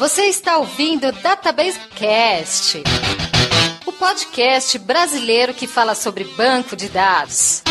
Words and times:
Você 0.00 0.22
está 0.22 0.56
ouvindo 0.56 1.12
Database 1.12 1.78
Cast, 1.94 2.82
o 3.84 3.92
podcast 3.92 4.78
brasileiro 4.78 5.52
que 5.52 5.66
fala 5.66 5.94
sobre 5.94 6.24
banco 6.24 6.74
de 6.74 6.88
dados. 6.88 7.62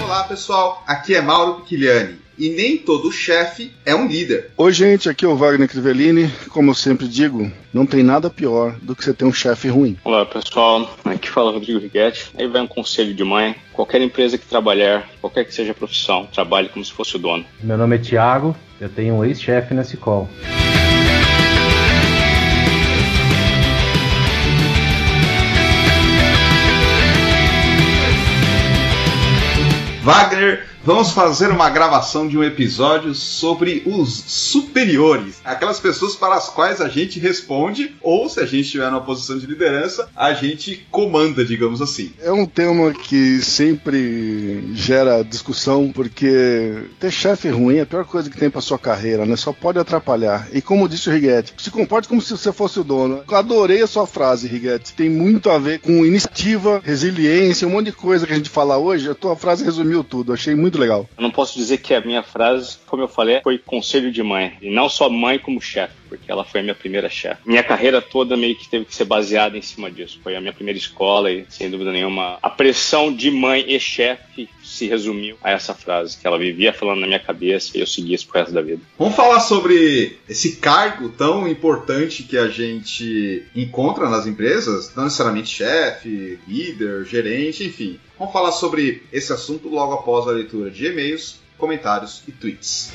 Olá 0.00 0.22
pessoal, 0.28 0.84
aqui 0.86 1.16
é 1.16 1.20
Mauro 1.20 1.62
Piquiliani 1.62 2.23
e 2.38 2.50
nem 2.50 2.76
todo 2.76 3.10
chefe 3.12 3.72
é 3.84 3.94
um 3.94 4.06
líder. 4.06 4.50
Oi, 4.56 4.72
gente, 4.72 5.08
aqui 5.08 5.24
é 5.24 5.28
o 5.28 5.36
Wagner 5.36 5.68
Crivellini. 5.68 6.30
Como 6.48 6.70
eu 6.70 6.74
sempre 6.74 7.06
digo, 7.06 7.50
não 7.72 7.86
tem 7.86 8.02
nada 8.02 8.30
pior 8.30 8.76
do 8.82 8.94
que 8.94 9.04
você 9.04 9.12
ter 9.12 9.24
um 9.24 9.32
chefe 9.32 9.68
ruim. 9.68 9.96
Olá, 10.04 10.26
pessoal. 10.26 10.96
Aqui 11.04 11.28
fala 11.28 11.52
Rodrigo 11.52 11.78
Riguetti. 11.78 12.30
Aí 12.36 12.46
vai 12.46 12.62
um 12.62 12.66
conselho 12.66 13.14
de 13.14 13.24
mãe. 13.24 13.54
Qualquer 13.72 14.00
empresa 14.00 14.38
que 14.38 14.46
trabalhar, 14.46 15.08
qualquer 15.20 15.44
que 15.44 15.54
seja 15.54 15.72
a 15.72 15.74
profissão, 15.74 16.26
trabalhe 16.32 16.68
como 16.68 16.84
se 16.84 16.92
fosse 16.92 17.16
o 17.16 17.18
dono. 17.18 17.44
Meu 17.62 17.76
nome 17.76 17.96
é 17.96 17.98
Thiago, 17.98 18.56
eu 18.80 18.88
tenho 18.88 19.14
um 19.14 19.24
ex-chefe 19.24 19.74
na 19.74 19.84
Cicol. 19.84 20.28
Wagner 30.02 30.73
vamos 30.84 31.12
fazer 31.12 31.50
uma 31.50 31.70
gravação 31.70 32.28
de 32.28 32.36
um 32.36 32.44
episódio 32.44 33.14
sobre 33.14 33.82
os 33.86 34.12
superiores, 34.26 35.40
aquelas 35.42 35.80
pessoas 35.80 36.14
para 36.14 36.34
as 36.34 36.50
quais 36.50 36.78
a 36.78 36.88
gente 36.88 37.18
responde, 37.18 37.96
ou 38.02 38.28
se 38.28 38.38
a 38.38 38.44
gente 38.44 38.66
estiver 38.66 38.90
numa 38.90 39.00
posição 39.00 39.38
de 39.38 39.46
liderança, 39.46 40.06
a 40.14 40.34
gente 40.34 40.86
comanda, 40.90 41.42
digamos 41.42 41.80
assim. 41.80 42.12
É 42.20 42.30
um 42.30 42.44
tema 42.44 42.92
que 42.92 43.40
sempre 43.40 44.72
gera 44.74 45.22
discussão, 45.22 45.90
porque 45.90 46.74
ter 47.00 47.10
chefe 47.10 47.48
ruim 47.48 47.78
é 47.78 47.80
a 47.80 47.86
pior 47.86 48.04
coisa 48.04 48.28
que 48.28 48.36
tem 48.36 48.50
para 48.50 48.60
sua 48.60 48.78
carreira, 48.78 49.24
né? 49.24 49.36
Só 49.36 49.54
pode 49.54 49.78
atrapalhar. 49.78 50.48
E 50.52 50.60
como 50.60 50.88
disse 50.88 51.08
o 51.08 51.12
Riguete, 51.12 51.54
se 51.56 51.70
comporte 51.70 52.08
como 52.08 52.20
se 52.20 52.36
você 52.36 52.52
fosse 52.52 52.78
o 52.78 52.84
dono. 52.84 53.22
Eu 53.26 53.36
adorei 53.36 53.80
a 53.82 53.86
sua 53.86 54.06
frase, 54.06 54.46
Riguete. 54.46 54.92
Tem 54.92 55.08
muito 55.08 55.48
a 55.48 55.58
ver 55.58 55.80
com 55.80 56.04
iniciativa, 56.04 56.82
resiliência, 56.84 57.66
um 57.66 57.70
monte 57.70 57.86
de 57.86 57.92
coisa 57.92 58.26
que 58.26 58.32
a 58.34 58.36
gente 58.36 58.50
fala 58.50 58.76
hoje. 58.76 59.08
A 59.08 59.14
tua 59.14 59.34
frase 59.34 59.64
resumiu 59.64 60.04
tudo. 60.04 60.32
Achei 60.32 60.54
muito 60.54 60.73
muito 60.74 60.78
legal. 60.80 61.08
Eu 61.16 61.22
não 61.22 61.30
posso 61.30 61.56
dizer 61.56 61.78
que 61.78 61.94
a 61.94 62.00
minha 62.00 62.22
frase, 62.22 62.78
como 62.86 63.02
eu 63.02 63.08
falei, 63.08 63.40
foi 63.42 63.58
conselho 63.58 64.10
de 64.10 64.22
mãe. 64.22 64.56
E 64.60 64.70
não 64.70 64.88
só 64.88 65.08
mãe 65.08 65.38
como 65.38 65.60
chefe, 65.60 65.94
porque 66.08 66.30
ela 66.30 66.44
foi 66.44 66.60
a 66.60 66.62
minha 66.62 66.74
primeira 66.74 67.08
chefe. 67.08 67.40
Minha 67.46 67.62
carreira 67.62 68.02
toda 68.02 68.36
meio 68.36 68.56
que 68.56 68.68
teve 68.68 68.84
que 68.84 68.94
ser 68.94 69.04
baseada 69.04 69.56
em 69.56 69.62
cima 69.62 69.90
disso. 69.90 70.20
Foi 70.22 70.34
a 70.34 70.40
minha 70.40 70.52
primeira 70.52 70.78
escola 70.78 71.30
e, 71.30 71.46
sem 71.48 71.70
dúvida 71.70 71.92
nenhuma, 71.92 72.38
a 72.42 72.50
pressão 72.50 73.12
de 73.12 73.30
mãe 73.30 73.64
e 73.68 73.78
chefe 73.78 74.48
se 74.62 74.86
resumiu 74.88 75.36
a 75.42 75.50
essa 75.50 75.74
frase 75.74 76.18
que 76.18 76.26
ela 76.26 76.38
vivia 76.38 76.72
falando 76.72 77.00
na 77.00 77.06
minha 77.06 77.20
cabeça 77.20 77.76
e 77.76 77.80
eu 77.80 77.86
segui 77.86 78.14
isso 78.14 78.26
pro 78.26 78.40
resto 78.40 78.52
da 78.52 78.62
vida. 78.62 78.82
Vamos 78.98 79.14
falar 79.14 79.40
sobre 79.40 80.18
esse 80.28 80.56
cargo 80.56 81.10
tão 81.10 81.46
importante 81.46 82.22
que 82.22 82.36
a 82.36 82.48
gente 82.48 83.44
encontra 83.54 84.08
nas 84.08 84.26
empresas, 84.26 84.92
não 84.96 85.04
necessariamente 85.04 85.48
chefe, 85.48 86.38
líder, 86.48 87.04
gerente, 87.04 87.64
enfim. 87.64 88.00
Vamos 88.24 88.32
falar 88.32 88.52
sobre 88.52 89.02
esse 89.12 89.34
assunto 89.34 89.68
logo 89.68 89.92
após 89.92 90.26
a 90.26 90.30
leitura 90.30 90.70
de 90.70 90.86
e-mails, 90.86 91.40
comentários 91.58 92.22
e 92.26 92.32
tweets. 92.32 92.90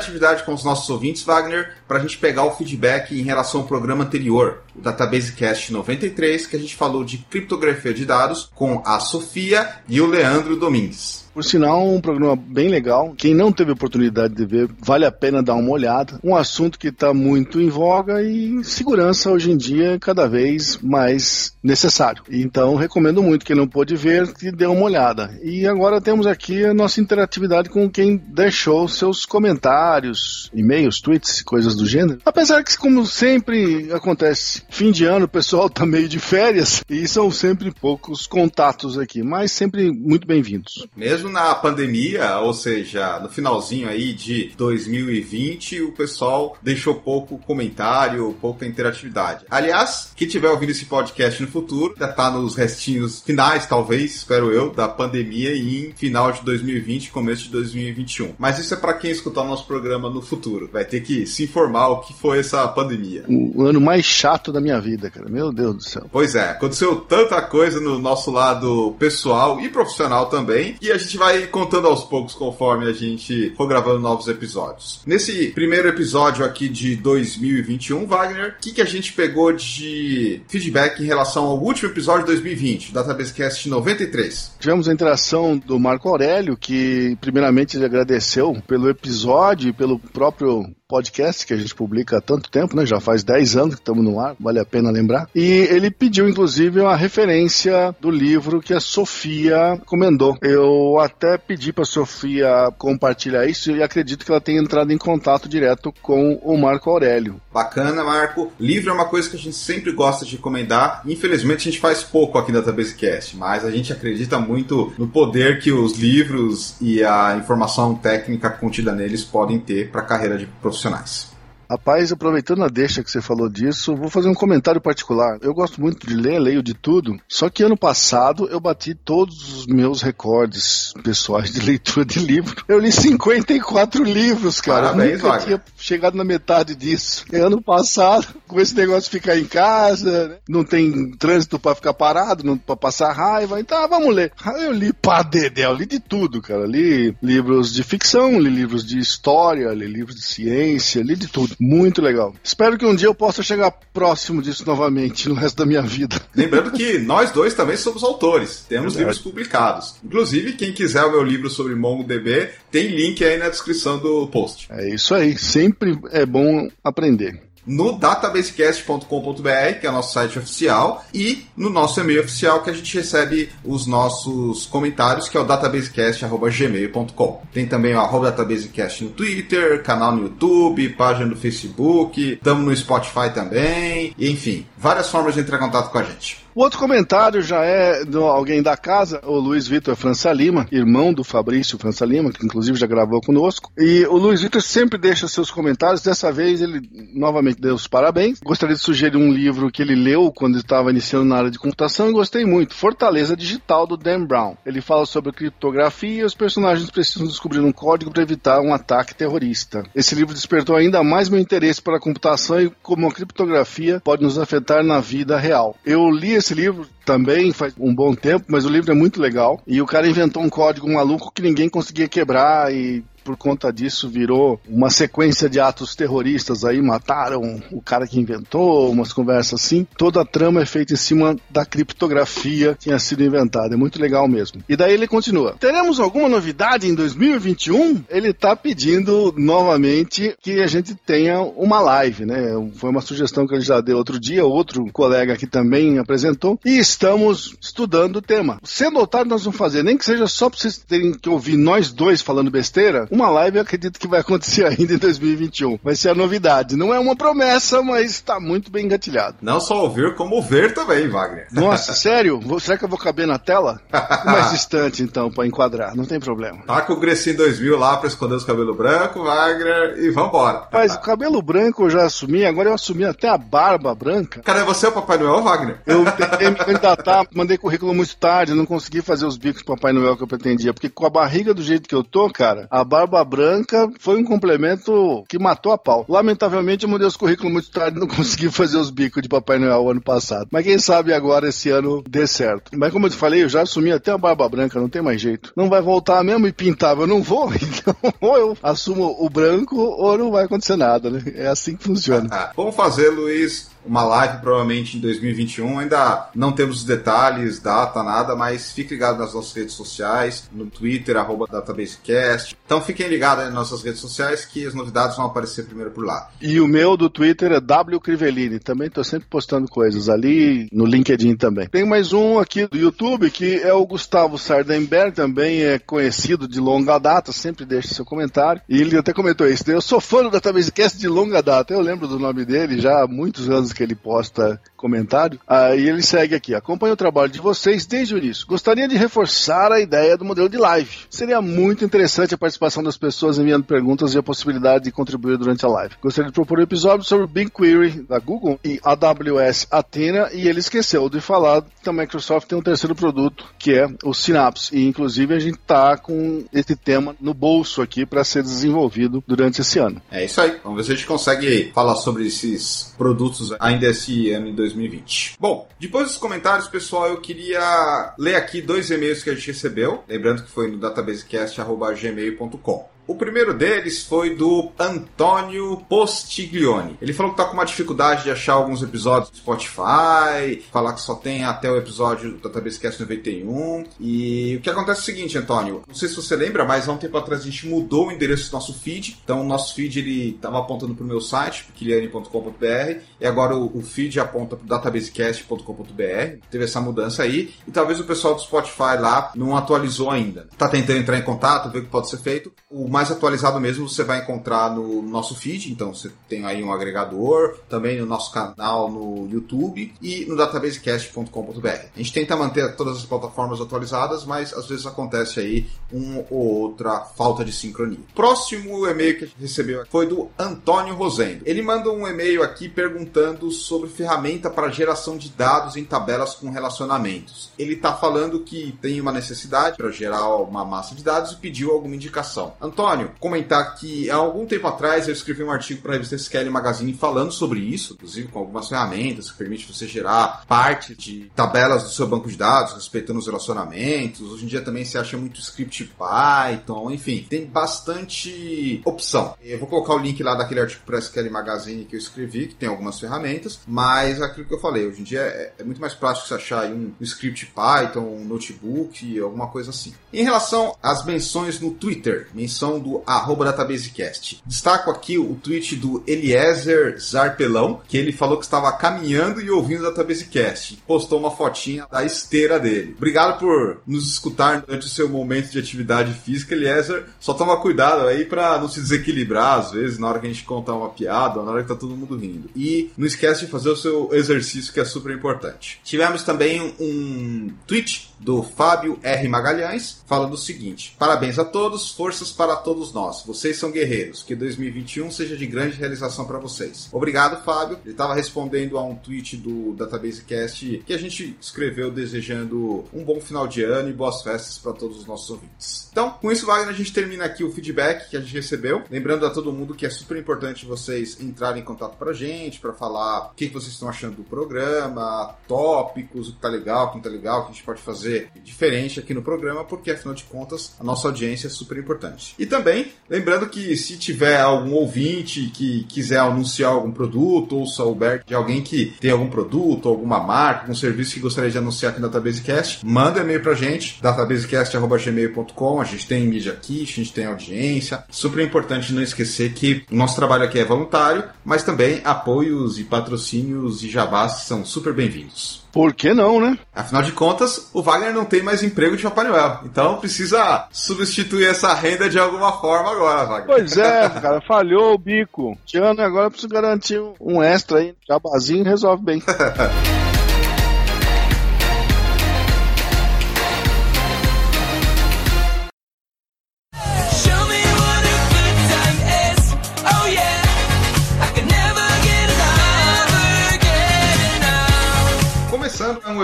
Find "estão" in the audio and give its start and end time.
513.72-513.88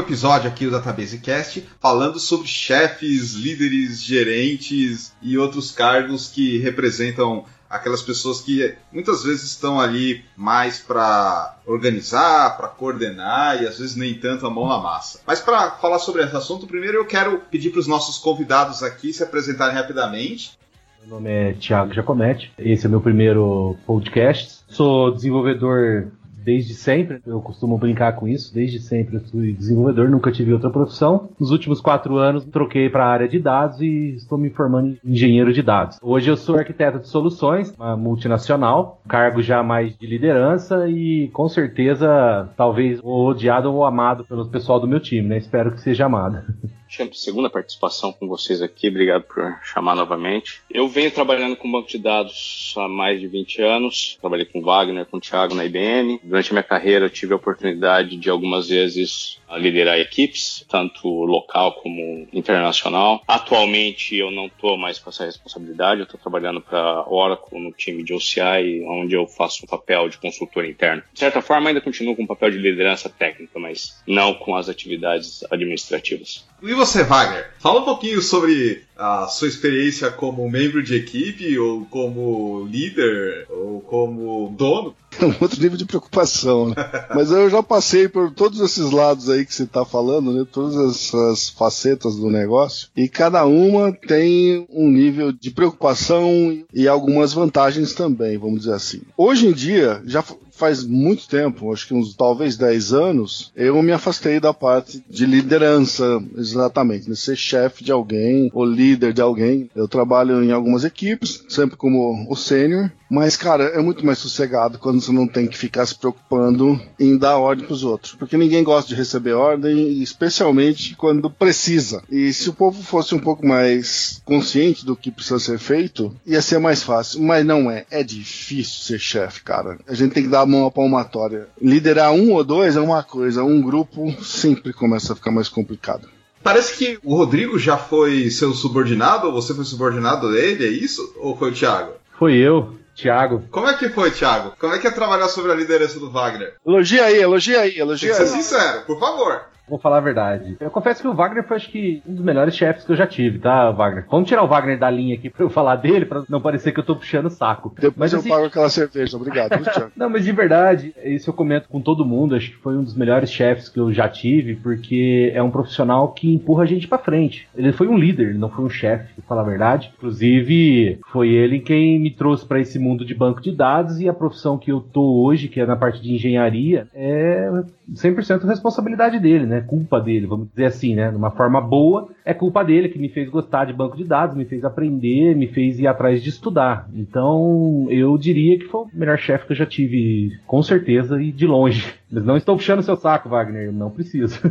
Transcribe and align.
episódio 0.06 0.48
aqui 0.48 0.64
do 0.64 0.70
Databasecast 0.70 1.66
falando 1.80 2.20
sobre 2.20 2.46
chefes, 2.46 3.34
líderes, 3.34 4.00
gerentes 4.00 5.12
e 5.20 5.36
outros 5.36 5.72
cargos 5.72 6.28
que 6.28 6.58
representam 6.58 7.44
aquelas 7.68 8.02
pessoas 8.02 8.40
que 8.40 8.76
muitas 8.92 9.25
vezes 9.25 9.42
estão 9.42 9.80
ali 9.80 10.25
mais 10.36 10.78
para 10.78 11.58
organizar, 11.66 12.56
para 12.56 12.68
coordenar 12.68 13.60
e 13.60 13.66
às 13.66 13.80
vezes 13.80 13.96
nem 13.96 14.14
tanto 14.14 14.46
a 14.46 14.50
mão 14.50 14.68
na 14.68 14.78
massa. 14.78 15.20
Mas 15.26 15.40
para 15.40 15.72
falar 15.72 15.98
sobre 15.98 16.22
esse 16.22 16.36
assunto, 16.36 16.68
primeiro 16.68 16.98
eu 16.98 17.04
quero 17.04 17.40
pedir 17.50 17.70
para 17.70 17.80
os 17.80 17.88
nossos 17.88 18.16
convidados 18.16 18.84
aqui 18.84 19.12
se 19.12 19.25
apresentarem 19.25 19.75
rapidamente. 19.75 20.56
Meu 21.00 21.16
nome 21.16 21.30
é 21.30 21.52
Thiago 21.54 21.92
Giacometti, 21.92 22.52
esse 22.56 22.86
é 22.86 22.88
meu 22.88 23.00
primeiro 23.00 23.76
podcast. 23.84 24.60
Sou 24.68 25.12
desenvolvedor 25.12 26.12
desde 26.47 26.75
sempre, 26.75 27.21
eu 27.26 27.41
costumo 27.41 27.76
brincar 27.76 28.12
com 28.12 28.29
isso, 28.29 28.55
desde 28.55 28.79
sempre 28.79 29.17
eu 29.17 29.21
fui 29.21 29.53
desenvolvedor, 29.53 30.09
nunca 30.09 30.31
tive 30.31 30.53
outra 30.53 30.71
profissão. 30.71 31.29
Nos 31.41 31.50
últimos 31.50 31.81
quatro 31.81 32.19
anos 32.19 32.45
troquei 32.45 32.88
para 32.88 33.05
a 33.05 33.09
área 33.09 33.29
de 33.29 33.41
dados 33.41 33.81
e 33.81 34.15
estou 34.15 34.38
me 34.38 34.49
formando 34.50 34.97
em 35.05 35.12
engenheiro 35.12 35.53
de 35.53 35.61
dados. 35.61 35.99
Hoje 36.00 36.31
eu 36.31 36.37
sou 36.37 36.57
arquiteto 36.57 37.00
de 37.00 37.09
soluções, 37.09 37.75
uma 37.76 37.97
multinacional, 37.97 39.03
cargo 39.09 39.43
já 39.43 39.61
mais 39.61 39.99
de 39.99 40.07
liderança 40.07 40.88
e 40.88 41.29
com 41.33 41.49
certeza 41.49 42.49
talvez 42.57 43.00
ou 43.03 43.26
odiado 43.26 43.73
ou 43.73 43.85
amado 43.85 44.25
pelo 44.25 44.49
pessoal 44.49 44.79
do 44.79 44.87
meu 44.87 45.00
time, 45.00 45.26
né? 45.26 45.38
Espero 45.38 45.73
que 45.73 45.81
seja 45.81 46.07
amado. 46.07 46.45
Champ, 46.88 47.12
segunda 47.14 47.50
participação 47.50 48.12
com 48.12 48.28
vocês 48.28 48.62
aqui, 48.62 48.88
obrigado 48.88 49.23
por 49.23 49.59
chamar 49.62 49.95
novamente. 49.95 50.61
Eu 50.71 50.88
venho 50.88 51.11
trabalhando 51.11 51.57
com 51.57 51.71
banco 51.71 51.88
de 51.88 51.99
dados 51.99 52.75
há 52.76 52.88
mais 52.88 53.21
de 53.21 53.26
20 53.26 53.62
anos, 53.62 54.16
trabalhei 54.21 54.47
com 54.47 54.61
o 54.61 54.62
Wagner, 54.62 55.07
com 55.07 55.16
o 55.16 55.21
Thiago 55.21 55.55
na 55.55 55.64
IBM. 55.64 56.21
Durante 56.23 56.50
a 56.50 56.55
minha 56.55 56.62
carreira 56.62 57.07
eu 57.07 57.11
tive 57.11 57.33
a 57.33 57.37
oportunidade 57.37 58.16
de 58.16 58.31
algumas 58.31 58.69
vezes 58.69 59.38
liderar 59.55 59.99
equipes, 59.99 60.64
tanto 60.69 61.09
local 61.09 61.75
como 61.75 62.26
internacional. 62.33 63.23
Atualmente 63.26 64.16
eu 64.16 64.31
não 64.31 64.47
estou 64.47 64.76
mais 64.76 64.99
com 64.99 65.11
essa 65.11 65.25
responsabilidade, 65.25 66.00
eu 66.00 66.05
estou 66.05 66.19
trabalhando 66.19 66.61
para 66.61 67.05
Oracle 67.09 67.61
no 67.61 67.73
time 67.73 68.02
de 68.02 68.12
OCI, 68.12 68.85
onde 68.88 69.14
eu 69.14 69.26
faço 69.26 69.64
um 69.64 69.69
papel 69.69 70.09
de 70.09 70.19
consultor 70.19 70.64
interno. 70.64 71.02
De 71.12 71.19
certa 71.19 71.40
forma 71.40 71.69
ainda 71.69 71.81
continuo 71.81 72.16
com 72.16 72.23
um 72.23 72.26
papel 72.26 72.50
de 72.50 72.59
liderança 72.59 73.09
técnica, 73.09 73.59
mas 73.59 74.00
não 74.07 74.35
com 74.35 74.57
as 74.57 74.69
atividades 74.69 75.45
administrativas. 75.50 76.47
E 76.76 76.78
você, 76.78 77.02
Wagner? 77.02 77.52
Fala 77.59 77.80
um 77.80 77.85
pouquinho 77.87 78.21
sobre 78.21 78.85
a 78.97 79.26
sua 79.29 79.49
experiência 79.49 80.11
como 80.11 80.49
membro 80.50 80.83
de 80.83 80.95
equipe, 80.95 81.59
ou 81.59 81.85
como 81.87 82.67
líder, 82.67 83.47
ou 83.50 83.81
como 83.81 84.55
dono. 84.57 84.95
É 85.21 85.25
um 85.25 85.35
outro 85.41 85.61
nível 85.61 85.76
de 85.76 85.85
preocupação, 85.85 86.69
né? 86.69 86.75
Mas 87.15 87.31
eu 87.31 87.49
já 87.49 87.62
passei 87.62 88.09
por 88.09 88.31
todos 88.31 88.61
esses 88.61 88.91
lados 88.91 89.29
aí 89.29 89.45
que 89.45 89.55
você 89.55 89.65
está 89.65 89.85
falando, 89.85 90.33
né? 90.33 90.47
Todas 90.50 90.76
essas 90.76 91.49
facetas 91.50 92.17
do 92.17 92.31
negócio. 92.31 92.88
E 92.97 93.09
cada 93.09 93.45
uma 93.45 93.93
tem 93.93 94.67
um 94.71 94.91
nível 94.91 95.33
de 95.33 95.50
preocupação 95.50 96.65
e 96.73 96.88
algumas 96.88 97.33
vantagens 97.33 97.93
também, 97.93 98.38
vamos 98.38 98.61
dizer 98.61 98.75
assim. 98.75 99.03
Hoje 99.17 99.47
em 99.47 99.53
dia, 99.53 100.03
já 100.07 100.23
faz 100.57 100.85
muito 100.85 101.29
tempo, 101.29 101.73
acho 101.73 101.87
que 101.87 101.95
uns 101.95 102.15
talvez 102.15 102.57
10 102.57 102.93
anos, 102.95 103.53
eu 103.55 103.81
me 103.83 103.93
afastei 103.93 104.41
da 104.41 104.55
parte 104.55 105.05
de 105.09 105.26
liderança, 105.26 106.23
exatamente, 106.37 107.07
de 107.07 107.17
ser 107.17 107.37
chefe 107.37 107.85
de 107.85 107.93
alguém 107.93 108.50
ou 108.55 108.65
líder 108.65 108.86
de 108.95 109.21
alguém. 109.21 109.71
Eu 109.75 109.88
trabalho 109.88 110.45
em 110.45 110.52
algumas 110.52 110.85
equipes, 110.85 111.45
sempre 111.49 111.76
como 111.76 112.31
o 112.31 112.37
sênior, 112.37 112.90
mas, 113.09 113.37
cara, 113.37 113.64
é 113.64 113.81
muito 113.81 114.05
mais 114.05 114.19
sossegado 114.19 114.78
quando 114.78 115.00
você 115.00 115.12
não 115.12 115.26
tem 115.26 115.47
que 115.47 115.57
ficar 115.57 115.87
se 115.87 115.95
preocupando 115.95 116.81
em 116.99 117.16
dar 117.16 117.38
ordem 117.38 117.66
pros 117.66 117.85
outros. 117.85 118.14
Porque 118.14 118.37
ninguém 118.37 118.64
gosta 118.64 118.88
de 118.88 118.95
receber 118.95 119.33
ordem, 119.33 120.02
especialmente 120.02 120.97
quando 120.97 121.31
precisa. 121.31 122.02
E 122.11 122.33
se 122.33 122.49
o 122.49 122.52
povo 122.52 122.83
fosse 122.83 123.14
um 123.14 123.19
pouco 123.19 123.47
mais 123.47 124.21
consciente 124.25 124.85
do 124.85 124.97
que 124.97 125.11
precisa 125.11 125.38
ser 125.38 125.59
feito, 125.59 126.14
ia 126.26 126.43
ser 126.43 126.59
mais 126.59 126.83
fácil. 126.83 127.23
Mas 127.23 127.47
não 127.47 127.71
é. 127.71 127.87
É 127.90 128.02
difícil 128.02 128.83
ser 128.83 128.99
chefe, 128.99 129.43
cara. 129.43 129.78
A 129.87 129.95
gente 129.95 130.12
tem 130.12 130.25
que 130.25 130.28
dar 130.28 130.40
a 130.40 130.47
mão 130.47 130.66
à 130.66 130.71
palmatória. 130.71 131.49
Liderar 131.61 132.12
um 132.12 132.33
ou 132.33 132.43
dois 132.43 132.76
é 132.76 132.81
uma 132.81 133.02
coisa, 133.02 133.45
um 133.45 133.61
grupo 133.61 134.12
sempre 134.23 134.73
começa 134.73 135.12
a 135.12 135.16
ficar 135.16 135.31
mais 135.31 135.49
complicado. 135.49 136.09
Parece 136.43 136.76
que 136.76 136.99
o 137.02 137.16
Rodrigo 137.16 137.59
já 137.59 137.76
foi 137.76 138.31
seu 138.31 138.52
subordinado, 138.52 139.26
ou 139.26 139.33
você 139.33 139.52
foi 139.55 139.64
subordinado 139.64 140.31
dele, 140.33 140.64
é 140.66 140.71
isso? 140.71 141.12
Ou 141.16 141.37
foi 141.37 141.50
o 141.50 141.55
Thiago? 141.55 141.93
Foi 142.19 142.35
eu, 142.35 142.75
Thiago. 142.95 143.45
Como 143.50 143.69
é 143.69 143.75
que 143.75 143.88
foi, 143.88 144.11
Thiago? 144.11 144.52
Como 144.59 144.73
é 144.73 144.78
que 144.78 144.87
é 144.87 144.90
trabalhar 144.90 145.28
sobre 145.28 145.52
a 145.52 145.55
liderança 145.55 145.99
do 145.99 146.11
Wagner? 146.11 146.55
Elogia 146.64 147.05
aí, 147.05 147.19
elogia 147.21 147.61
aí, 147.61 147.73
Tem 147.73 147.81
elogia 147.81 148.11
que 148.11 148.16
ser 148.16 148.23
aí. 148.23 148.28
sincero, 148.28 148.83
por 148.87 148.99
favor. 148.99 149.43
Vou 149.68 149.78
falar 149.78 149.99
a 149.99 150.00
verdade. 150.00 150.56
Eu 150.61 150.70
confesso 150.70 151.02
que 151.02 151.08
o 151.08 151.14
Wagner 151.14 151.44
foi, 151.46 151.56
acho 151.56 151.70
que, 151.70 152.02
um 152.06 152.14
dos 152.14 152.25
melhores 152.25 152.54
chefes 152.56 152.85
que 152.85 152.92
eu 152.92 152.96
já 152.96 153.06
tive, 153.06 153.38
tá, 153.38 153.70
Wagner? 153.70 154.04
Vamos 154.11 154.28
tirar 154.28 154.42
o 154.42 154.46
Wagner 154.46 154.78
da 154.78 154.88
linha 154.90 155.14
aqui 155.14 155.28
pra 155.28 155.42
eu 155.44 155.50
falar 155.50 155.76
dele, 155.76 156.04
pra 156.06 156.23
não 156.28 156.40
parecer 156.40 156.73
que 156.73 156.80
eu 156.80 156.85
tô 156.85 156.94
puxando 156.96 157.26
o 157.26 157.30
saco. 157.30 157.70
Depois 157.75 157.94
Mas 157.96 158.12
eu 158.12 158.20
assim- 158.20 158.28
pago 158.28 158.46
aquela 158.46 158.68
cerveja, 158.68 159.16
obrigado? 159.16 159.50
Não, 159.96 160.08
mas 160.11 160.25
de 160.25 160.32
verdade, 160.32 160.94
isso 161.04 161.30
eu 161.30 161.35
comento 161.35 161.68
com 161.68 161.80
todo 161.80 162.04
mundo. 162.04 162.35
Acho 162.35 162.50
que 162.50 162.56
foi 162.58 162.76
um 162.76 162.82
dos 162.82 162.94
melhores 162.96 163.30
chefes 163.30 163.68
que 163.68 163.78
eu 163.80 163.92
já 163.92 164.08
tive, 164.08 164.54
porque 164.56 165.32
é 165.35 165.42
um 165.42 165.50
profissional 165.50 166.12
que 166.12 166.32
empurra 166.32 166.62
a 166.62 166.66
gente 166.66 166.87
pra 166.87 166.99
frente. 166.99 167.49
Ele 167.56 167.73
foi 167.73 167.88
um 167.88 167.96
líder, 167.99 168.28
ele 168.30 168.38
não 168.38 168.49
foi 168.50 168.64
um 168.64 168.70
chefe, 168.70 169.12
pra 169.14 169.25
falar 169.26 169.40
a 169.42 169.44
verdade. 169.44 169.92
Inclusive, 169.96 170.99
foi 171.11 171.28
ele 171.30 171.61
quem 171.61 171.99
me 171.99 172.11
trouxe 172.11 172.44
pra 172.46 172.61
esse 172.61 172.78
mundo 172.78 173.04
de 173.04 173.14
banco 173.14 173.40
de 173.40 173.52
dados 173.52 174.00
e 174.00 174.08
a 174.08 174.12
profissão 174.14 174.58
que 174.58 174.70
eu 174.70 174.80
tô 174.80 175.25
hoje, 175.25 175.49
que 175.49 175.61
é 175.61 175.66
na 175.66 175.76
parte 175.76 176.00
de 176.02 176.12
engenharia, 176.14 176.87
é 176.94 177.50
100% 177.94 178.44
responsabilidade 178.46 179.18
dele, 179.18 179.46
né? 179.46 179.55
Né? 179.56 179.64
Culpa 179.66 180.00
dele, 180.00 180.26
vamos 180.26 180.48
dizer 180.50 180.66
assim, 180.66 180.94
né? 180.94 181.10
De 181.10 181.16
uma 181.16 181.30
forma 181.30 181.60
boa, 181.60 182.08
é 182.25 182.34
culpa 182.34 182.62
dele 182.62 182.88
que 182.88 182.98
me 182.98 183.08
fez 183.08 183.28
gostar 183.28 183.64
de 183.64 183.72
banco 183.72 183.96
de 183.96 184.04
dados, 184.04 184.36
me 184.36 184.44
fez 184.44 184.64
aprender, 184.64 185.34
me 185.34 185.48
fez 185.48 185.78
ir 185.78 185.86
atrás 185.86 186.22
de 186.22 186.28
estudar. 186.28 186.88
Então, 186.94 187.86
eu 187.90 188.16
diria 188.18 188.58
que 188.58 188.66
foi 188.66 188.82
o 188.82 188.90
melhor 188.92 189.18
chefe 189.18 189.46
que 189.46 189.52
eu 189.52 189.56
já 189.56 189.66
tive, 189.66 190.38
com 190.46 190.62
certeza, 190.62 191.20
e 191.20 191.32
de 191.32 191.46
longe. 191.46 191.94
Mas 192.10 192.25
não 192.25 192.36
estou 192.36 192.56
puxando 192.56 192.82
seu 192.82 192.96
saco, 192.96 193.28
Wagner, 193.28 193.72
não 193.72 193.90
preciso. 193.90 194.38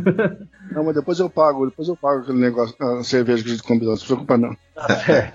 Não, 0.70 0.84
mas 0.84 0.96
depois 0.96 1.18
eu 1.20 1.30
pago, 1.30 1.64
depois 1.64 1.88
eu 1.88 1.96
pago 1.96 2.22
aquele 2.22 2.38
negócio, 2.38 2.74
a 2.80 3.02
cerveja 3.02 3.42
que 3.42 3.50
a 3.50 3.52
gente 3.52 3.62
combinou, 3.62 3.90
não 3.90 3.96
se 3.96 4.04
preocupa 4.04 4.36
não. 4.36 4.54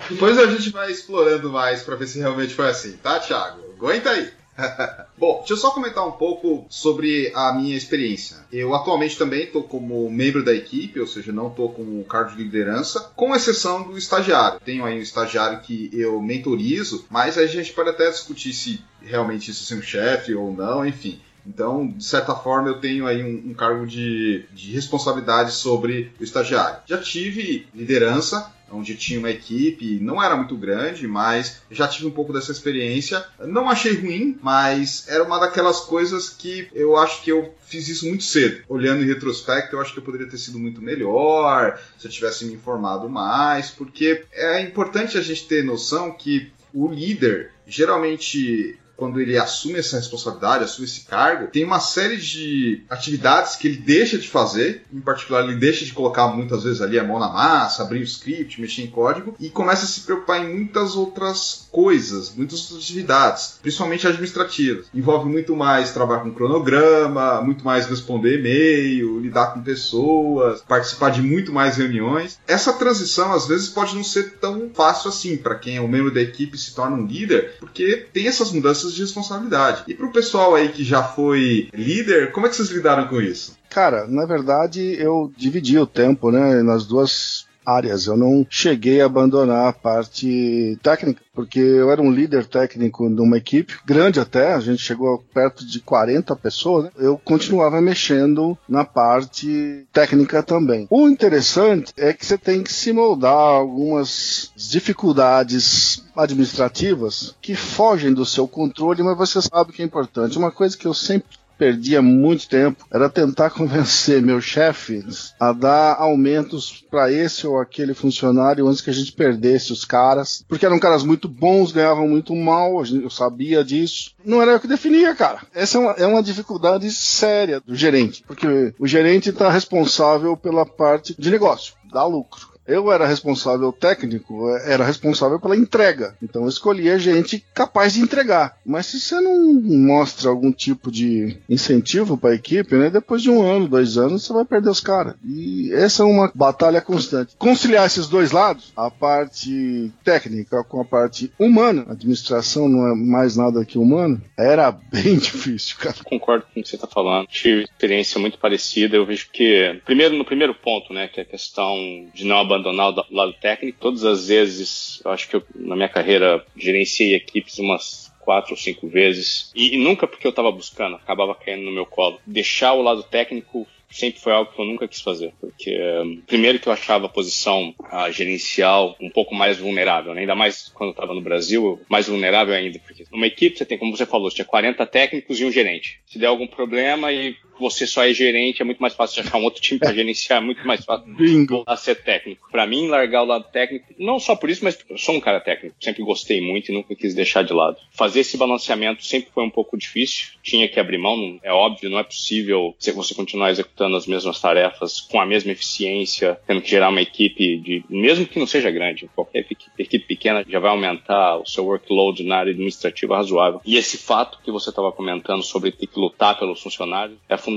Depois 0.10 0.38
a 0.38 0.46
gente 0.46 0.70
vai 0.72 0.92
explorando 0.92 1.50
mais 1.50 1.84
pra 1.84 1.96
ver 1.96 2.06
se 2.06 2.20
realmente 2.20 2.54
foi 2.54 2.70
assim, 2.70 2.92
tá, 3.02 3.18
Thiago? 3.18 3.62
Aguenta 3.78 4.10
aí. 4.10 4.30
Bom, 5.18 5.40
deixa 5.40 5.54
eu 5.54 5.58
só 5.58 5.72
comentar 5.72 6.08
um 6.08 6.12
pouco 6.12 6.66
sobre 6.70 7.32
a 7.36 7.54
minha 7.54 7.76
experiência. 7.76 8.38
Eu 8.52 8.74
atualmente 8.74 9.18
também 9.18 9.44
estou 9.44 9.64
como 9.64 10.10
membro 10.10 10.44
da 10.44 10.54
equipe, 10.54 11.00
ou 11.00 11.08
seja, 11.08 11.32
não 11.32 11.48
estou 11.48 11.72
com 11.72 12.04
cargo 12.04 12.32
de 12.36 12.44
liderança, 12.44 13.12
com 13.16 13.36
exceção 13.36 13.84
do 13.84 13.98
estagiário. 13.98 14.60
Tenho 14.64 14.86
aí 14.86 14.98
um 14.98 15.02
estagiário 15.02 15.62
que 15.62 15.90
eu 15.94 16.22
mentorizo, 16.22 17.06
mas 17.10 17.38
a 17.38 17.46
gente 17.46 17.74
pode 17.74 17.90
até 17.90 18.10
discutir 18.10 18.54
se 18.54 18.84
realmente 19.02 19.52
isso 19.52 19.74
é 19.74 19.78
um 19.78 19.82
chefe 19.82 20.34
ou 20.34 20.54
não, 20.54 20.86
enfim. 20.86 21.20
Então, 21.46 21.88
de 21.88 22.04
certa 22.04 22.36
forma, 22.36 22.70
eu 22.70 22.80
tenho 22.80 23.08
aí 23.08 23.24
um, 23.24 23.52
um 23.52 23.54
cargo 23.54 23.86
de, 23.88 24.46
de 24.52 24.72
responsabilidade 24.72 25.52
sobre 25.52 26.12
o 26.20 26.24
estagiário. 26.24 26.82
Já 26.86 27.00
tive 27.00 27.68
liderança, 27.74 28.52
onde 28.72 28.96
tinha 28.96 29.20
uma 29.20 29.30
equipe, 29.30 30.00
não 30.00 30.22
era 30.22 30.36
muito 30.36 30.56
grande, 30.56 31.08
mas 31.08 31.62
já 31.70 31.88
tive 31.88 32.08
um 32.08 32.12
pouco 32.12 32.34
dessa 32.34 32.52
experiência. 32.52 33.26
Não 33.40 33.70
achei 33.70 33.94
ruim, 33.94 34.38
mas 34.42 35.08
era 35.08 35.24
uma 35.24 35.40
daquelas 35.40 35.82
coisas 35.82 36.30
que 36.30 36.68
eu 36.74 36.98
acho 36.98 37.22
que 37.24 37.32
eu 37.32 37.54
fiz 37.66 37.88
isso 37.88 38.08
muito 38.08 38.24
cedo. 38.24 38.64
Olhando 38.68 39.04
em 39.04 39.08
retrospecto, 39.08 39.76
eu 39.76 39.82
acho 39.82 39.94
que 39.94 40.00
eu 40.00 40.04
poderia 40.04 40.28
ter 40.28 40.38
sido 40.38 40.60
muito 40.60 40.82
melhor, 40.82 41.80
se 41.98 42.08
eu 42.08 42.12
tivesse 42.12 42.46
me 42.46 42.54
informado 42.54 43.10
mais, 43.10 43.70
porque 43.70 44.26
é 44.32 44.62
importante 44.62 45.18
a 45.18 45.22
gente 45.22 45.48
ter 45.48 45.64
noção 45.64 46.12
que 46.12 46.52
o 46.74 46.88
líder 46.88 47.52
geralmente 47.68 48.78
quando 49.02 49.20
ele 49.20 49.36
assume 49.36 49.80
essa 49.80 49.98
responsabilidade, 49.98 50.64
assume 50.64 50.86
esse 50.86 51.02
cargo, 51.06 51.48
tem 51.48 51.64
uma 51.64 51.80
série 51.80 52.18
de 52.18 52.84
atividades 52.88 53.56
que 53.56 53.68
ele 53.68 53.78
deixa 53.78 54.16
de 54.16 54.28
fazer, 54.28 54.84
em 54.94 55.02
particular 55.02 55.44
ele 55.44 55.56
deixa 55.56 55.84
de 55.84 55.92
colocar 55.92 56.28
muitas 56.28 56.64
vezes 56.64 56.82
ali 56.82 57.00
a 57.00 57.04
mão 57.04 57.18
na 57.18 57.28
massa, 57.28 57.82
abrir 57.82 57.98
o 57.98 58.04
script, 58.04 58.62
mexer 58.62 58.84
em 58.84 58.92
código 58.92 59.36
e 59.40 59.50
começa 59.50 59.86
a 59.86 59.88
se 59.88 60.02
preocupar 60.02 60.46
em 60.46 60.54
muitas 60.54 60.96
outras 60.96 61.68
coisas, 61.72 62.32
muitas 62.36 62.62
outras 62.62 62.84
atividades, 62.84 63.58
principalmente 63.60 64.06
administrativas. 64.06 64.86
Envolve 64.94 65.28
muito 65.28 65.56
mais 65.56 65.92
trabalho 65.92 66.22
com 66.22 66.36
cronograma, 66.36 67.42
muito 67.42 67.66
mais 67.66 67.88
responder 67.88 68.38
e-mail, 68.38 69.20
lidar 69.20 69.56
com 69.56 69.64
pessoas, 69.64 70.62
participar 70.62 71.10
de 71.10 71.24
muito 71.24 71.52
mais 71.52 71.78
reuniões. 71.78 72.38
Essa 72.48 72.72
transição 72.74 73.34
às 73.34 73.48
vezes 73.48 73.68
pode 73.68 73.96
não 73.96 74.04
ser 74.04 74.34
tão 74.34 74.70
fácil 74.72 75.10
assim 75.10 75.38
para 75.38 75.56
quem 75.56 75.78
é 75.78 75.82
um 75.82 75.88
membro 75.88 76.14
da 76.14 76.22
equipe 76.22 76.56
e 76.56 76.60
se 76.60 76.76
torna 76.76 76.96
um 76.96 77.08
líder, 77.08 77.56
porque 77.60 78.06
tem 78.14 78.28
essas 78.28 78.52
mudanças 78.52 78.91
de 78.96 79.02
responsabilidade. 79.02 79.84
E 79.88 79.94
pro 79.94 80.12
pessoal 80.12 80.56
aí 80.56 80.70
que 80.70 80.84
já 80.84 81.04
foi 81.04 81.70
líder, 81.74 82.32
como 82.32 82.46
é 82.46 82.50
que 82.50 82.56
vocês 82.56 82.70
lidaram 82.70 83.08
com 83.08 83.22
isso? 83.22 83.58
Cara, 83.70 84.06
na 84.08 84.26
verdade 84.26 84.96
eu 85.00 85.32
dividi 85.38 85.78
o 85.78 85.88
tempo, 85.88 86.32
né, 86.32 86.62
nas 86.62 86.86
duas 86.86 87.46
áreas. 87.76 88.08
Eu 88.08 88.18
não 88.18 88.46
cheguei 88.50 89.02
a 89.02 89.06
abandonar 89.06 89.70
a 89.70 89.74
parte 89.74 90.78
técnica, 90.82 91.22
porque 91.34 91.60
eu 91.60 91.92
era 91.92 92.02
um 92.02 92.12
líder 92.12 92.46
técnico 92.46 93.10
de 93.10 93.22
uma 93.22 93.38
equipe 93.38 93.76
grande 93.86 94.20
até, 94.20 94.54
a 94.54 94.60
gente 94.60 94.82
chegou 94.82 95.24
perto 95.34 95.66
de 95.66 95.80
40 95.80 96.36
pessoas. 96.36 96.86
Né? 96.86 96.92
Eu 96.98 97.18
continuava 97.18 97.82
mexendo 97.82 98.58
na 98.68 98.84
parte 98.84 99.86
técnica 99.92 100.44
também. 100.44 100.88
O 100.90 101.08
interessante 101.08 101.94
é 101.98 102.14
que 102.14 102.26
você 102.26 102.38
tem 102.38 102.64
que 102.64 102.72
se 102.72 102.92
moldar 102.92 103.32
algumas 103.32 104.52
dificuldades 104.56 106.04
administrativas 106.16 107.36
que 107.42 107.56
fogem 107.56 108.14
do 108.14 108.26
seu 108.26 108.48
controle, 108.48 109.04
mas 109.04 109.18
você 109.18 109.42
sabe 109.42 109.72
que 109.72 109.82
é 109.82 109.86
importante. 109.86 110.38
Uma 110.38 110.52
coisa 110.52 110.78
que 110.78 110.86
eu 110.86 110.94
sempre 110.94 111.41
perdia 111.62 112.02
muito 112.02 112.50
tempo 112.50 112.88
era 112.90 113.08
tentar 113.08 113.52
convencer 113.54 114.20
meus 114.20 114.44
chefes 114.44 115.36
a 115.40 115.54
dar 115.54 115.94
aumentos 116.00 116.84
para 116.90 117.12
esse 117.12 117.46
ou 117.46 117.60
aquele 117.60 117.94
funcionário 117.94 118.68
antes 118.68 118.82
que 118.82 118.90
a 118.90 118.94
gente 118.94 119.12
perdesse 119.12 119.72
os 119.72 119.86
caras, 119.86 120.44
porque 120.48 120.66
eram 120.66 120.80
caras 120.80 121.04
muito 121.04 121.30
bons, 121.30 121.72
ganhavam 121.72 122.08
muito 122.08 122.36
mal, 122.36 122.84
eu 122.84 123.12
sabia 123.12 123.64
disso. 123.64 124.16
Não 124.26 124.42
era 124.42 124.54
eu 124.54 124.60
que 124.60 124.68
definia, 124.68 125.14
cara. 125.14 125.42
Essa 125.54 125.78
é 125.78 125.82
uma, 125.82 125.92
é 125.92 126.06
uma 126.08 126.24
dificuldade 126.24 126.90
séria 126.90 127.60
do 127.60 127.76
gerente, 127.76 128.24
porque 128.26 128.74
o 128.80 128.88
gerente 128.88 129.30
está 129.30 129.48
responsável 129.52 130.36
pela 130.36 130.66
parte 130.66 131.16
de 131.16 131.30
negócio, 131.30 131.76
dá 131.94 132.04
lucro. 132.06 132.51
Eu 132.68 132.92
era 132.92 133.08
responsável 133.08 133.72
técnico, 133.72 134.50
era 134.66 134.86
responsável 134.86 135.40
pela 135.40 135.56
entrega. 135.56 136.16
Então 136.22 136.44
eu 136.44 136.50
escolhia 136.50 137.00
gente 137.00 137.44
capaz 137.54 137.94
de 137.94 138.02
entregar. 138.02 138.58
Mas 138.66 138.88
se 138.88 139.00
você 139.00 139.20
não 139.20 139.54
mostra 139.54 140.30
algum 140.30 140.52
tipo 140.52 140.92
de 140.92 141.38
incentivo 141.50 142.18
para 142.18 142.32
a 142.32 142.36
equipe, 142.36 142.76
né, 142.76 142.90
depois 142.90 143.22
de 143.22 143.30
um 143.30 143.42
ano, 143.42 143.68
dois 143.68 143.98
anos, 143.98 144.24
você 144.24 144.34
vai 144.34 144.46
perder 144.46 144.70
os 144.70 144.80
caras. 144.80 145.16
E 145.26 145.72
essa 145.74 146.04
é 146.04 146.06
uma 146.06 146.32
batalha 146.34 146.82
constante. 146.82 147.36
Conciliar 147.38 147.86
esses 147.86 148.08
dois 148.08 148.32
lados, 148.32 148.72
a 148.76 148.90
parte 148.90 149.92
técnica 150.04 150.64
com 150.64 150.82
a 150.82 150.86
parte 150.86 151.32
humana, 151.40 151.86
a 151.88 151.94
administração 151.94 152.70
não 152.70 152.88
é 152.88 152.96
mais 152.96 153.36
nada 153.36 153.66
que 153.66 153.78
humano, 153.78 154.22
era 154.38 154.72
bem 154.92 155.18
difícil, 155.18 155.78
cara. 155.78 155.96
Concordo 156.04 156.46
com 156.46 156.60
o 156.60 156.64
que 156.64 156.70
você 156.70 156.76
está 156.76 156.88
falando. 156.88 157.28
Tive 157.28 157.64
experiência 157.64 158.20
muito 158.20 158.38
parecida. 158.38 158.96
Eu 158.96 159.06
vejo 159.06 159.30
que, 159.32 159.82
primeiro, 159.86 160.16
no 160.16 160.26
primeiro 160.26 160.54
ponto, 160.54 160.94
né, 160.94 161.08
que 161.08 161.20
é 161.20 161.24
a 161.24 161.26
questão 161.26 161.76
de 162.14 162.26
não 162.26 162.38
abandonar 162.54 162.92
o 162.92 163.16
lado 163.16 163.34
técnico. 163.34 163.80
Todas 163.80 164.04
as 164.04 164.28
vezes, 164.28 165.02
eu 165.04 165.12
acho 165.12 165.28
que 165.28 165.36
eu, 165.36 165.44
na 165.56 165.76
minha 165.76 165.90
carreira, 165.90 166.44
gerenciei 166.56 167.16
equipes 167.16 167.58
umas 167.60 168.12
quatro 168.20 168.52
ou 168.52 168.58
cinco 168.58 168.88
vezes. 168.88 169.52
E, 169.56 169.76
e 169.76 169.78
nunca 169.78 170.08
porque 170.08 170.26
eu 170.26 170.32
estava 170.32 170.52
buscando, 170.52 170.96
acabava 170.96 171.36
caindo 171.36 171.64
no 171.64 171.72
meu 171.72 171.86
colo. 171.86 172.20
Deixar 172.26 172.74
o 172.74 172.82
lado 172.82 173.04
técnico 173.04 173.68
sempre 173.92 174.22
foi 174.22 174.32
algo 174.32 174.52
que 174.52 174.60
eu 174.60 174.66
nunca 174.66 174.88
quis 174.88 175.02
fazer, 175.02 175.34
porque 175.40 175.78
um, 176.04 176.22
primeiro 176.26 176.60
que 176.60 176.68
eu 176.68 176.74
achava 176.74 177.06
a 177.08 177.10
posição 177.10 177.76
a 177.84 178.10
gerencial 178.10 178.96
um 179.02 179.10
pouco 179.10 179.36
mais 179.36 179.58
vulnerável, 179.58 180.14
né? 180.14 180.22
ainda 180.22 180.34
mais 180.34 180.72
quando 180.74 180.90
eu 180.90 180.94
estava 180.94 181.14
no 181.14 181.22
Brasil, 181.22 181.80
mais 181.90 182.08
vulnerável 182.08 182.56
ainda, 182.56 182.80
porque 182.80 183.04
numa 183.12 183.28
equipe 183.28 183.58
você 183.58 183.66
tem, 183.66 183.78
como 183.78 183.96
você 183.96 184.06
falou, 184.06 184.30
você 184.30 184.38
tinha 184.38 184.46
40 184.46 184.86
técnicos 184.88 185.40
e 185.40 185.46
um 185.46 185.52
gerente. 185.52 186.00
Se 186.06 186.18
der 186.18 186.28
algum 186.28 186.48
problema 186.48 187.12
e 187.12 187.36
você 187.62 187.88
só 187.88 188.04
é 188.04 188.14
gerente, 188.14 188.62
é 188.62 188.66
muito 188.66 188.82
mais 188.82 188.94
fácil 188.94 189.22
achar 189.22 189.38
um 189.38 189.44
outro 189.44 189.62
time 189.62 189.80
para 189.80 189.94
gerenciar, 189.94 190.42
é 190.42 190.46
muito 190.46 190.66
mais 190.66 190.84
fácil 190.84 191.14
Bingo. 191.14 191.64
a 191.66 191.78
ser 191.78 191.96
técnico. 191.96 192.50
Para 192.52 192.68
mim, 192.68 192.88
largar 192.88 193.24
o 193.24 193.28
lado 193.28 193.46
técnico, 193.52 193.86
não 193.98 194.20
só 194.20 194.36
por 194.36 194.50
isso, 194.50 194.64
mas 194.64 194.78
eu 194.90 194.98
sou 194.98 195.16
um 195.16 195.20
cara 195.20 195.40
técnico, 195.40 195.76
sempre 195.80 196.04
gostei 196.04 196.42
muito 196.42 196.72
e 196.72 196.74
nunca 196.74 196.96
quis 196.96 197.14
deixar 197.14 197.44
de 197.44 197.54
lado. 197.54 197.78
Fazer 197.92 198.22
esse 198.22 198.38
balanceamento 198.38 199.06
sempre 199.06 199.32
foi 199.32 199.44
um 199.44 199.50
pouco 199.50 199.78
difícil, 199.78 200.28
tinha 200.44 200.68
que 200.68 200.80
abrir 200.80 200.98
mão, 200.98 201.40
é 201.44 201.52
óbvio, 201.52 201.90
não 201.90 202.00
é 202.00 202.04
possível 202.04 202.76
você 202.80 203.14
continuar 203.14 203.52
executando 203.52 203.96
as 203.96 204.08
mesmas 204.08 204.40
tarefas 204.40 205.00
com 205.00 205.22
a 205.22 205.26
mesma 205.26 205.52
eficiência, 205.52 206.40
tendo 206.48 206.62
que 206.62 206.70
gerar 206.70 206.90
uma 206.90 207.02
equipe 207.02 207.58
de, 207.58 207.84
mesmo 207.90 208.26
que 208.26 208.40
não 208.40 208.48
seja 208.48 208.72
grande, 208.72 209.10
qualquer 209.16 209.40
equipe, 209.40 209.64
equipe 209.78 210.06
pequena 210.06 210.44
já 210.48 210.60
vai 210.60 210.72
aumentar 210.72 211.38
o 211.38 211.46
seu 211.46 211.66
workload 211.66 212.24
na 212.24 212.38
área 212.38 212.52
administrativa 212.52 213.16
razoável. 213.16 213.62
E 213.66 213.78
esse 213.78 213.98
fato 213.98 214.40
que 214.44 214.52
você 214.52 214.70
estava 214.70 214.92
comentando 214.92 215.44
sobre 215.44 215.72
ter 215.72 215.88
que 215.88 216.00
lutar 216.00 216.38
pelos 216.38 216.62
funcionários 216.62 217.18
é 217.30 217.38
fundamental. 217.38 217.51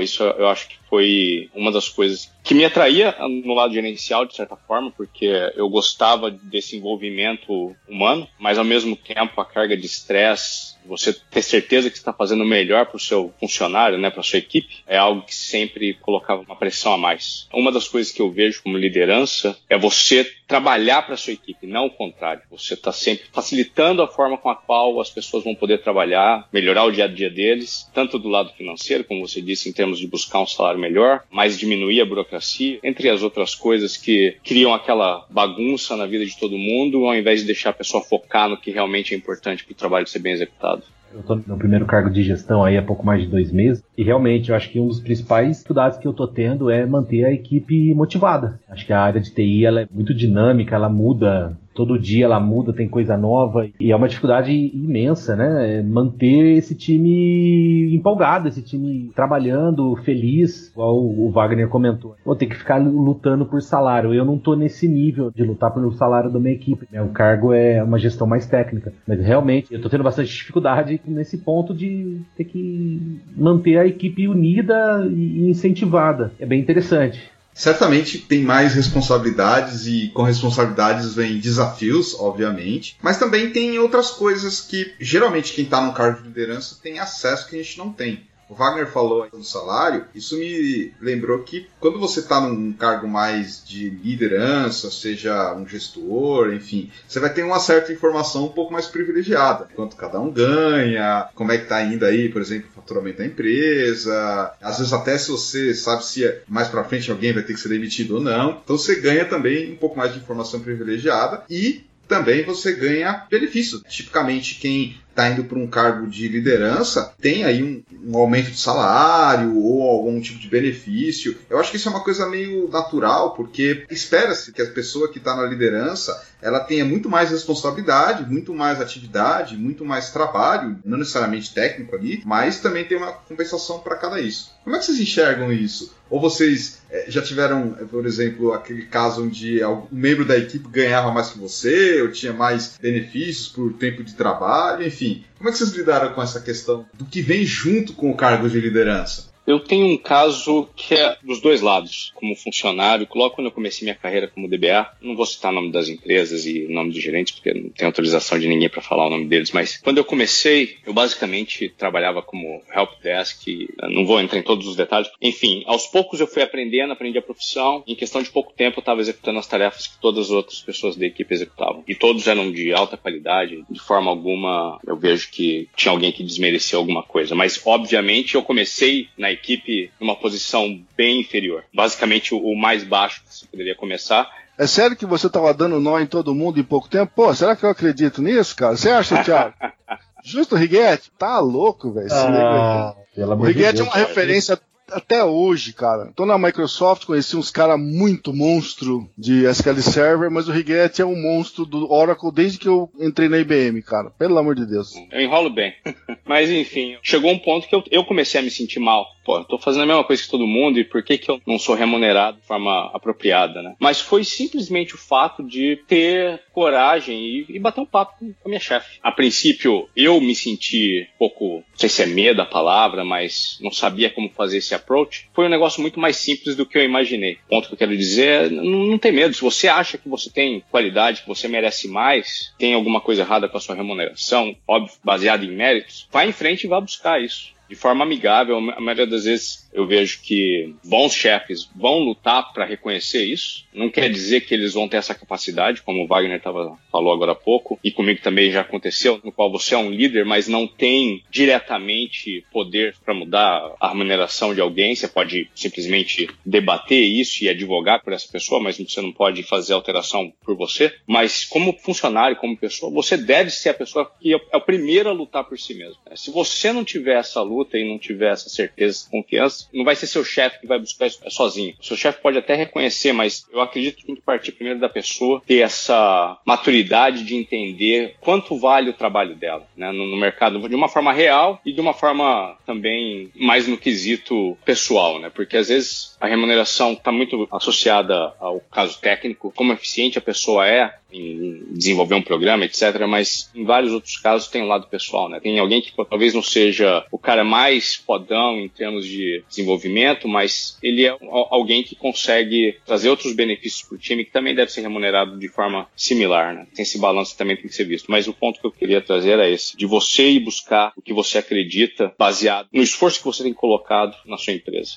Isso 0.00 0.22
eu 0.22 0.48
acho 0.48 0.68
que 0.68 0.76
foi 0.88 1.48
uma 1.54 1.70
das 1.70 1.88
coisas 1.88 2.30
que 2.42 2.54
me 2.54 2.64
atraía 2.64 3.14
no 3.44 3.54
lado 3.54 3.72
gerencial, 3.72 4.26
de 4.26 4.34
certa 4.34 4.56
forma, 4.56 4.90
porque 4.90 5.26
eu 5.54 5.68
gostava 5.68 6.30
desse 6.30 6.76
envolvimento 6.76 7.76
humano, 7.88 8.26
mas 8.38 8.58
ao 8.58 8.64
mesmo 8.64 8.96
tempo 8.96 9.40
a 9.40 9.44
carga 9.44 9.76
de 9.76 9.86
estresse, 9.86 10.74
você 10.84 11.12
ter 11.12 11.42
certeza 11.42 11.90
que 11.90 11.96
está 11.96 12.12
fazendo 12.12 12.42
o 12.42 12.46
melhor 12.46 12.86
para 12.86 12.96
o 12.96 13.00
seu 13.00 13.32
funcionário, 13.38 13.98
né, 13.98 14.10
para 14.10 14.22
sua 14.22 14.38
equipe, 14.38 14.82
é 14.86 14.96
algo 14.96 15.22
que 15.22 15.34
sempre 15.34 15.94
colocava 15.94 16.42
uma 16.42 16.56
pressão 16.56 16.92
a 16.92 16.98
mais. 16.98 17.46
Uma 17.52 17.70
das 17.70 17.86
coisas 17.86 18.10
que 18.10 18.20
eu 18.20 18.30
vejo 18.30 18.62
como 18.62 18.76
liderança 18.76 19.56
é 19.68 19.78
você 19.78 20.24
trabalhar 20.48 21.02
para 21.02 21.16
sua 21.16 21.34
equipe, 21.34 21.66
não 21.66 21.86
o 21.86 21.90
contrário. 21.90 22.42
Você 22.50 22.74
está 22.74 22.90
sempre 22.90 23.26
facilitando 23.32 24.02
a 24.02 24.08
forma 24.08 24.36
com 24.36 24.50
a 24.50 24.56
qual 24.56 25.00
as 25.00 25.10
pessoas 25.10 25.44
vão 25.44 25.54
poder 25.54 25.82
trabalhar, 25.82 26.48
melhorar 26.52 26.84
o 26.84 26.90
dia 26.90 27.04
a 27.04 27.08
dia 27.08 27.30
deles, 27.30 27.88
tanto 27.94 28.18
do 28.18 28.28
lado 28.28 28.52
financeiro, 28.54 29.04
como 29.04 29.19
você 29.20 29.40
disse, 29.40 29.68
em 29.68 29.72
termos 29.72 29.98
de 29.98 30.06
buscar 30.06 30.40
um 30.40 30.46
salário 30.46 30.80
melhor, 30.80 31.22
mas 31.30 31.58
diminuir 31.58 32.00
a 32.00 32.06
burocracia, 32.06 32.78
entre 32.82 33.08
as 33.08 33.22
outras 33.22 33.54
coisas 33.54 33.96
que 33.96 34.36
criam 34.44 34.74
aquela 34.74 35.26
bagunça 35.30 35.96
na 35.96 36.06
vida 36.06 36.24
de 36.24 36.38
todo 36.38 36.56
mundo, 36.56 37.06
ao 37.06 37.14
invés 37.14 37.40
de 37.40 37.46
deixar 37.46 37.70
a 37.70 37.74
pessoa 37.74 38.02
focar 38.02 38.48
no 38.48 38.56
que 38.56 38.70
realmente 38.70 39.14
é 39.14 39.16
importante 39.16 39.64
para 39.64 39.72
o 39.72 39.76
trabalho 39.76 40.06
ser 40.06 40.18
bem 40.18 40.32
executado. 40.32 40.82
Eu 41.12 41.22
tô 41.24 41.34
no 41.34 41.58
primeiro 41.58 41.86
cargo 41.86 42.08
de 42.08 42.22
gestão 42.22 42.62
aí 42.64 42.76
há 42.76 42.82
pouco 42.82 43.04
mais 43.04 43.22
de 43.22 43.28
dois 43.28 43.50
meses. 43.50 43.82
E 43.98 44.04
realmente 44.04 44.50
eu 44.50 44.56
acho 44.56 44.70
que 44.70 44.78
um 44.78 44.86
dos 44.86 45.00
principais 45.00 45.56
dificuldades 45.56 45.98
que 45.98 46.06
eu 46.06 46.12
tô 46.12 46.26
tendo 46.26 46.70
é 46.70 46.86
manter 46.86 47.24
a 47.24 47.32
equipe 47.32 47.92
motivada. 47.94 48.60
Acho 48.68 48.86
que 48.86 48.92
a 48.92 49.00
área 49.00 49.20
de 49.20 49.32
TI 49.32 49.64
ela 49.64 49.82
é 49.82 49.88
muito 49.90 50.14
dinâmica, 50.14 50.76
ela 50.76 50.88
muda 50.88 51.58
todo 51.80 51.98
dia 51.98 52.26
ela 52.26 52.38
muda, 52.38 52.74
tem 52.74 52.86
coisa 52.86 53.16
nova, 53.16 53.66
e 53.80 53.90
é 53.90 53.96
uma 53.96 54.06
dificuldade 54.06 54.52
imensa, 54.52 55.34
né? 55.34 55.80
Manter 55.82 56.58
esse 56.58 56.74
time 56.74 57.94
empolgado, 57.94 58.48
esse 58.48 58.60
time 58.60 59.10
trabalhando, 59.16 59.96
feliz, 60.04 60.68
igual 60.72 60.98
o 61.02 61.30
Wagner 61.30 61.68
comentou. 61.68 62.16
Vou 62.22 62.36
ter 62.36 62.44
que 62.44 62.54
ficar 62.54 62.76
lutando 62.76 63.46
por 63.46 63.62
salário. 63.62 64.12
Eu 64.12 64.26
não 64.26 64.36
tô 64.36 64.54
nesse 64.54 64.86
nível 64.86 65.30
de 65.34 65.42
lutar 65.42 65.72
pelo 65.72 65.90
salário 65.92 66.30
da 66.30 66.38
minha 66.38 66.52
equipe. 66.52 66.86
né? 66.92 67.00
O 67.00 67.08
cargo 67.08 67.54
é 67.54 67.82
uma 67.82 67.98
gestão 67.98 68.26
mais 68.26 68.46
técnica. 68.46 68.92
Mas 69.08 69.24
realmente, 69.24 69.72
eu 69.72 69.80
tô 69.80 69.88
tendo 69.88 70.04
bastante 70.04 70.28
dificuldade 70.28 71.00
nesse 71.06 71.38
ponto 71.38 71.72
de 71.72 72.20
ter 72.36 72.44
que 72.44 73.20
manter 73.34 73.78
a 73.78 73.86
equipe 73.86 74.28
unida 74.28 75.08
e 75.10 75.48
incentivada. 75.48 76.30
É 76.38 76.44
bem 76.44 76.60
interessante. 76.60 77.30
Certamente 77.60 78.16
tem 78.16 78.42
mais 78.42 78.72
responsabilidades 78.72 79.86
e 79.86 80.08
com 80.14 80.22
responsabilidades 80.22 81.12
vem 81.12 81.38
desafios, 81.38 82.14
obviamente, 82.18 82.96
mas 83.02 83.18
também 83.18 83.50
tem 83.50 83.78
outras 83.78 84.10
coisas 84.10 84.62
que 84.62 84.94
geralmente 84.98 85.52
quem 85.52 85.64
está 85.64 85.78
no 85.78 85.92
cargo 85.92 86.22
de 86.22 86.28
liderança 86.28 86.78
tem 86.82 86.98
acesso 86.98 87.46
que 87.46 87.56
a 87.56 87.62
gente 87.62 87.76
não 87.76 87.92
tem. 87.92 88.26
O 88.50 88.54
Wagner 88.54 88.88
falou 88.88 89.28
do 89.30 89.44
salário, 89.44 90.06
isso 90.12 90.36
me 90.36 90.92
lembrou 91.00 91.38
que 91.44 91.68
quando 91.78 92.00
você 92.00 92.18
está 92.18 92.40
num 92.40 92.72
cargo 92.72 93.06
mais 93.06 93.62
de 93.64 93.88
liderança, 93.88 94.90
seja 94.90 95.54
um 95.54 95.64
gestor, 95.68 96.52
enfim, 96.52 96.90
você 97.06 97.20
vai 97.20 97.32
ter 97.32 97.44
uma 97.44 97.60
certa 97.60 97.92
informação 97.92 98.46
um 98.46 98.48
pouco 98.48 98.72
mais 98.72 98.88
privilegiada. 98.88 99.68
Quanto 99.76 99.94
cada 99.94 100.18
um 100.18 100.32
ganha, 100.32 101.28
como 101.36 101.52
é 101.52 101.58
que 101.58 101.62
está 101.62 101.80
indo 101.80 102.04
aí, 102.04 102.28
por 102.28 102.42
exemplo, 102.42 102.68
o 102.68 102.74
faturamento 102.74 103.18
da 103.18 103.26
empresa. 103.26 104.52
Às 104.60 104.78
vezes 104.78 104.92
até 104.92 105.16
se 105.16 105.30
você 105.30 105.72
sabe 105.72 106.04
se 106.04 106.42
mais 106.48 106.66
para 106.66 106.82
frente 106.82 107.08
alguém 107.08 107.32
vai 107.32 107.44
ter 107.44 107.54
que 107.54 107.60
ser 107.60 107.68
demitido 107.68 108.16
ou 108.16 108.20
não. 108.20 108.60
Então 108.64 108.76
você 108.76 108.96
ganha 108.96 109.24
também 109.24 109.72
um 109.72 109.76
pouco 109.76 109.96
mais 109.96 110.12
de 110.12 110.18
informação 110.18 110.58
privilegiada 110.58 111.44
e 111.48 111.84
também 112.10 112.42
você 112.44 112.72
ganha 112.72 113.24
benefícios. 113.30 113.82
Tipicamente, 113.88 114.56
quem 114.56 114.98
está 115.20 115.30
indo 115.30 115.44
para 115.44 115.58
um 115.58 115.66
cargo 115.66 116.06
de 116.06 116.26
liderança 116.28 117.12
tem 117.20 117.44
aí 117.44 117.62
um, 117.62 117.82
um, 118.08 118.16
aumento 118.16 118.50
de 118.50 118.58
salário 118.58 119.56
ou 119.58 119.82
algum 119.82 120.20
tipo 120.20 120.38
de 120.38 120.48
benefício. 120.48 121.36
Eu 121.48 121.58
acho 121.58 121.70
que 121.70 121.76
isso 121.76 121.88
é 121.88 121.92
uma 121.92 122.02
coisa 122.02 122.26
meio 122.26 122.68
natural, 122.68 123.34
porque 123.34 123.84
espera-se 123.90 124.52
que 124.52 124.62
a 124.62 124.70
pessoa 124.70 125.10
que 125.10 125.18
está 125.18 125.36
na 125.36 125.44
liderança 125.44 126.24
ela 126.40 126.60
tenha 126.60 126.84
muito 126.84 127.08
mais 127.08 127.30
responsabilidade, 127.30 128.30
muito 128.30 128.54
mais 128.54 128.80
atividade, 128.80 129.56
muito 129.56 129.84
mais 129.84 130.10
trabalho, 130.10 130.78
não 130.84 130.96
necessariamente 130.96 131.52
técnico 131.52 131.94
ali, 131.94 132.22
mas 132.24 132.60
também 132.60 132.84
tem 132.84 132.96
uma 132.96 133.12
compensação 133.12 133.80
para 133.80 133.96
cada 133.96 134.18
isso. 134.20 134.50
Como 134.64 134.74
é 134.74 134.78
que 134.78 134.86
vocês 134.86 135.00
enxergam 135.00 135.52
isso? 135.52 135.94
Ou 136.08 136.18
vocês 136.18 136.79
já 137.08 137.22
tiveram, 137.22 137.70
por 137.90 138.06
exemplo, 138.06 138.52
aquele 138.52 138.86
caso 138.86 139.24
onde 139.24 139.64
um 139.64 139.86
membro 139.90 140.24
da 140.24 140.36
equipe 140.36 140.68
ganhava 140.68 141.12
mais 141.12 141.30
que 141.30 141.38
você, 141.38 142.02
ou 142.02 142.10
tinha 142.10 142.32
mais 142.32 142.78
benefícios 142.80 143.48
por 143.48 143.72
tempo 143.74 144.02
de 144.02 144.14
trabalho, 144.14 144.86
enfim. 144.86 145.24
Como 145.38 145.48
é 145.48 145.52
que 145.52 145.58
vocês 145.58 145.70
lidaram 145.70 146.12
com 146.12 146.22
essa 146.22 146.40
questão 146.40 146.86
do 146.94 147.04
que 147.04 147.22
vem 147.22 147.44
junto 147.44 147.92
com 147.92 148.10
o 148.10 148.16
cargo 148.16 148.48
de 148.48 148.60
liderança? 148.60 149.29
Eu 149.50 149.58
tenho 149.58 149.86
um 149.86 149.96
caso 149.96 150.68
que 150.76 150.94
é 150.94 151.16
dos 151.24 151.40
dois 151.40 151.60
lados, 151.60 152.12
como 152.14 152.36
funcionário. 152.36 153.08
Logo 153.12 153.34
quando 153.34 153.48
eu 153.48 153.52
comecei 153.52 153.84
minha 153.84 153.96
carreira 153.96 154.28
como 154.28 154.48
DBA, 154.48 154.88
não 155.02 155.16
vou 155.16 155.26
citar 155.26 155.50
o 155.50 155.54
nome 155.56 155.72
das 155.72 155.88
empresas 155.88 156.46
e 156.46 156.66
o 156.66 156.72
nome 156.72 156.92
dos 156.92 157.02
gerentes, 157.02 157.34
porque 157.34 157.52
não 157.52 157.68
tem 157.70 157.84
autorização 157.84 158.38
de 158.38 158.46
ninguém 158.46 158.68
para 158.68 158.80
falar 158.80 159.08
o 159.08 159.10
nome 159.10 159.24
deles, 159.26 159.50
mas 159.50 159.76
quando 159.78 159.98
eu 159.98 160.04
comecei, 160.04 160.76
eu 160.86 160.92
basicamente 160.92 161.68
trabalhava 161.68 162.22
como 162.22 162.62
help 162.72 162.90
desk, 163.02 163.68
não 163.90 164.06
vou 164.06 164.20
entrar 164.20 164.38
em 164.38 164.42
todos 164.42 164.68
os 164.68 164.76
detalhes. 164.76 165.10
Enfim, 165.20 165.64
aos 165.66 165.84
poucos 165.88 166.20
eu 166.20 166.28
fui 166.28 166.42
aprendendo, 166.42 166.92
aprendi 166.92 167.18
a 167.18 167.22
profissão. 167.22 167.82
Em 167.88 167.96
questão 167.96 168.22
de 168.22 168.30
pouco 168.30 168.52
tempo 168.52 168.78
eu 168.78 168.82
estava 168.82 169.00
executando 169.00 169.40
as 169.40 169.48
tarefas 169.48 169.88
que 169.88 170.00
todas 170.00 170.26
as 170.26 170.30
outras 170.30 170.60
pessoas 170.60 170.94
da 170.94 171.06
equipe 171.06 171.34
executavam. 171.34 171.82
E 171.88 171.94
todos 171.96 172.28
eram 172.28 172.52
de 172.52 172.72
alta 172.72 172.96
qualidade, 172.96 173.64
de 173.68 173.80
forma 173.80 174.12
alguma 174.12 174.78
eu 174.86 174.96
vejo 174.96 175.28
que 175.32 175.68
tinha 175.74 175.90
alguém 175.90 176.12
que 176.12 176.22
desmerecia 176.22 176.78
alguma 176.78 177.02
coisa. 177.02 177.34
Mas, 177.34 177.60
obviamente, 177.66 178.36
eu 178.36 178.44
comecei 178.44 179.08
na 179.18 179.32
equipe 179.32 179.39
numa 180.00 180.16
posição 180.16 180.80
bem 180.96 181.20
inferior. 181.20 181.64
Basicamente, 181.74 182.34
o 182.34 182.54
mais 182.54 182.84
baixo 182.84 183.22
que 183.22 183.34
você 183.34 183.46
poderia 183.46 183.74
começar. 183.74 184.28
É 184.58 184.66
sério 184.66 184.96
que 184.96 185.06
você 185.06 185.28
tava 185.28 185.54
dando 185.54 185.80
nó 185.80 185.98
em 185.98 186.06
todo 186.06 186.34
mundo 186.34 186.60
em 186.60 186.64
pouco 186.64 186.88
tempo? 186.88 187.12
Pô, 187.14 187.34
será 187.34 187.56
que 187.56 187.64
eu 187.64 187.70
acredito 187.70 188.20
nisso, 188.20 188.54
cara? 188.54 188.76
Você 188.76 188.90
acha, 188.90 189.22
Thiago? 189.22 189.54
Justo, 190.22 190.54
Riguete? 190.54 191.10
Tá 191.18 191.38
louco, 191.38 191.92
velho. 191.92 192.08
Ah, 192.12 192.94
o 193.16 193.32
amor 193.32 193.46
de 193.46 193.52
Riguete 193.54 193.80
é 193.80 193.84
uma 193.84 193.94
referência 193.94 194.60
até 194.92 195.24
hoje, 195.24 195.72
cara. 195.72 196.12
Tô 196.14 196.26
na 196.26 196.38
Microsoft, 196.38 197.04
conheci 197.04 197.36
uns 197.36 197.50
caras 197.50 197.78
muito 197.78 198.32
monstro 198.32 199.08
de 199.16 199.44
SQL 199.46 199.80
Server, 199.82 200.30
mas 200.30 200.48
o 200.48 200.52
Riguete 200.52 201.02
é 201.02 201.06
um 201.06 201.20
monstro 201.20 201.64
do 201.64 201.90
Oracle 201.90 202.32
desde 202.32 202.58
que 202.58 202.68
eu 202.68 202.90
entrei 202.98 203.28
na 203.28 203.38
IBM, 203.38 203.82
cara. 203.82 204.10
Pelo 204.10 204.38
amor 204.38 204.54
de 204.54 204.66
Deus. 204.66 204.94
Eu 205.10 205.20
enrolo 205.20 205.50
bem. 205.50 205.74
Mas 206.26 206.48
enfim, 206.48 206.96
chegou 207.02 207.32
um 207.32 207.38
ponto 207.38 207.66
que 207.66 207.74
eu, 207.74 207.82
eu 207.90 208.04
comecei 208.04 208.40
a 208.40 208.42
me 208.42 208.50
sentir 208.50 208.78
mal. 208.78 209.04
Pô, 209.24 209.38
eu 209.38 209.44
tô 209.44 209.58
fazendo 209.58 209.82
a 209.82 209.86
mesma 209.86 210.04
coisa 210.04 210.22
que 210.22 210.30
todo 210.30 210.46
mundo 210.46 210.78
e 210.78 210.84
por 210.84 211.02
que, 211.02 211.18
que 211.18 211.30
eu 211.30 211.40
não 211.46 211.58
sou 211.58 211.74
remunerado 211.74 212.38
de 212.38 212.46
forma 212.46 212.90
apropriada, 212.94 213.62
né? 213.62 213.74
Mas 213.80 214.00
foi 214.00 214.24
simplesmente 214.24 214.94
o 214.94 214.98
fato 214.98 215.42
de 215.42 215.82
ter 215.88 216.40
coragem 216.52 217.18
e, 217.18 217.46
e 217.48 217.58
bater 217.58 217.80
um 217.80 217.86
papo 217.86 218.14
com 218.18 218.34
a 218.44 218.48
minha 218.48 218.60
chefe. 218.60 218.98
A 219.02 219.12
princípio, 219.12 219.88
eu 219.96 220.20
me 220.20 220.34
senti 220.34 221.08
um 221.14 221.18
pouco, 221.18 221.44
não 221.56 221.78
sei 221.78 221.88
se 221.88 222.02
é 222.02 222.06
medo 222.06 222.40
a 222.42 222.46
palavra, 222.46 223.04
mas 223.04 223.58
não 223.60 223.70
sabia 223.70 224.10
como 224.10 224.30
fazer 224.30 224.58
esse 224.58 224.74
approach. 224.80 225.28
Foi 225.32 225.46
um 225.46 225.50
negócio 225.50 225.80
muito 225.80 226.00
mais 226.00 226.16
simples 226.16 226.56
do 226.56 226.66
que 226.66 226.78
eu 226.78 226.84
imaginei. 226.84 227.38
O 227.46 227.50
ponto 227.50 227.68
que 227.68 227.74
eu 227.74 227.78
quero 227.78 227.96
dizer 227.96 228.46
é, 228.46 228.48
não, 228.50 228.64
não 228.64 228.98
tem 228.98 229.12
medo. 229.12 229.34
Se 229.34 229.40
você 229.40 229.68
acha 229.68 229.96
que 229.96 230.08
você 230.08 230.30
tem 230.30 230.62
qualidade, 230.70 231.22
que 231.22 231.28
você 231.28 231.48
merece 231.48 231.88
mais, 231.88 232.52
tem 232.58 232.74
alguma 232.74 233.00
coisa 233.00 233.22
errada 233.22 233.48
com 233.48 233.56
a 233.56 233.60
sua 233.60 233.74
remuneração, 233.74 234.56
óbvio, 234.66 234.94
baseada 235.04 235.44
em 235.44 235.54
méritos, 235.54 236.08
vá 236.10 236.26
em 236.26 236.32
frente 236.32 236.64
e 236.64 236.68
vá 236.68 236.80
buscar 236.80 237.22
isso 237.22 237.58
de 237.70 237.76
forma 237.76 238.04
amigável. 238.04 238.58
A 238.58 238.80
maioria 238.80 239.06
das 239.06 239.24
vezes 239.24 239.69
eu 239.72 239.86
vejo 239.86 240.20
que 240.22 240.74
bons 240.84 241.14
chefes 241.14 241.68
vão 241.74 242.00
lutar 242.00 242.52
para 242.52 242.64
reconhecer 242.64 243.24
isso. 243.24 243.64
Não 243.72 243.88
quer 243.88 244.10
dizer 244.10 244.42
que 244.42 244.54
eles 244.54 244.74
vão 244.74 244.88
ter 244.88 244.96
essa 244.96 245.14
capacidade, 245.14 245.82
como 245.82 246.02
o 246.02 246.06
Wagner 246.06 246.40
tava, 246.40 246.76
falou 246.90 247.12
agora 247.12 247.32
há 247.32 247.36
pouco, 247.36 247.78
e 247.82 247.90
comigo 247.90 248.20
também 248.22 248.50
já 248.50 248.60
aconteceu, 248.62 249.20
no 249.22 249.32
qual 249.32 249.50
você 249.50 249.74
é 249.74 249.78
um 249.78 249.90
líder, 249.90 250.24
mas 250.24 250.48
não 250.48 250.66
tem 250.66 251.22
diretamente 251.30 252.44
poder 252.52 252.94
para 253.04 253.14
mudar 253.14 253.74
a 253.80 253.88
remuneração 253.88 254.54
de 254.54 254.60
alguém. 254.60 254.94
Você 254.94 255.08
pode 255.08 255.48
simplesmente 255.54 256.28
debater 256.44 257.02
isso 257.02 257.44
e 257.44 257.48
advogar 257.48 258.02
por 258.02 258.12
essa 258.12 258.28
pessoa, 258.30 258.60
mas 258.60 258.78
você 258.78 259.00
não 259.00 259.12
pode 259.12 259.42
fazer 259.42 259.72
alteração 259.72 260.32
por 260.44 260.56
você. 260.56 260.92
Mas 261.06 261.44
como 261.44 261.76
funcionário, 261.78 262.36
como 262.36 262.56
pessoa, 262.56 262.92
você 262.92 263.16
deve 263.16 263.50
ser 263.50 263.70
a 263.70 263.74
pessoa 263.74 264.10
que 264.20 264.34
é 264.34 264.56
o 264.56 264.60
primeiro 264.60 265.08
a 265.08 265.12
lutar 265.12 265.44
por 265.44 265.58
si 265.58 265.74
mesmo. 265.74 265.96
Se 266.14 266.30
você 266.30 266.72
não 266.72 266.84
tiver 266.84 267.18
essa 267.18 267.42
luta 267.42 267.78
e 267.78 267.88
não 267.88 267.98
tiver 267.98 268.32
essa 268.32 268.48
certeza, 268.48 269.00
essa 269.00 269.10
confiança, 269.10 269.59
não 269.72 269.84
vai 269.84 269.96
ser 269.96 270.06
seu 270.06 270.24
chefe 270.24 270.60
que 270.60 270.66
vai 270.66 270.78
buscar 270.78 271.06
isso 271.06 271.20
sozinho. 271.30 271.74
O 271.80 271.84
seu 271.84 271.96
chefe 271.96 272.20
pode 272.20 272.38
até 272.38 272.54
reconhecer, 272.54 273.12
mas 273.12 273.46
eu 273.52 273.60
acredito 273.60 273.96
que 273.96 274.06
tem 274.06 274.14
que 274.14 274.22
partir 274.22 274.52
primeiro 274.52 274.80
da 274.80 274.88
pessoa, 274.88 275.42
ter 275.46 275.58
essa 275.58 276.38
maturidade 276.44 277.24
de 277.24 277.36
entender 277.36 278.16
quanto 278.20 278.58
vale 278.58 278.90
o 278.90 278.94
trabalho 278.94 279.34
dela 279.34 279.66
né, 279.76 279.92
no, 279.92 280.06
no 280.06 280.16
mercado, 280.16 280.68
de 280.68 280.74
uma 280.74 280.88
forma 280.88 281.12
real 281.12 281.60
e 281.64 281.72
de 281.72 281.80
uma 281.80 281.94
forma 281.94 282.56
também 282.66 283.30
mais 283.34 283.66
no 283.66 283.76
quesito 283.76 284.56
pessoal, 284.64 285.18
né? 285.18 285.30
Porque 285.30 285.56
às 285.56 285.68
vezes 285.68 286.16
a 286.20 286.26
remuneração 286.26 286.92
está 286.92 287.10
muito 287.10 287.48
associada 287.50 288.34
ao 288.38 288.60
caso 288.60 289.00
técnico, 289.00 289.52
como 289.54 289.72
eficiente 289.72 290.18
a 290.18 290.22
pessoa 290.22 290.66
é 290.66 290.94
em 291.12 291.64
desenvolver 291.72 292.14
um 292.14 292.22
programa, 292.22 292.64
etc. 292.64 293.06
Mas 293.08 293.50
em 293.54 293.64
vários 293.64 293.92
outros 293.92 294.16
casos 294.16 294.48
tem 294.48 294.62
um 294.62 294.68
lado 294.68 294.86
pessoal, 294.86 295.28
né? 295.28 295.40
Tem 295.40 295.58
alguém 295.58 295.80
que 295.80 295.92
talvez 296.08 296.34
não 296.34 296.42
seja 296.42 297.04
o 297.10 297.18
cara 297.18 297.44
mais 297.44 297.96
podão 297.96 298.58
em 298.58 298.68
termos 298.68 299.04
de 299.04 299.42
desenvolvimento, 299.50 300.26
mas 300.26 300.78
ele 300.82 301.04
é 301.04 301.14
alguém 301.50 301.82
que 301.82 301.94
consegue 301.94 302.78
trazer 302.86 303.10
outros 303.10 303.34
benefícios 303.34 303.82
para 303.82 303.96
o 303.96 303.98
time 303.98 304.24
que 304.24 304.30
também 304.30 304.54
deve 304.54 304.72
ser 304.72 304.80
remunerado 304.80 305.38
de 305.38 305.48
forma 305.48 305.86
similar, 305.94 306.54
né? 306.54 306.66
Tem 306.74 306.82
esse 306.82 306.98
balanço 306.98 307.32
que 307.32 307.38
também 307.38 307.56
tem 307.56 307.66
que 307.66 307.74
ser 307.74 307.84
visto. 307.84 308.10
Mas 308.10 308.26
o 308.28 308.32
ponto 308.32 308.60
que 308.60 308.66
eu 308.66 308.72
queria 308.72 309.00
trazer 309.00 309.32
era 309.32 309.48
esse, 309.48 309.76
de 309.76 309.84
você 309.84 310.30
ir 310.30 310.40
buscar 310.40 310.92
o 310.96 311.02
que 311.02 311.12
você 311.12 311.38
acredita 311.38 312.14
baseado 312.18 312.68
no 312.72 312.82
esforço 312.82 313.18
que 313.18 313.24
você 313.24 313.42
tem 313.42 313.52
colocado 313.52 314.16
na 314.24 314.38
sua 314.38 314.54
empresa. 314.54 314.92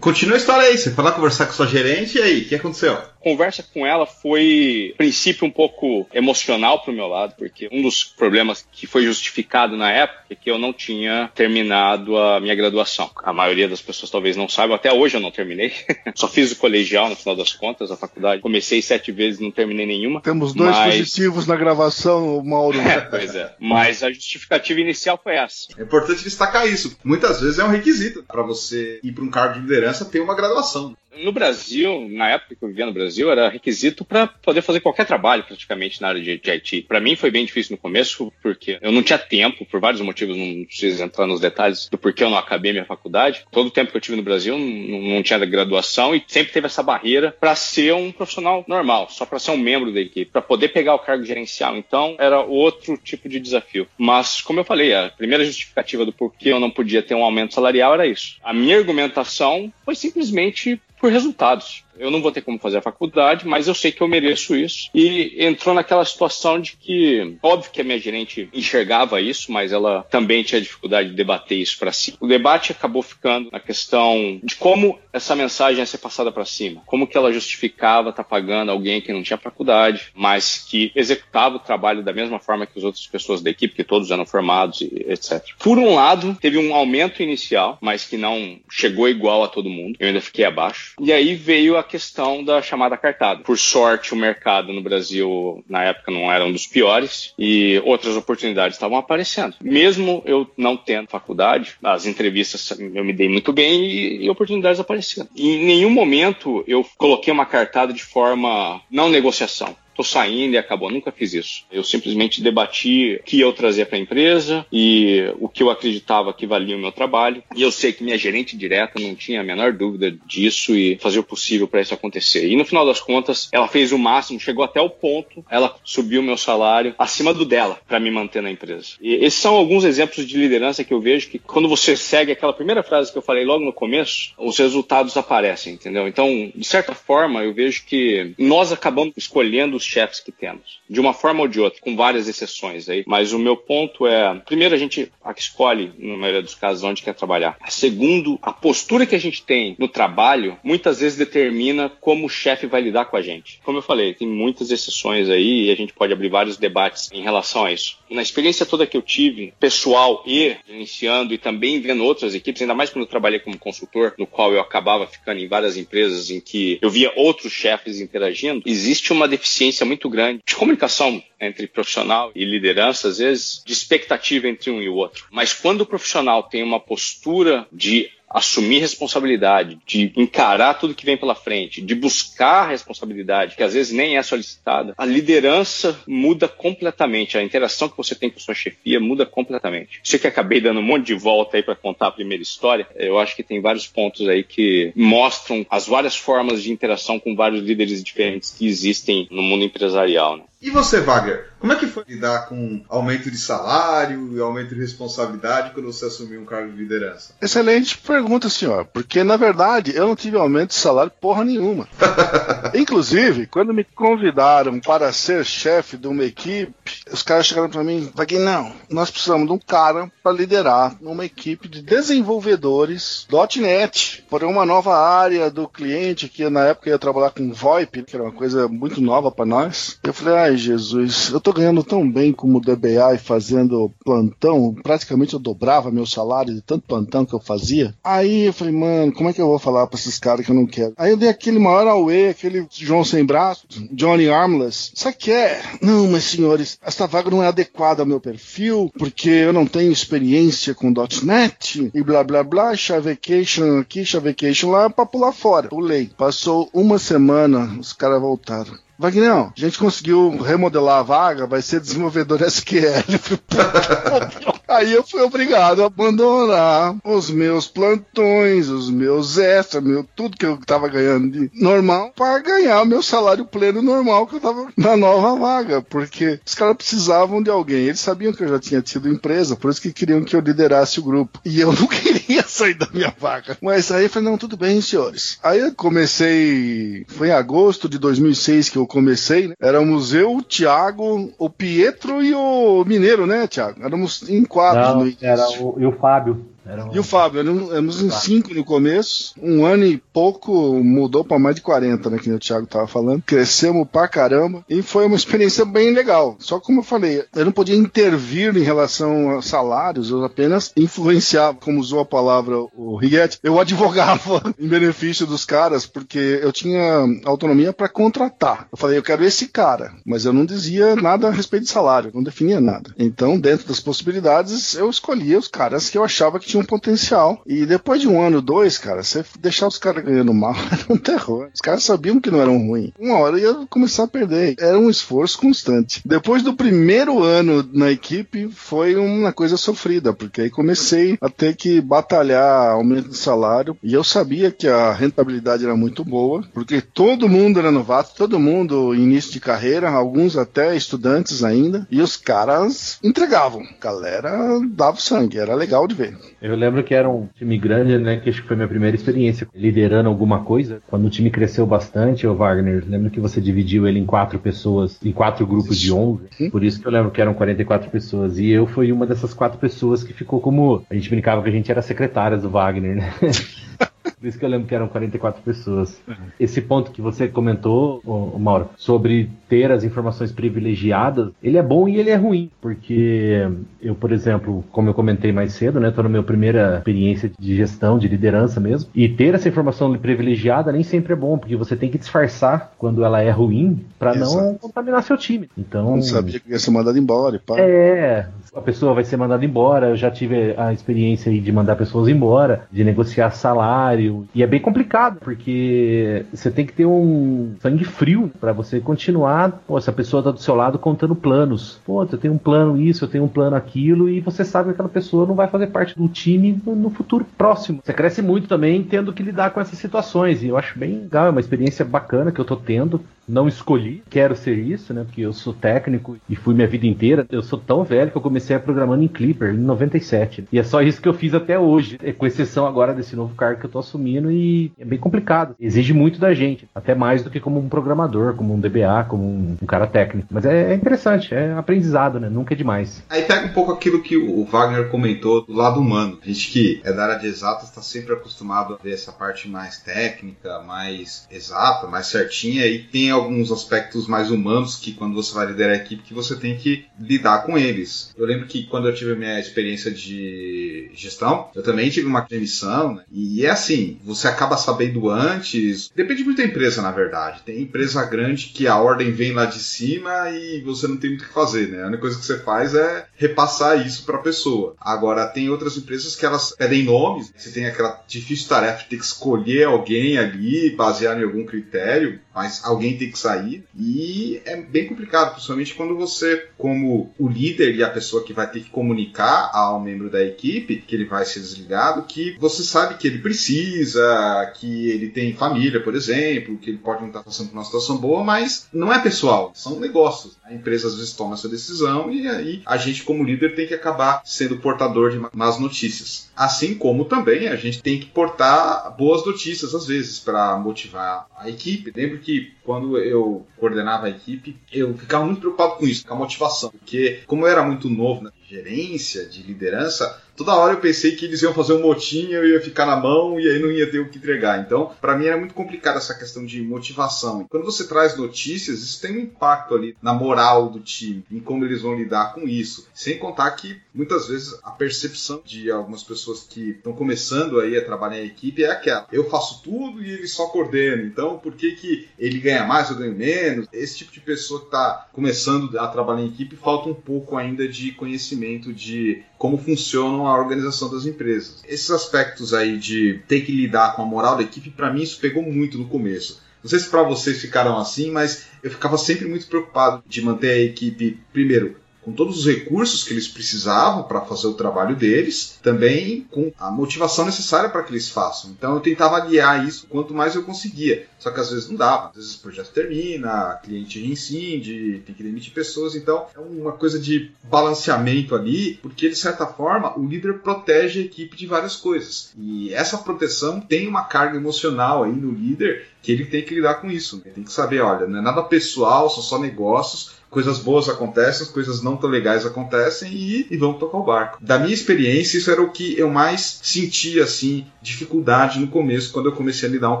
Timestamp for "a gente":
144.74-145.12, 149.14-149.42, 153.16-153.60, 155.70-155.92, 259.32-259.80, 370.90-371.08, 371.48-371.70, 446.22-446.50, 502.64-503.04, 507.48-507.82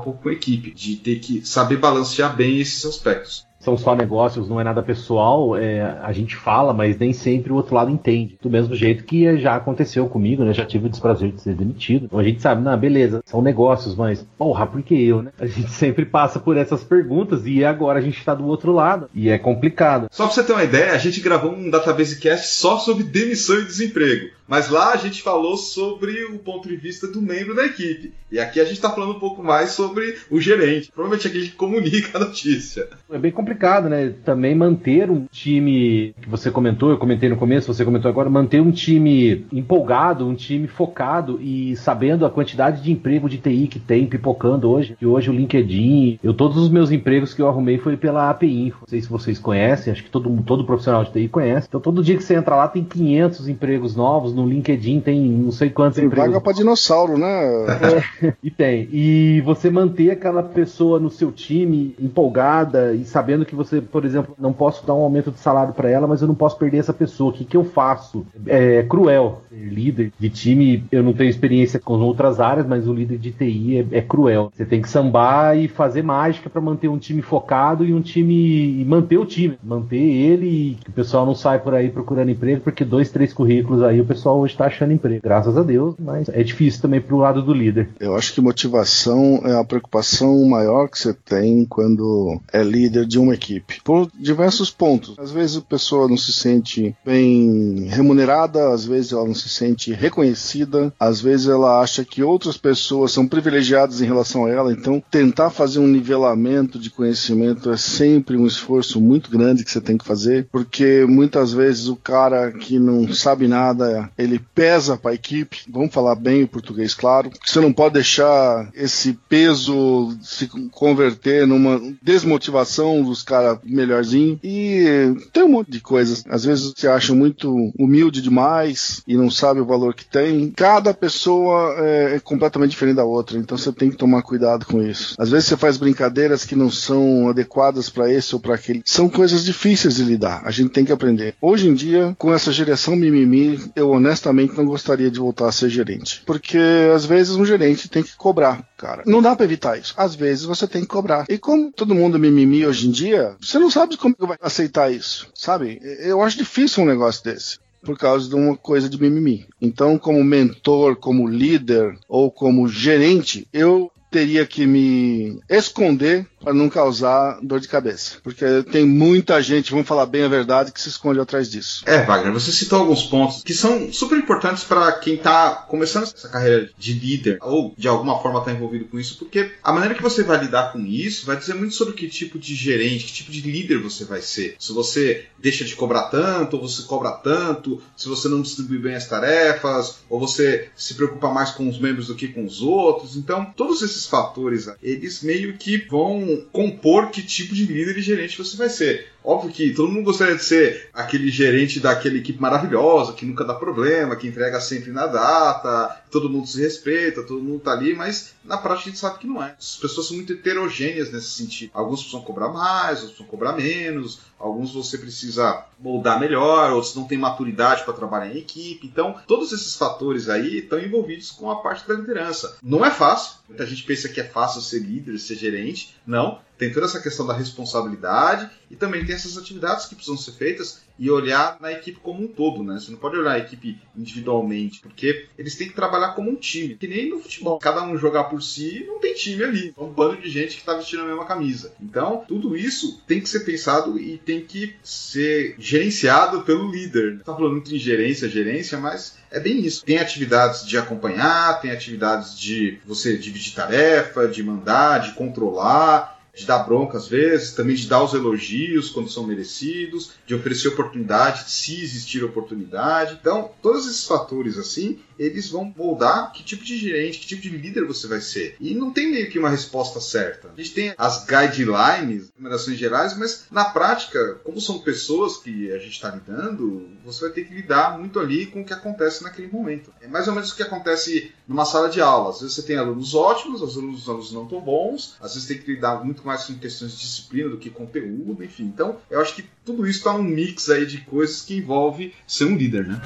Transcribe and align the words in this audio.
pouco 0.00 0.22
com 0.22 0.28
a 0.30 0.32
equipe, 0.32 0.72
de 0.72 0.96
ter 0.96 1.20
que 1.20 1.46
saber 1.46 1.76
balancear 1.76 2.34
bem 2.34 2.58
esses 2.58 2.84
aspectos 2.86 3.46
são 3.62 3.78
só 3.78 3.94
negócios, 3.94 4.48
não 4.48 4.60
é 4.60 4.64
nada 4.64 4.82
pessoal, 4.82 5.56
é, 5.56 5.80
a 6.02 6.12
gente 6.12 6.34
fala, 6.34 6.74
mas 6.74 6.98
nem 6.98 7.12
sempre 7.12 7.52
o 7.52 7.56
outro 7.56 7.74
lado 7.74 7.90
entende. 7.90 8.36
Do 8.42 8.50
mesmo 8.50 8.74
jeito 8.74 9.04
que 9.04 9.38
já 9.38 9.54
aconteceu 9.54 10.06
comigo, 10.08 10.44
né? 10.44 10.52
Já 10.52 10.66
tive 10.66 10.86
o 10.86 10.90
desprazer 10.90 11.30
de 11.30 11.40
ser 11.40 11.54
demitido. 11.54 12.06
Então 12.06 12.18
a 12.18 12.24
gente 12.24 12.42
sabe, 12.42 12.62
não, 12.62 12.76
beleza, 12.76 13.22
são 13.24 13.40
negócios, 13.40 13.94
mas 13.94 14.26
porra, 14.36 14.66
por 14.66 14.82
que 14.82 15.00
eu, 15.00 15.22
né? 15.22 15.30
A 15.38 15.46
gente 15.46 15.70
sempre 15.72 16.04
passa 16.04 16.40
por 16.40 16.56
essas 16.56 16.82
perguntas 16.82 17.46
e 17.46 17.64
agora 17.64 18.00
a 18.00 18.02
gente 18.02 18.22
tá 18.24 18.34
do 18.34 18.46
outro 18.46 18.72
lado. 18.72 19.08
E 19.14 19.30
é 19.30 19.38
complicado. 19.38 20.08
Só 20.10 20.24
pra 20.24 20.34
você 20.34 20.42
ter 20.42 20.52
uma 20.52 20.64
ideia, 20.64 20.92
a 20.92 20.98
gente 20.98 21.20
gravou 21.20 21.52
um 21.52 21.70
database 21.70 22.18
cast 22.18 22.48
só 22.48 22.78
sobre 22.78 23.04
demissão 23.04 23.60
e 23.60 23.64
desemprego. 23.64 24.30
Mas 24.52 24.68
lá 24.68 24.92
a 24.92 24.96
gente 24.98 25.22
falou 25.22 25.56
sobre 25.56 26.24
o 26.24 26.38
ponto 26.38 26.68
de 26.68 26.76
vista 26.76 27.06
do 27.08 27.22
membro 27.22 27.54
da 27.54 27.64
equipe. 27.64 28.12
E 28.30 28.38
aqui 28.38 28.60
a 28.60 28.64
gente 28.64 28.74
está 28.74 28.90
falando 28.90 29.12
um 29.12 29.18
pouco 29.18 29.42
mais 29.42 29.70
sobre 29.70 30.14
o 30.30 30.38
gerente. 30.38 30.92
Provavelmente 30.92 31.26
aquele 31.26 31.48
que 31.48 31.56
comunica 31.56 32.18
a 32.18 32.20
notícia. 32.20 32.86
É 33.10 33.18
bem 33.18 33.30
complicado, 33.30 33.88
né? 33.88 34.12
Também 34.22 34.54
manter 34.54 35.10
um 35.10 35.24
time 35.30 36.14
que 36.20 36.28
você 36.28 36.50
comentou, 36.50 36.90
eu 36.90 36.98
comentei 36.98 37.30
no 37.30 37.36
começo, 37.36 37.72
você 37.72 37.82
comentou 37.82 38.10
agora, 38.10 38.28
manter 38.28 38.60
um 38.60 38.70
time 38.70 39.46
empolgado, 39.50 40.26
um 40.26 40.34
time 40.34 40.68
focado 40.68 41.40
e 41.40 41.74
sabendo 41.76 42.26
a 42.26 42.30
quantidade 42.30 42.82
de 42.82 42.92
emprego 42.92 43.30
de 43.30 43.38
TI 43.38 43.66
que 43.66 43.78
tem 43.78 44.06
pipocando 44.06 44.70
hoje. 44.70 44.98
E 45.00 45.06
hoje 45.06 45.30
o 45.30 45.34
LinkedIn, 45.34 46.18
eu 46.22 46.34
todos 46.34 46.58
os 46.58 46.68
meus 46.68 46.90
empregos 46.90 47.32
que 47.32 47.40
eu 47.40 47.48
arrumei 47.48 47.78
foi 47.78 47.96
pela 47.96 48.28
API 48.28 48.66
Info. 48.66 48.80
Não 48.82 48.88
sei 48.88 49.00
se 49.00 49.08
vocês 49.08 49.38
conhecem, 49.38 49.90
acho 49.90 50.04
que 50.04 50.10
todo, 50.10 50.30
todo 50.42 50.66
profissional 50.66 51.04
de 51.04 51.12
TI 51.12 51.28
conhece. 51.28 51.68
Então 51.68 51.80
todo 51.80 52.04
dia 52.04 52.18
que 52.18 52.22
você 52.22 52.34
entra 52.34 52.54
lá 52.54 52.68
tem 52.68 52.84
500 52.84 53.48
empregos 53.48 53.96
novos, 53.96 54.34
no 54.34 54.41
LinkedIn 54.46 55.00
tem 55.00 55.20
não 55.20 55.52
sei 55.52 55.70
quantos 55.70 55.96
Tem 55.96 56.06
empregos 56.06 56.30
vaga 56.30 56.40
pra 56.40 56.52
dinossauro, 56.52 57.18
né? 57.18 57.40
e 58.42 58.50
tem. 58.50 58.88
E 58.92 59.40
você 59.42 59.70
manter 59.70 60.10
aquela 60.10 60.42
pessoa 60.42 60.98
no 60.98 61.10
seu 61.10 61.32
time 61.32 61.94
empolgada 62.00 62.94
e 62.94 63.04
sabendo 63.04 63.44
que 63.44 63.54
você, 63.54 63.80
por 63.80 64.04
exemplo, 64.04 64.34
não 64.38 64.52
posso 64.52 64.86
dar 64.86 64.94
um 64.94 65.02
aumento 65.02 65.30
de 65.30 65.38
salário 65.38 65.74
para 65.74 65.90
ela, 65.90 66.06
mas 66.06 66.22
eu 66.22 66.28
não 66.28 66.34
posso 66.34 66.56
perder 66.56 66.78
essa 66.78 66.92
pessoa. 66.92 67.30
O 67.30 67.32
que, 67.32 67.44
que 67.44 67.56
eu 67.56 67.64
faço? 67.64 68.26
É 68.46 68.82
cruel. 68.82 69.42
Ser 69.48 69.68
líder 69.68 70.12
de 70.18 70.30
time, 70.30 70.84
eu 70.90 71.02
não 71.02 71.12
tenho 71.12 71.30
experiência 71.30 71.78
com 71.78 71.98
outras 72.00 72.40
áreas, 72.40 72.66
mas 72.66 72.86
o 72.86 72.92
líder 72.92 73.18
de 73.18 73.32
TI 73.32 73.86
é, 73.92 73.98
é 73.98 74.00
cruel. 74.00 74.50
Você 74.54 74.64
tem 74.64 74.80
que 74.80 74.88
sambar 74.88 75.56
e 75.56 75.68
fazer 75.68 76.02
mágica 76.02 76.48
para 76.48 76.60
manter 76.60 76.88
um 76.88 76.98
time 76.98 77.22
focado 77.22 77.84
e 77.84 77.92
um 77.92 78.00
time. 78.00 78.80
e 78.80 78.84
manter 78.84 79.18
o 79.18 79.26
time. 79.26 79.58
Manter 79.62 79.96
ele 79.96 80.46
e 80.46 80.74
que 80.74 80.90
o 80.90 80.92
pessoal 80.92 81.26
não 81.26 81.34
sai 81.34 81.58
por 81.58 81.74
aí 81.74 81.90
procurando 81.90 82.30
emprego, 82.30 82.60
porque 82.60 82.84
dois, 82.84 83.10
três 83.10 83.32
currículos 83.32 83.82
aí 83.82 84.00
o 84.00 84.04
pessoal 84.04 84.21
hoje 84.30 84.56
tá 84.56 84.66
achando 84.66 84.92
emprego. 84.92 85.20
Graças 85.22 85.56
a 85.56 85.62
Deus, 85.62 85.94
mas 85.98 86.28
é 86.28 86.42
difícil 86.42 86.82
também 86.82 87.00
pro 87.00 87.16
lado 87.16 87.42
do 87.42 87.52
líder. 87.52 87.90
Eu 87.98 88.14
acho 88.16 88.32
que 88.32 88.40
motivação 88.40 89.40
é 89.44 89.58
a 89.58 89.64
preocupação 89.64 90.44
maior 90.44 90.88
que 90.88 90.98
você 90.98 91.12
tem 91.12 91.64
quando 91.64 92.40
é 92.52 92.62
líder 92.62 93.06
de 93.06 93.18
uma 93.18 93.34
equipe. 93.34 93.80
Por 93.82 94.08
diversos 94.18 94.70
pontos. 94.70 95.18
Às 95.18 95.30
vezes 95.30 95.56
a 95.56 95.62
pessoa 95.62 96.08
não 96.08 96.16
se 96.16 96.32
sente 96.32 96.94
bem 97.04 97.86
remunerada, 97.88 98.72
às 98.72 98.84
vezes 98.84 99.12
ela 99.12 99.26
não 99.26 99.34
se 99.34 99.48
sente 99.48 99.92
reconhecida, 99.92 100.92
às 100.98 101.20
vezes 101.20 101.48
ela 101.48 101.80
acha 101.80 102.04
que 102.04 102.22
outras 102.22 102.56
pessoas 102.56 103.12
são 103.12 103.26
privilegiadas 103.26 104.00
em 104.00 104.06
relação 104.06 104.46
a 104.46 104.50
ela, 104.50 104.72
então 104.72 105.02
tentar 105.10 105.50
fazer 105.50 105.78
um 105.78 105.86
nivelamento 105.86 106.78
de 106.78 106.90
conhecimento 106.90 107.70
é 107.70 107.76
sempre 107.76 108.36
um 108.36 108.46
esforço 108.46 109.00
muito 109.00 109.30
grande 109.30 109.64
que 109.64 109.70
você 109.70 109.80
tem 109.80 109.96
que 109.96 110.04
fazer, 110.04 110.46
porque 110.50 111.04
muitas 111.08 111.52
vezes 111.52 111.88
o 111.88 111.96
cara 111.96 112.52
que 112.52 112.78
não 112.78 113.12
sabe 113.12 113.48
nada, 113.48 114.10
ele 114.18 114.40
pesa 114.54 114.96
para 114.96 115.12
a 115.12 115.14
equipe. 115.14 115.62
Vamos 115.68 115.92
falar 115.92 116.14
bem 116.14 116.44
o 116.44 116.48
português, 116.48 116.94
claro. 116.94 117.30
Você 117.44 117.60
não 117.60 117.72
pode 117.72 117.94
deixar 117.94 118.70
esse 118.74 119.18
peso 119.28 120.16
se 120.22 120.48
converter 120.70 121.46
numa 121.46 121.80
desmotivação 122.02 123.02
dos 123.02 123.22
caras 123.22 123.58
melhorzinhos. 123.64 124.38
E 124.42 125.14
tem 125.32 125.42
um 125.44 125.48
monte 125.48 125.70
de 125.70 125.80
coisas. 125.80 126.24
Às 126.28 126.44
vezes 126.44 126.72
você 126.76 126.88
acha 126.88 127.14
muito 127.14 127.72
humilde 127.78 128.20
demais 128.20 129.02
e 129.06 129.16
não 129.16 129.30
sabe 129.30 129.60
o 129.60 129.66
valor 129.66 129.94
que 129.94 130.04
tem. 130.04 130.50
Cada 130.50 130.94
pessoa 130.94 131.74
é, 131.78 132.16
é 132.16 132.20
completamente 132.20 132.70
diferente 132.70 132.96
da 132.96 133.04
outra, 133.04 133.38
então 133.38 133.56
você 133.56 133.72
tem 133.72 133.90
que 133.90 133.96
tomar 133.96 134.22
cuidado 134.22 134.66
com 134.66 134.82
isso. 134.82 135.14
Às 135.18 135.30
vezes 135.30 135.48
você 135.48 135.56
faz 135.56 135.76
brincadeiras 135.76 136.44
que 136.44 136.56
não 136.56 136.70
são 136.70 137.28
adequadas 137.28 137.88
para 137.88 138.10
esse 138.12 138.34
ou 138.34 138.40
para 138.40 138.54
aquele. 138.54 138.82
São 138.84 139.08
coisas 139.08 139.44
difíceis 139.44 139.96
de 139.96 140.04
lidar. 140.04 140.42
A 140.44 140.50
gente 140.50 140.70
tem 140.70 140.84
que 140.84 140.92
aprender. 140.92 141.34
Hoje 141.40 141.68
em 141.68 141.74
dia, 141.74 142.14
com 142.18 142.32
essa 142.32 142.52
geração 142.52 142.96
mimimi, 142.96 143.60
eu 143.74 143.90
honestamente 143.90 144.11
não 144.56 144.66
gostaria 144.66 145.10
de 145.10 145.18
voltar 145.18 145.48
a 145.48 145.52
ser 145.52 145.68
gerente, 145.68 146.22
porque 146.26 146.58
às 146.94 147.04
vezes 147.04 147.36
um 147.36 147.44
gerente 147.44 147.88
tem 147.88 148.02
que 148.02 148.16
cobrar, 148.16 148.66
cara. 148.76 149.02
Não 149.06 149.22
dá 149.22 149.34
para 149.34 149.44
evitar 149.44 149.78
isso. 149.78 149.94
Às 149.96 150.14
vezes 150.14 150.44
você 150.44 150.66
tem 150.66 150.82
que 150.82 150.88
cobrar. 150.88 151.26
E 151.28 151.38
como 151.38 151.72
todo 151.72 151.94
mundo 151.94 152.18
mimimi 152.18 152.66
hoje 152.66 152.88
em 152.88 152.90
dia, 152.90 153.36
você 153.40 153.58
não 153.58 153.70
sabe 153.70 153.96
como 153.96 154.14
vai 154.18 154.36
aceitar 154.40 154.92
isso, 154.92 155.28
sabe? 155.34 155.80
Eu 156.00 156.22
acho 156.22 156.38
difícil 156.38 156.82
um 156.82 156.86
negócio 156.86 157.24
desse 157.24 157.58
por 157.82 157.98
causa 157.98 158.28
de 158.28 158.34
uma 158.34 158.56
coisa 158.56 158.88
de 158.88 159.00
mimimi. 159.00 159.46
Então, 159.60 159.98
como 159.98 160.22
mentor, 160.22 160.96
como 160.96 161.26
líder 161.26 161.98
ou 162.08 162.30
como 162.30 162.68
gerente, 162.68 163.46
eu 163.52 163.90
teria 164.10 164.46
que 164.46 164.66
me 164.66 165.40
esconder 165.48 166.26
para 166.42 166.52
não 166.52 166.68
causar 166.68 167.38
dor 167.42 167.60
de 167.60 167.68
cabeça. 167.68 168.16
Porque 168.22 168.44
tem 168.70 168.86
muita 168.86 169.40
gente, 169.42 169.70
vamos 169.70 169.86
falar 169.86 170.06
bem 170.06 170.24
a 170.24 170.28
verdade, 170.28 170.72
que 170.72 170.80
se 170.80 170.88
esconde 170.88 171.20
atrás 171.20 171.50
disso. 171.50 171.84
É, 171.86 172.02
Wagner, 172.04 172.32
você 172.32 172.52
citou 172.52 172.80
alguns 172.80 173.04
pontos 173.04 173.42
que 173.42 173.54
são 173.54 173.92
super 173.92 174.18
importantes 174.18 174.64
para 174.64 174.92
quem 174.92 175.14
está 175.14 175.50
começando 175.68 176.04
essa 176.04 176.28
carreira 176.28 176.70
de 176.76 176.92
líder 176.94 177.38
ou 177.40 177.74
de 177.76 177.88
alguma 177.88 178.20
forma 178.20 178.40
está 178.40 178.52
envolvido 178.52 178.86
com 178.86 178.98
isso, 178.98 179.18
porque 179.18 179.52
a 179.62 179.72
maneira 179.72 179.94
que 179.94 180.02
você 180.02 180.22
vai 180.22 180.38
lidar 180.38 180.72
com 180.72 180.80
isso 180.80 181.26
vai 181.26 181.36
dizer 181.36 181.54
muito 181.54 181.74
sobre 181.74 181.94
que 181.94 182.08
tipo 182.08 182.38
de 182.38 182.54
gerente, 182.54 183.04
que 183.06 183.12
tipo 183.12 183.30
de 183.30 183.40
líder 183.40 183.78
você 183.78 184.04
vai 184.04 184.20
ser. 184.20 184.56
Se 184.58 184.72
você 184.72 185.26
deixa 185.38 185.64
de 185.64 185.76
cobrar 185.76 186.04
tanto, 186.04 186.56
ou 186.56 186.68
você 186.68 186.82
cobra 186.82 187.10
tanto, 187.12 187.82
se 187.96 188.08
você 188.08 188.28
não 188.28 188.42
distribui 188.42 188.78
bem 188.78 188.94
as 188.94 189.06
tarefas, 189.06 189.98
ou 190.08 190.18
você 190.18 190.68
se 190.76 190.94
preocupa 190.94 191.28
mais 191.30 191.50
com 191.50 191.68
os 191.68 191.78
membros 191.78 192.06
do 192.06 192.14
que 192.14 192.28
com 192.28 192.44
os 192.44 192.62
outros. 192.62 193.16
Então, 193.16 193.44
todos 193.56 193.82
esses 193.82 194.06
fatores, 194.06 194.68
eles 194.82 195.22
meio 195.22 195.56
que 195.56 195.86
vão 195.88 196.31
compor 196.52 197.10
que 197.10 197.22
tipo 197.22 197.54
de 197.54 197.64
líder 197.64 197.98
e 197.98 198.02
gerente 198.02 198.38
você 198.38 198.56
vai 198.56 198.68
ser. 198.68 199.11
Óbvio 199.24 199.52
que 199.52 199.74
todo 199.74 199.90
mundo 199.90 200.04
gostaria 200.04 200.36
de 200.36 200.44
ser 200.44 200.90
aquele 200.92 201.30
gerente 201.30 201.80
daquela 201.80 202.16
equipe 202.16 202.40
maravilhosa, 202.40 203.12
que 203.12 203.24
nunca 203.24 203.44
dá 203.44 203.54
problema, 203.54 204.16
que 204.16 204.26
entrega 204.26 204.60
sempre 204.60 204.90
na 204.90 205.06
data, 205.06 206.02
todo 206.10 206.28
mundo 206.28 206.46
se 206.46 206.60
respeita, 206.60 207.22
todo 207.22 207.42
mundo 207.42 207.60
tá 207.60 207.72
ali, 207.72 207.94
mas 207.94 208.34
na 208.44 208.58
prática 208.58 208.88
a 208.88 208.90
gente 208.90 209.00
sabe 209.00 209.18
que 209.18 209.26
não 209.26 209.42
é. 209.42 209.54
As 209.58 209.76
pessoas 209.76 210.08
são 210.08 210.16
muito 210.16 210.32
heterogêneas 210.32 211.12
nesse 211.12 211.30
sentido. 211.30 211.70
Alguns 211.72 212.00
precisam 212.00 212.22
cobrar 212.22 212.48
mais, 212.48 212.98
outros 213.00 213.10
precisam 213.12 213.26
cobrar 213.26 213.52
menos, 213.52 214.20
alguns 214.38 214.74
você 214.74 214.98
precisa 214.98 215.64
moldar 215.78 216.18
melhor, 216.18 216.72
outros 216.72 216.94
não 216.94 217.04
têm 217.04 217.18
maturidade 217.18 217.84
para 217.84 217.94
trabalhar 217.94 218.34
em 218.34 218.38
equipe. 218.38 218.86
Então, 218.86 219.16
todos 219.26 219.52
esses 219.52 219.76
fatores 219.76 220.28
aí 220.28 220.58
estão 220.58 220.78
envolvidos 220.78 221.30
com 221.30 221.50
a 221.50 221.62
parte 221.62 221.86
da 221.86 221.94
liderança. 221.94 222.56
Não 222.62 222.84
é 222.84 222.90
fácil, 222.90 223.36
muita 223.48 223.66
gente 223.66 223.84
pensa 223.84 224.08
que 224.08 224.20
é 224.20 224.24
fácil 224.24 224.60
ser 224.60 224.80
líder, 224.80 225.18
ser 225.18 225.36
gerente. 225.36 225.96
Não, 226.06 226.40
tem 226.62 226.72
toda 226.72 226.86
essa 226.86 227.00
questão 227.00 227.26
da 227.26 227.34
responsabilidade 227.34 228.48
e 228.70 228.76
também 228.76 229.04
tem 229.04 229.16
essas 229.16 229.36
atividades 229.36 229.86
que 229.86 229.96
precisam 229.96 230.16
ser 230.16 230.30
feitas 230.30 230.82
e 230.96 231.10
olhar 231.10 231.56
na 231.60 231.72
equipe 231.72 231.98
como 232.00 232.22
um 232.22 232.28
todo, 232.28 232.62
né? 232.62 232.78
Você 232.78 232.92
não 232.92 232.98
pode 232.98 233.16
olhar 233.16 233.32
a 233.32 233.38
equipe 233.38 233.80
individualmente, 233.96 234.78
porque 234.80 235.26
eles 235.36 235.56
têm 235.56 235.66
que 235.66 235.74
trabalhar 235.74 236.12
como 236.12 236.30
um 236.30 236.36
time, 236.36 236.76
que 236.76 236.86
nem 236.86 237.10
no 237.10 237.18
futebol. 237.18 237.58
Cada 237.58 237.82
um 237.82 237.98
jogar 237.98 238.24
por 238.24 238.40
si, 238.40 238.84
não 238.86 239.00
tem 239.00 239.12
time 239.12 239.42
ali. 239.42 239.74
É 239.76 239.82
um 239.82 239.92
bando 239.92 240.22
de 240.22 240.30
gente 240.30 240.54
que 240.54 240.60
está 240.60 240.74
vestindo 240.74 241.02
a 241.02 241.06
mesma 241.06 241.24
camisa. 241.24 241.72
Então, 241.82 242.24
tudo 242.28 242.56
isso 242.56 243.02
tem 243.08 243.20
que 243.20 243.28
ser 243.28 243.40
pensado 243.40 243.98
e 243.98 244.18
tem 244.18 244.42
que 244.42 244.76
ser 244.84 245.56
gerenciado 245.58 246.42
pelo 246.42 246.70
líder. 246.70 247.24
Tá 247.24 247.34
falando 247.34 247.54
muito 247.54 247.74
em 247.74 247.78
gerência, 247.78 248.28
gerência, 248.28 248.78
mas 248.78 249.18
é 249.32 249.40
bem 249.40 249.58
isso. 249.58 249.84
Tem 249.84 249.98
atividades 249.98 250.64
de 250.64 250.78
acompanhar, 250.78 251.60
tem 251.60 251.72
atividades 251.72 252.38
de 252.38 252.78
você 252.86 253.16
dividir 253.16 253.52
tarefa, 253.52 254.28
de 254.28 254.44
mandar, 254.44 254.98
de 255.00 255.14
controlar, 255.14 256.21
de 256.34 256.46
dar 256.46 256.60
bronca 256.60 256.96
às 256.96 257.06
vezes, 257.06 257.52
também 257.52 257.76
de 257.76 257.86
dar 257.86 258.02
os 258.02 258.14
elogios 258.14 258.90
quando 258.90 259.10
são 259.10 259.26
merecidos, 259.26 260.12
de 260.26 260.34
oferecer 260.34 260.68
oportunidade, 260.68 261.50
se 261.50 261.82
existir 261.82 262.24
oportunidade. 262.24 263.18
Então, 263.20 263.50
todos 263.60 263.86
esses 263.86 264.06
fatores 264.06 264.56
assim, 264.56 264.98
eles 265.26 265.48
vão 265.48 265.72
moldar 265.76 266.32
que 266.32 266.42
tipo 266.42 266.64
de 266.64 266.76
gerente, 266.76 267.18
que 267.18 267.26
tipo 267.26 267.42
de 267.42 267.50
líder 267.50 267.84
você 267.84 268.06
vai 268.06 268.20
ser. 268.20 268.56
E 268.60 268.74
não 268.74 268.90
tem 268.90 269.10
meio 269.10 269.30
que 269.30 269.38
uma 269.38 269.48
resposta 269.48 270.00
certa. 270.00 270.48
A 270.48 270.60
gente 270.60 270.74
tem 270.74 270.94
as 270.96 271.24
guidelines, 271.24 272.26
recomendações 272.26 272.78
gerais, 272.78 273.16
mas 273.16 273.44
na 273.50 273.64
prática, 273.64 274.40
como 274.44 274.60
são 274.60 274.80
pessoas 274.80 275.36
que 275.36 275.70
a 275.72 275.78
gente 275.78 275.92
está 275.92 276.10
lidando, 276.10 276.88
você 277.04 277.22
vai 277.22 277.30
ter 277.30 277.44
que 277.44 277.54
lidar 277.54 277.98
muito 277.98 278.18
ali 278.18 278.46
com 278.46 278.62
o 278.62 278.64
que 278.64 278.72
acontece 278.72 279.22
naquele 279.22 279.48
momento. 279.48 279.92
É 280.00 280.06
mais 280.06 280.28
ou 280.28 280.34
menos 280.34 280.50
o 280.50 280.56
que 280.56 280.62
acontece 280.62 281.32
numa 281.46 281.64
sala 281.64 281.88
de 281.88 282.00
aula. 282.00 282.30
Às 282.30 282.40
vezes 282.40 282.56
você 282.56 282.62
tem 282.62 282.76
alunos 282.76 283.14
ótimos, 283.14 283.62
às 283.62 283.74
vezes 283.74 284.08
alunos 284.08 284.32
não 284.32 284.46
tão 284.46 284.60
bons, 284.60 285.16
às 285.20 285.34
vezes 285.34 285.48
tem 285.48 285.58
que 285.58 285.72
lidar 285.72 286.04
muito 286.04 286.24
mais 286.26 286.44
com 286.44 286.54
questões 286.54 286.92
de 286.92 286.98
disciplina 286.98 287.48
do 287.48 287.58
que 287.58 287.70
conteúdo, 287.70 288.42
enfim. 288.42 288.64
Então, 288.64 288.98
eu 289.10 289.20
acho 289.20 289.34
que 289.34 289.44
tudo 289.64 289.86
isso 289.86 289.98
está 289.98 290.12
num 290.12 290.22
mix 290.22 290.68
aí 290.70 290.86
de 290.86 290.98
coisas 291.02 291.42
que 291.42 291.56
envolve 291.56 292.14
ser 292.26 292.44
um 292.46 292.56
líder, 292.56 292.86
né? 292.86 293.00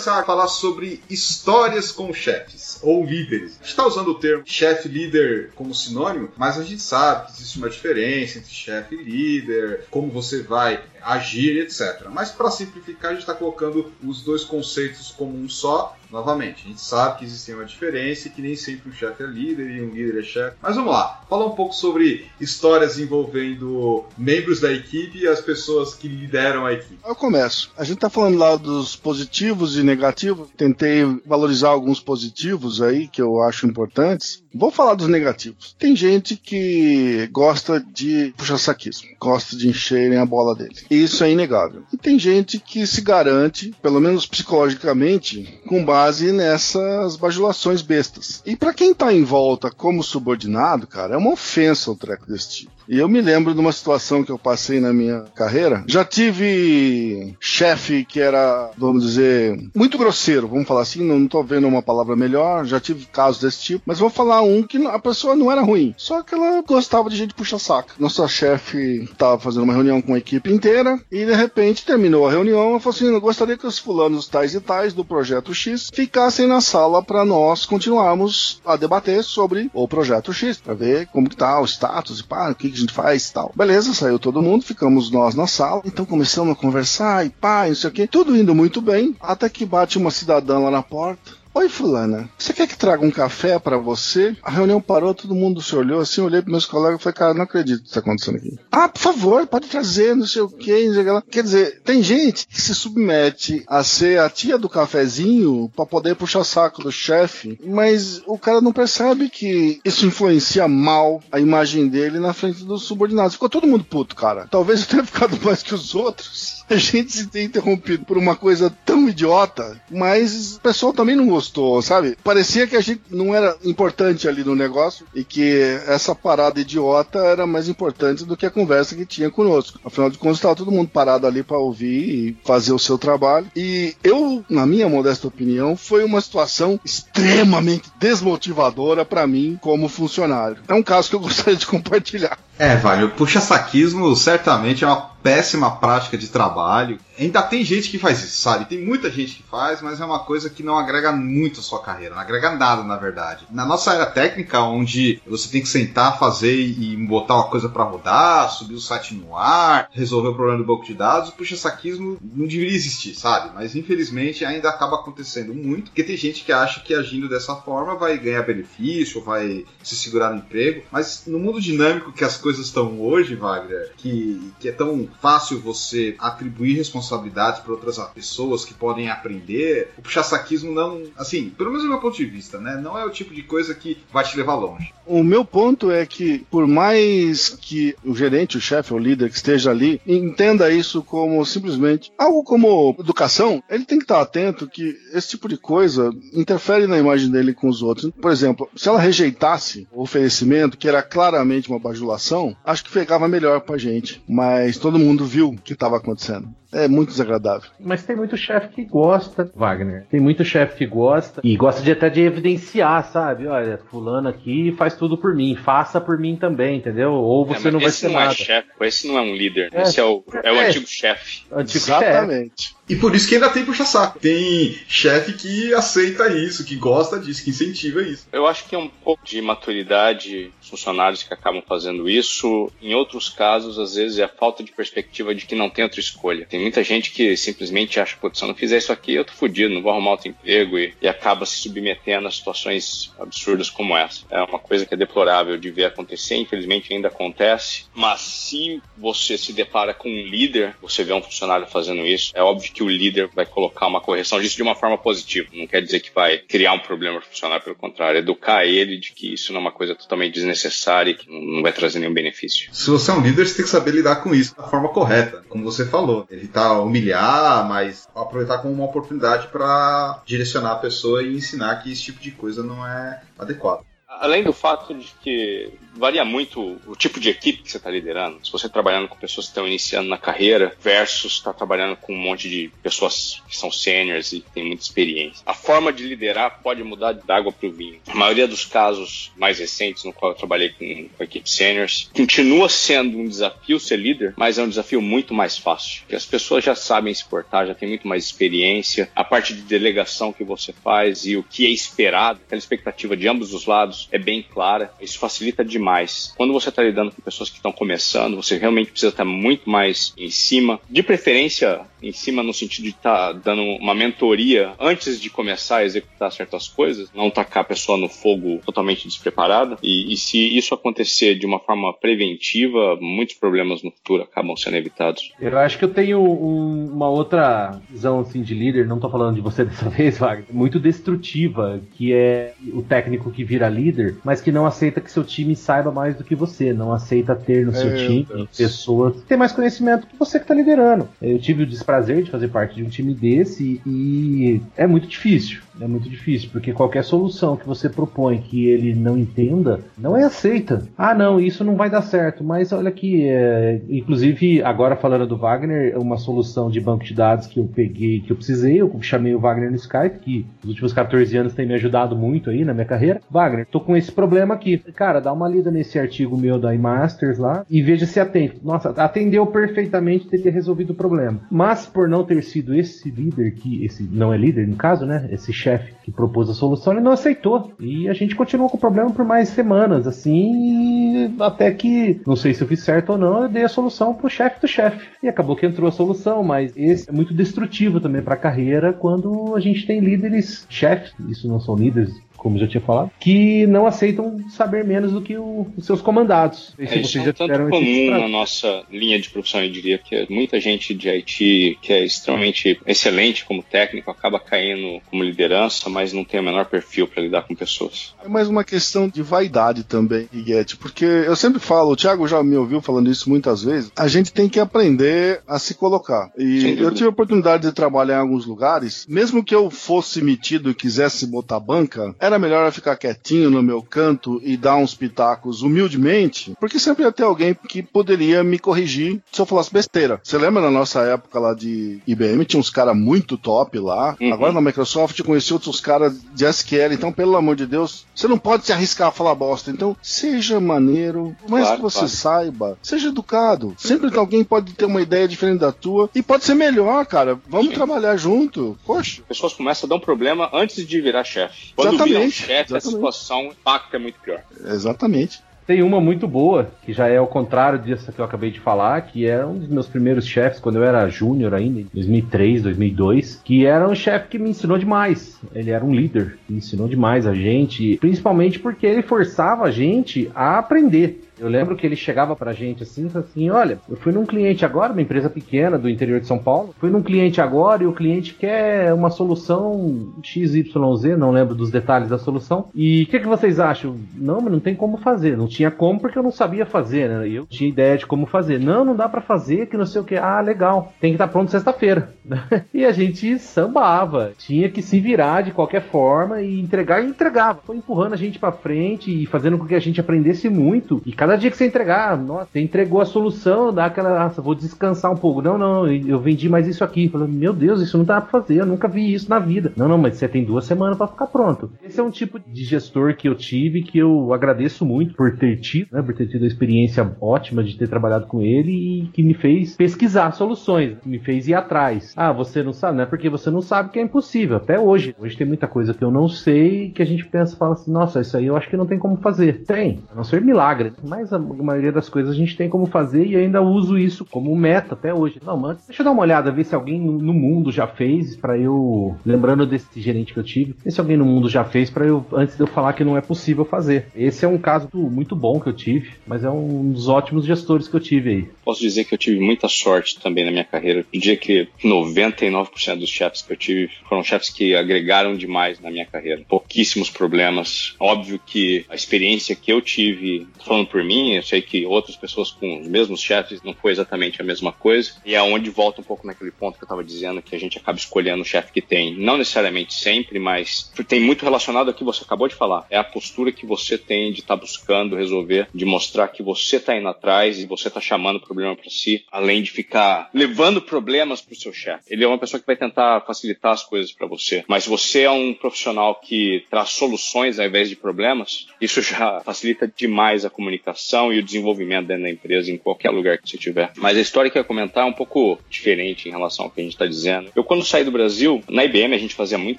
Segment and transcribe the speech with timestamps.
[0.00, 3.52] Começar a falar sobre histórias com chefes ou líderes.
[3.52, 7.32] A gente está usando o termo chefe líder como sinônimo, mas a gente sabe que
[7.32, 12.06] existe uma diferença entre chefe e líder, como você vai agir, etc.
[12.10, 15.94] Mas para simplificar, a gente está colocando os dois conceitos como um só.
[16.10, 19.26] Novamente, a gente sabe que existe uma diferença e que nem sempre um chefe é
[19.26, 20.56] líder e um líder é chefe.
[20.60, 25.94] Mas vamos lá, falar um pouco sobre histórias envolvendo membros da equipe e as pessoas
[25.94, 26.98] que lideram a equipe.
[27.06, 27.70] Eu começo.
[27.76, 30.48] A gente tá falando lá dos positivos e negativos.
[30.56, 34.42] Tentei valorizar alguns positivos aí que eu acho importantes.
[34.52, 35.76] Vou falar dos negativos.
[35.78, 40.74] Tem gente que gosta de puxar saquismo, gosta de encherem a bola dele.
[40.90, 41.84] Isso é inegável.
[41.92, 45.99] E tem gente que se garante, pelo menos psicologicamente, com base
[46.32, 48.42] nessas bajulações bestas.
[48.46, 52.50] E para quem tá em volta como subordinado, cara, é uma ofensa o treco desse
[52.50, 52.80] tipo.
[52.90, 55.84] E eu me lembro de uma situação que eu passei na minha carreira.
[55.86, 61.40] Já tive chefe que era, vamos dizer, muito grosseiro, vamos falar assim, não, não tô
[61.40, 62.64] vendo uma palavra melhor.
[62.64, 65.94] Já tive casos desse tipo, mas vou falar um que a pessoa não era ruim,
[65.96, 67.90] só que ela gostava de gente puxa saco.
[67.96, 72.30] Nossa chefe estava fazendo uma reunião com a equipe inteira e de repente terminou a
[72.32, 75.89] reunião e falou assim: eu gostaria que os fulanos tais e tais do projeto X
[75.92, 81.28] ficassem na sala para nós continuarmos a debater sobre o projeto X, para ver como
[81.28, 83.52] que tá o status e pá, o que, que a gente faz e tal.
[83.54, 87.74] Beleza, saiu todo mundo, ficamos nós na sala, então começamos a conversar e pá, não
[87.74, 91.39] sei o que, tudo indo muito bem, até que bate uma cidadã lá na porta.
[91.52, 94.36] Oi, fulana, você quer que traga um café para você?
[94.40, 97.34] A reunião parou, todo mundo se olhou assim, olhei para meus colegas e falei, cara,
[97.34, 98.56] não acredito que tá acontecendo aqui.
[98.70, 101.22] Ah, por favor, pode trazer, não sei o que, não sei o que lá.
[101.28, 106.14] Quer dizer, tem gente que se submete a ser a tia do cafezinho para poder
[106.14, 111.88] puxar saco do chefe, mas o cara não percebe que isso influencia mal a imagem
[111.88, 113.34] dele na frente dos subordinados.
[113.34, 114.46] Ficou todo mundo puto, cara.
[114.48, 116.59] Talvez eu tenha ficado mais que os outros.
[116.70, 121.26] A gente se tem interrompido por uma coisa tão idiota, mas o pessoal também não
[121.26, 122.16] gostou, sabe?
[122.22, 125.52] Parecia que a gente não era importante ali no negócio e que
[125.86, 129.80] essa parada idiota era mais importante do que a conversa que tinha conosco.
[129.84, 133.50] Afinal de contas, estava todo mundo parado ali para ouvir e fazer o seu trabalho.
[133.56, 140.58] E eu, na minha modesta opinião, foi uma situação extremamente desmotivadora para mim como funcionário.
[140.68, 142.38] É um caso que eu gostaria de compartilhar.
[142.58, 146.98] É, vale, puxa-saquismo certamente é uma péssima prática de trabalho.
[147.18, 148.64] Ainda tem gente que faz isso, sabe?
[148.64, 151.82] Tem muita gente que faz, mas é uma coisa que não agrega muito a sua
[151.82, 153.46] carreira, não agrega nada, na verdade.
[153.50, 157.84] Na nossa área técnica, onde você tem que sentar, fazer e botar uma coisa para
[157.84, 162.46] rodar, subir o site no ar, resolver o problema do banco de dados, puxa-saquismo não
[162.46, 163.50] deveria existir, sabe?
[163.54, 167.96] Mas infelizmente ainda acaba acontecendo muito, porque tem gente que acha que agindo dessa forma
[167.96, 172.66] vai ganhar benefício, vai se segurar no emprego, mas no mundo dinâmico que as coisas
[172.66, 178.74] estão hoje, Wagner, que, que é tão fácil você atribuir responsabilidades para outras pessoas que
[178.74, 182.98] podem aprender, o puxa-saquismo não, assim, pelo menos do meu ponto de vista, né, não
[182.98, 184.92] é o tipo de coisa que vai te levar longe.
[185.06, 189.36] O meu ponto é que, por mais que o gerente, o chefe, o líder que
[189.36, 194.96] esteja ali, entenda isso como simplesmente algo como educação, ele tem que estar atento que
[195.12, 198.12] esse tipo de coisa interfere na imagem dele com os outros.
[198.20, 203.26] Por exemplo, se ela rejeitasse o oferecimento, que era claramente uma bajulação, acho que pegava
[203.26, 204.22] melhor pra gente.
[204.28, 206.54] Mas todo mundo viu o que estava acontecendo.
[206.72, 207.68] É muito desagradável.
[207.80, 210.06] Mas tem muito chefe que gosta, Wagner.
[210.10, 213.46] Tem muito chefe que gosta e gosta de até de evidenciar, sabe?
[213.46, 217.12] Olha, fulano aqui faz tudo por mim, faça por mim também, entendeu?
[217.12, 218.32] Ou você É, não vai esse ser não nada.
[218.32, 219.68] é chefe, esse não é um líder.
[219.72, 219.82] É.
[219.82, 220.68] Esse é o, é o É.
[220.68, 221.42] antigo chefe.
[221.50, 222.04] Antigo chefe.
[222.04, 222.74] Exatamente.
[222.88, 224.18] E por isso que ainda tem puxa-saco.
[224.18, 228.26] Tem chefe que aceita isso, que gosta disso, que incentiva isso.
[228.32, 232.70] Eu acho que é um pouco de maturidade dos funcionários que acabam fazendo isso.
[232.82, 236.00] Em outros casos, às vezes, é a falta de perspectiva de que não tem outra
[236.00, 236.46] escolha.
[236.48, 239.32] Tem muita gente que simplesmente acha, putz, se eu não fizer isso aqui, eu tô
[239.32, 243.96] fudido, não vou arrumar outro emprego e, e acaba se submetendo a situações absurdas como
[243.96, 244.24] essa.
[244.30, 247.84] É uma coisa que é deplorável de ver acontecer, infelizmente ainda acontece.
[247.94, 252.42] Mas se você se depara com um líder, você vê um funcionário fazendo isso, é
[252.42, 255.48] óbvio que o líder vai colocar uma correção disso de uma forma positiva.
[255.52, 258.98] Não quer dizer que vai criar um problema para o funcionário, pelo contrário, educar ele
[258.98, 262.12] de que isso não é uma coisa totalmente desnecessária e que não vai trazer nenhum
[262.12, 262.72] benefício.
[262.72, 265.44] Se você é um líder, você tem que saber lidar com isso da forma correta,
[265.48, 266.26] como você falou.
[266.50, 272.02] Evitar humilhar, mas aproveitar como uma oportunidade para direcionar a pessoa e ensinar que esse
[272.02, 273.84] tipo de coisa não é adequado.
[274.08, 278.44] Além do fato de que varia muito o tipo de equipe que você está liderando.
[278.44, 282.14] Se você está trabalhando com pessoas que estão iniciando na carreira versus está trabalhando com
[282.14, 285.42] um monte de pessoas que são seniors e têm muita experiência.
[285.44, 288.00] A forma de liderar pode mudar da água para o vinho.
[288.08, 292.10] A maioria dos casos mais recentes no qual eu trabalhei com, com a equipe seniors
[292.14, 296.00] continua sendo um desafio ser líder, mas é um desafio muito mais fácil.
[296.00, 299.10] Porque as pessoas já sabem se portar, já têm muito mais experiência.
[299.14, 303.28] A parte de delegação que você faz e o que é esperado, aquela expectativa de
[303.28, 305.89] ambos os lados é bem clara, isso facilita demais.
[306.36, 310.12] Quando você está lidando com pessoas que estão começando, você realmente precisa estar muito mais
[310.16, 315.20] em cima, de preferência em cima no sentido de estar tá dando uma mentoria antes
[315.20, 319.76] de começar a executar certas coisas, não tacar a pessoa no fogo totalmente despreparada.
[319.82, 324.76] E, e se isso acontecer de uma forma preventiva, muitos problemas no futuro acabam sendo
[324.76, 325.32] evitados.
[325.40, 329.34] Eu acho que eu tenho um, uma outra visão assim, de líder, não estou falando
[329.34, 334.40] de você dessa vez, Wagner, muito destrutiva, que é o técnico que vira líder, mas
[334.40, 337.74] que não aceita que seu time saiba mais do que você, não aceita ter no
[337.74, 338.56] seu Meu time Deus.
[338.56, 341.08] pessoas que têm mais conhecimento que você que está liderando.
[341.20, 345.60] Eu tive o desprazer de fazer parte de um time desse e é muito difícil.
[345.80, 350.24] É muito difícil, porque qualquer solução que você propõe que ele não entenda, não é
[350.24, 350.86] aceita.
[350.96, 352.44] Ah, não, isso não vai dar certo.
[352.44, 357.46] Mas olha aqui, é, inclusive, agora falando do Wagner, uma solução de banco de dados
[357.46, 360.92] que eu peguei, que eu precisei, eu chamei o Wagner no Skype, que nos últimos
[360.92, 363.22] 14 anos tem me ajudado muito aí na minha carreira.
[363.30, 364.76] Wagner, tô com esse problema aqui.
[364.94, 368.60] Cara, dá uma lida nesse artigo meu da iMasters lá e veja se atende.
[368.62, 371.40] Nossa, atendeu perfeitamente ter resolvido o problema.
[371.50, 375.28] Mas por não ter sido esse líder que, esse não é líder no caso, né?
[375.30, 377.72] Esse chefe que propôs a solução, ele não aceitou.
[377.78, 382.54] E a gente continuou com o problema por mais semanas, assim, até que, não sei
[382.54, 385.06] se eu fiz certo ou não, eu dei a solução pro chefe do chefe.
[385.22, 388.92] E acabou que entrou a solução, mas esse é muito destrutivo também para a carreira
[388.92, 393.66] quando a gente tem líderes, chefes, isso não são líderes como já tinha falado, que
[393.66, 396.74] não aceitam saber menos do que o- os seus comandados.
[396.78, 400.26] É, se isso é um tanto comum na nossa linha de profissão, eu diria que
[400.30, 406.12] muita gente de IT que é extremamente excelente como técnico acaba caindo como liderança, mas
[406.12, 408.14] não tem o menor perfil para lidar com pessoas.
[408.24, 412.42] É mais uma questão de vaidade também, Guedes, porque eu sempre falo, o Thiago já
[412.42, 416.30] me ouviu falando isso muitas vezes, a gente tem que aprender a se colocar.
[416.38, 420.70] E eu tive a oportunidade de trabalhar em alguns lugares, mesmo que eu fosse metido
[420.70, 424.94] e quisesse botar banca, era melhor eu ficar quietinho no meu canto e dar uns
[424.94, 430.20] pitacos humildemente, porque sempre ia ter alguém que poderia me corrigir se eu falasse besteira.
[430.22, 434.32] Você lembra na nossa época lá de IBM, tinha uns caras muito top lá, Uhum.
[434.32, 438.26] agora na Microsoft eu conheci outros caras de SQL, então pelo amor de Deus, você
[438.28, 439.70] não pode se arriscar a falar bosta.
[439.70, 442.08] Então, seja maneiro, mais Claro, que você claro.
[442.10, 443.74] saiba, seja educado.
[443.78, 447.38] Sempre que alguém pode ter uma ideia diferente da tua e pode ser melhor, cara.
[447.48, 447.74] Vamos Sim.
[447.74, 448.78] trabalhar junto.
[448.84, 449.22] Poxa.
[449.28, 451.72] Pessoas começam a dar um problema antes de virar chefe.
[451.76, 452.90] Quando viram Exatamente, chefe, a exatamente.
[452.90, 454.40] situação, o impacto é muito pior.
[454.64, 455.42] Exatamente.
[455.66, 459.02] Tem uma muito boa, que já é o contrário dessa que eu acabei de falar,
[459.02, 463.40] que era um dos meus primeiros chefes quando eu era júnior ainda, em 2003, 2002,
[463.44, 465.38] que era um chefe que me ensinou demais.
[465.54, 470.28] Ele era um líder, me ensinou demais a gente, principalmente porque ele forçava a gente
[470.34, 471.29] a aprender.
[471.40, 474.92] Eu lembro que ele chegava pra gente assim, assim, olha, eu fui num cliente agora,
[474.92, 478.34] uma empresa pequena do interior de São Paulo, fui num cliente agora e o cliente
[478.34, 482.68] quer uma solução XYZ, não lembro dos detalhes da solução.
[482.74, 483.96] E o que, que vocês acham?
[484.14, 485.36] Não, mas não tem como fazer.
[485.36, 487.28] Não tinha como porque eu não sabia fazer, né?
[487.28, 488.58] Eu tinha ideia de como fazer.
[488.58, 490.16] Não, não dá pra fazer, que não sei o que.
[490.16, 490.92] Ah, legal.
[491.00, 492.14] Tem que estar pronto sexta-feira.
[492.72, 494.32] e a gente sambava.
[494.38, 497.60] Tinha que se virar de qualquer forma e entregar e entregava.
[497.64, 501.02] Foi empurrando a gente pra frente e fazendo com que a gente aprendesse muito.
[501.06, 504.54] E cada dia que você entregar, nossa, você entregou a solução, dá aquela, nossa, vou
[504.54, 505.42] descansar um pouco.
[505.42, 507.10] Não, não, eu vendi mais isso aqui.
[507.28, 509.72] Meu Deus, isso não dá pra fazer, eu nunca vi isso na vida.
[509.76, 511.70] Não, não, mas você tem duas semanas pra ficar pronto.
[511.82, 515.56] Esse é um tipo de gestor que eu tive que eu agradeço muito por ter
[515.56, 519.22] tido, né, por ter tido a experiência ótima de ter trabalhado com ele e que
[519.22, 522.12] me fez pesquisar soluções, me fez ir atrás.
[522.16, 524.56] Ah, você não sabe, não é porque você não sabe que é impossível.
[524.56, 525.14] Até hoje.
[525.18, 528.20] Hoje tem muita coisa que eu não sei que a gente pensa fala assim, nossa,
[528.20, 529.64] isso aí eu acho que não tem como fazer.
[529.64, 530.92] Tem, a não ser milagre.
[531.02, 534.54] Mas a maioria das coisas a gente tem como fazer e ainda uso isso como
[534.54, 535.40] meta até hoje.
[535.44, 538.58] Não, mano, deixa eu dar uma olhada, ver se alguém no, mundo já fez pra
[538.58, 539.16] eu.
[539.24, 542.24] Lembrando desse gerente que eu tive, ver se alguém no mundo já fez pra eu,
[542.32, 544.06] antes de eu falar que não é possível fazer.
[544.14, 547.88] Esse é um caso muito bom que eu tive, mas é um dos ótimos gestores
[547.88, 548.48] que eu tive aí.
[548.64, 551.04] Posso dizer que eu tive muita sorte também na minha carreira.
[551.12, 556.06] Diria que 99% dos chefes que eu tive foram chefes que agregaram demais na minha
[556.06, 556.42] carreira.
[556.48, 557.94] Pouquíssimos problemas.
[557.98, 562.50] Óbvio que a experiência que eu tive, falando por mim, eu sei que outras pessoas
[562.50, 565.12] com os mesmos chefes não foi exatamente a mesma coisa.
[565.24, 567.78] E é onde volta um pouco naquele ponto que eu estava dizendo, que a gente
[567.78, 569.16] acaba escolhendo o chefe que tem.
[569.16, 572.86] Não necessariamente sempre, mas tem muito relacionado ao que você acabou de falar.
[572.90, 576.96] É a postura que você tem de estar buscando resolver, de mostrar que você está
[576.96, 581.40] indo atrás e você está chamando o problema para si, além de ficar levando problemas
[581.40, 582.04] para o seu chefe.
[582.08, 584.64] Ele é uma pessoa que vai tentar facilitar as coisas para você.
[584.68, 589.90] Mas você é um profissional que traz soluções ao invés de problemas, isso já facilita
[589.96, 590.89] demais a comunicação
[591.32, 593.92] e o desenvolvimento dentro da empresa em qualquer lugar que você tiver.
[593.96, 596.80] Mas a história que eu ia comentar é um pouco diferente em relação ao que
[596.80, 597.50] a gente está dizendo.
[597.54, 599.78] Eu, quando saí do Brasil, na IBM a gente fazia muito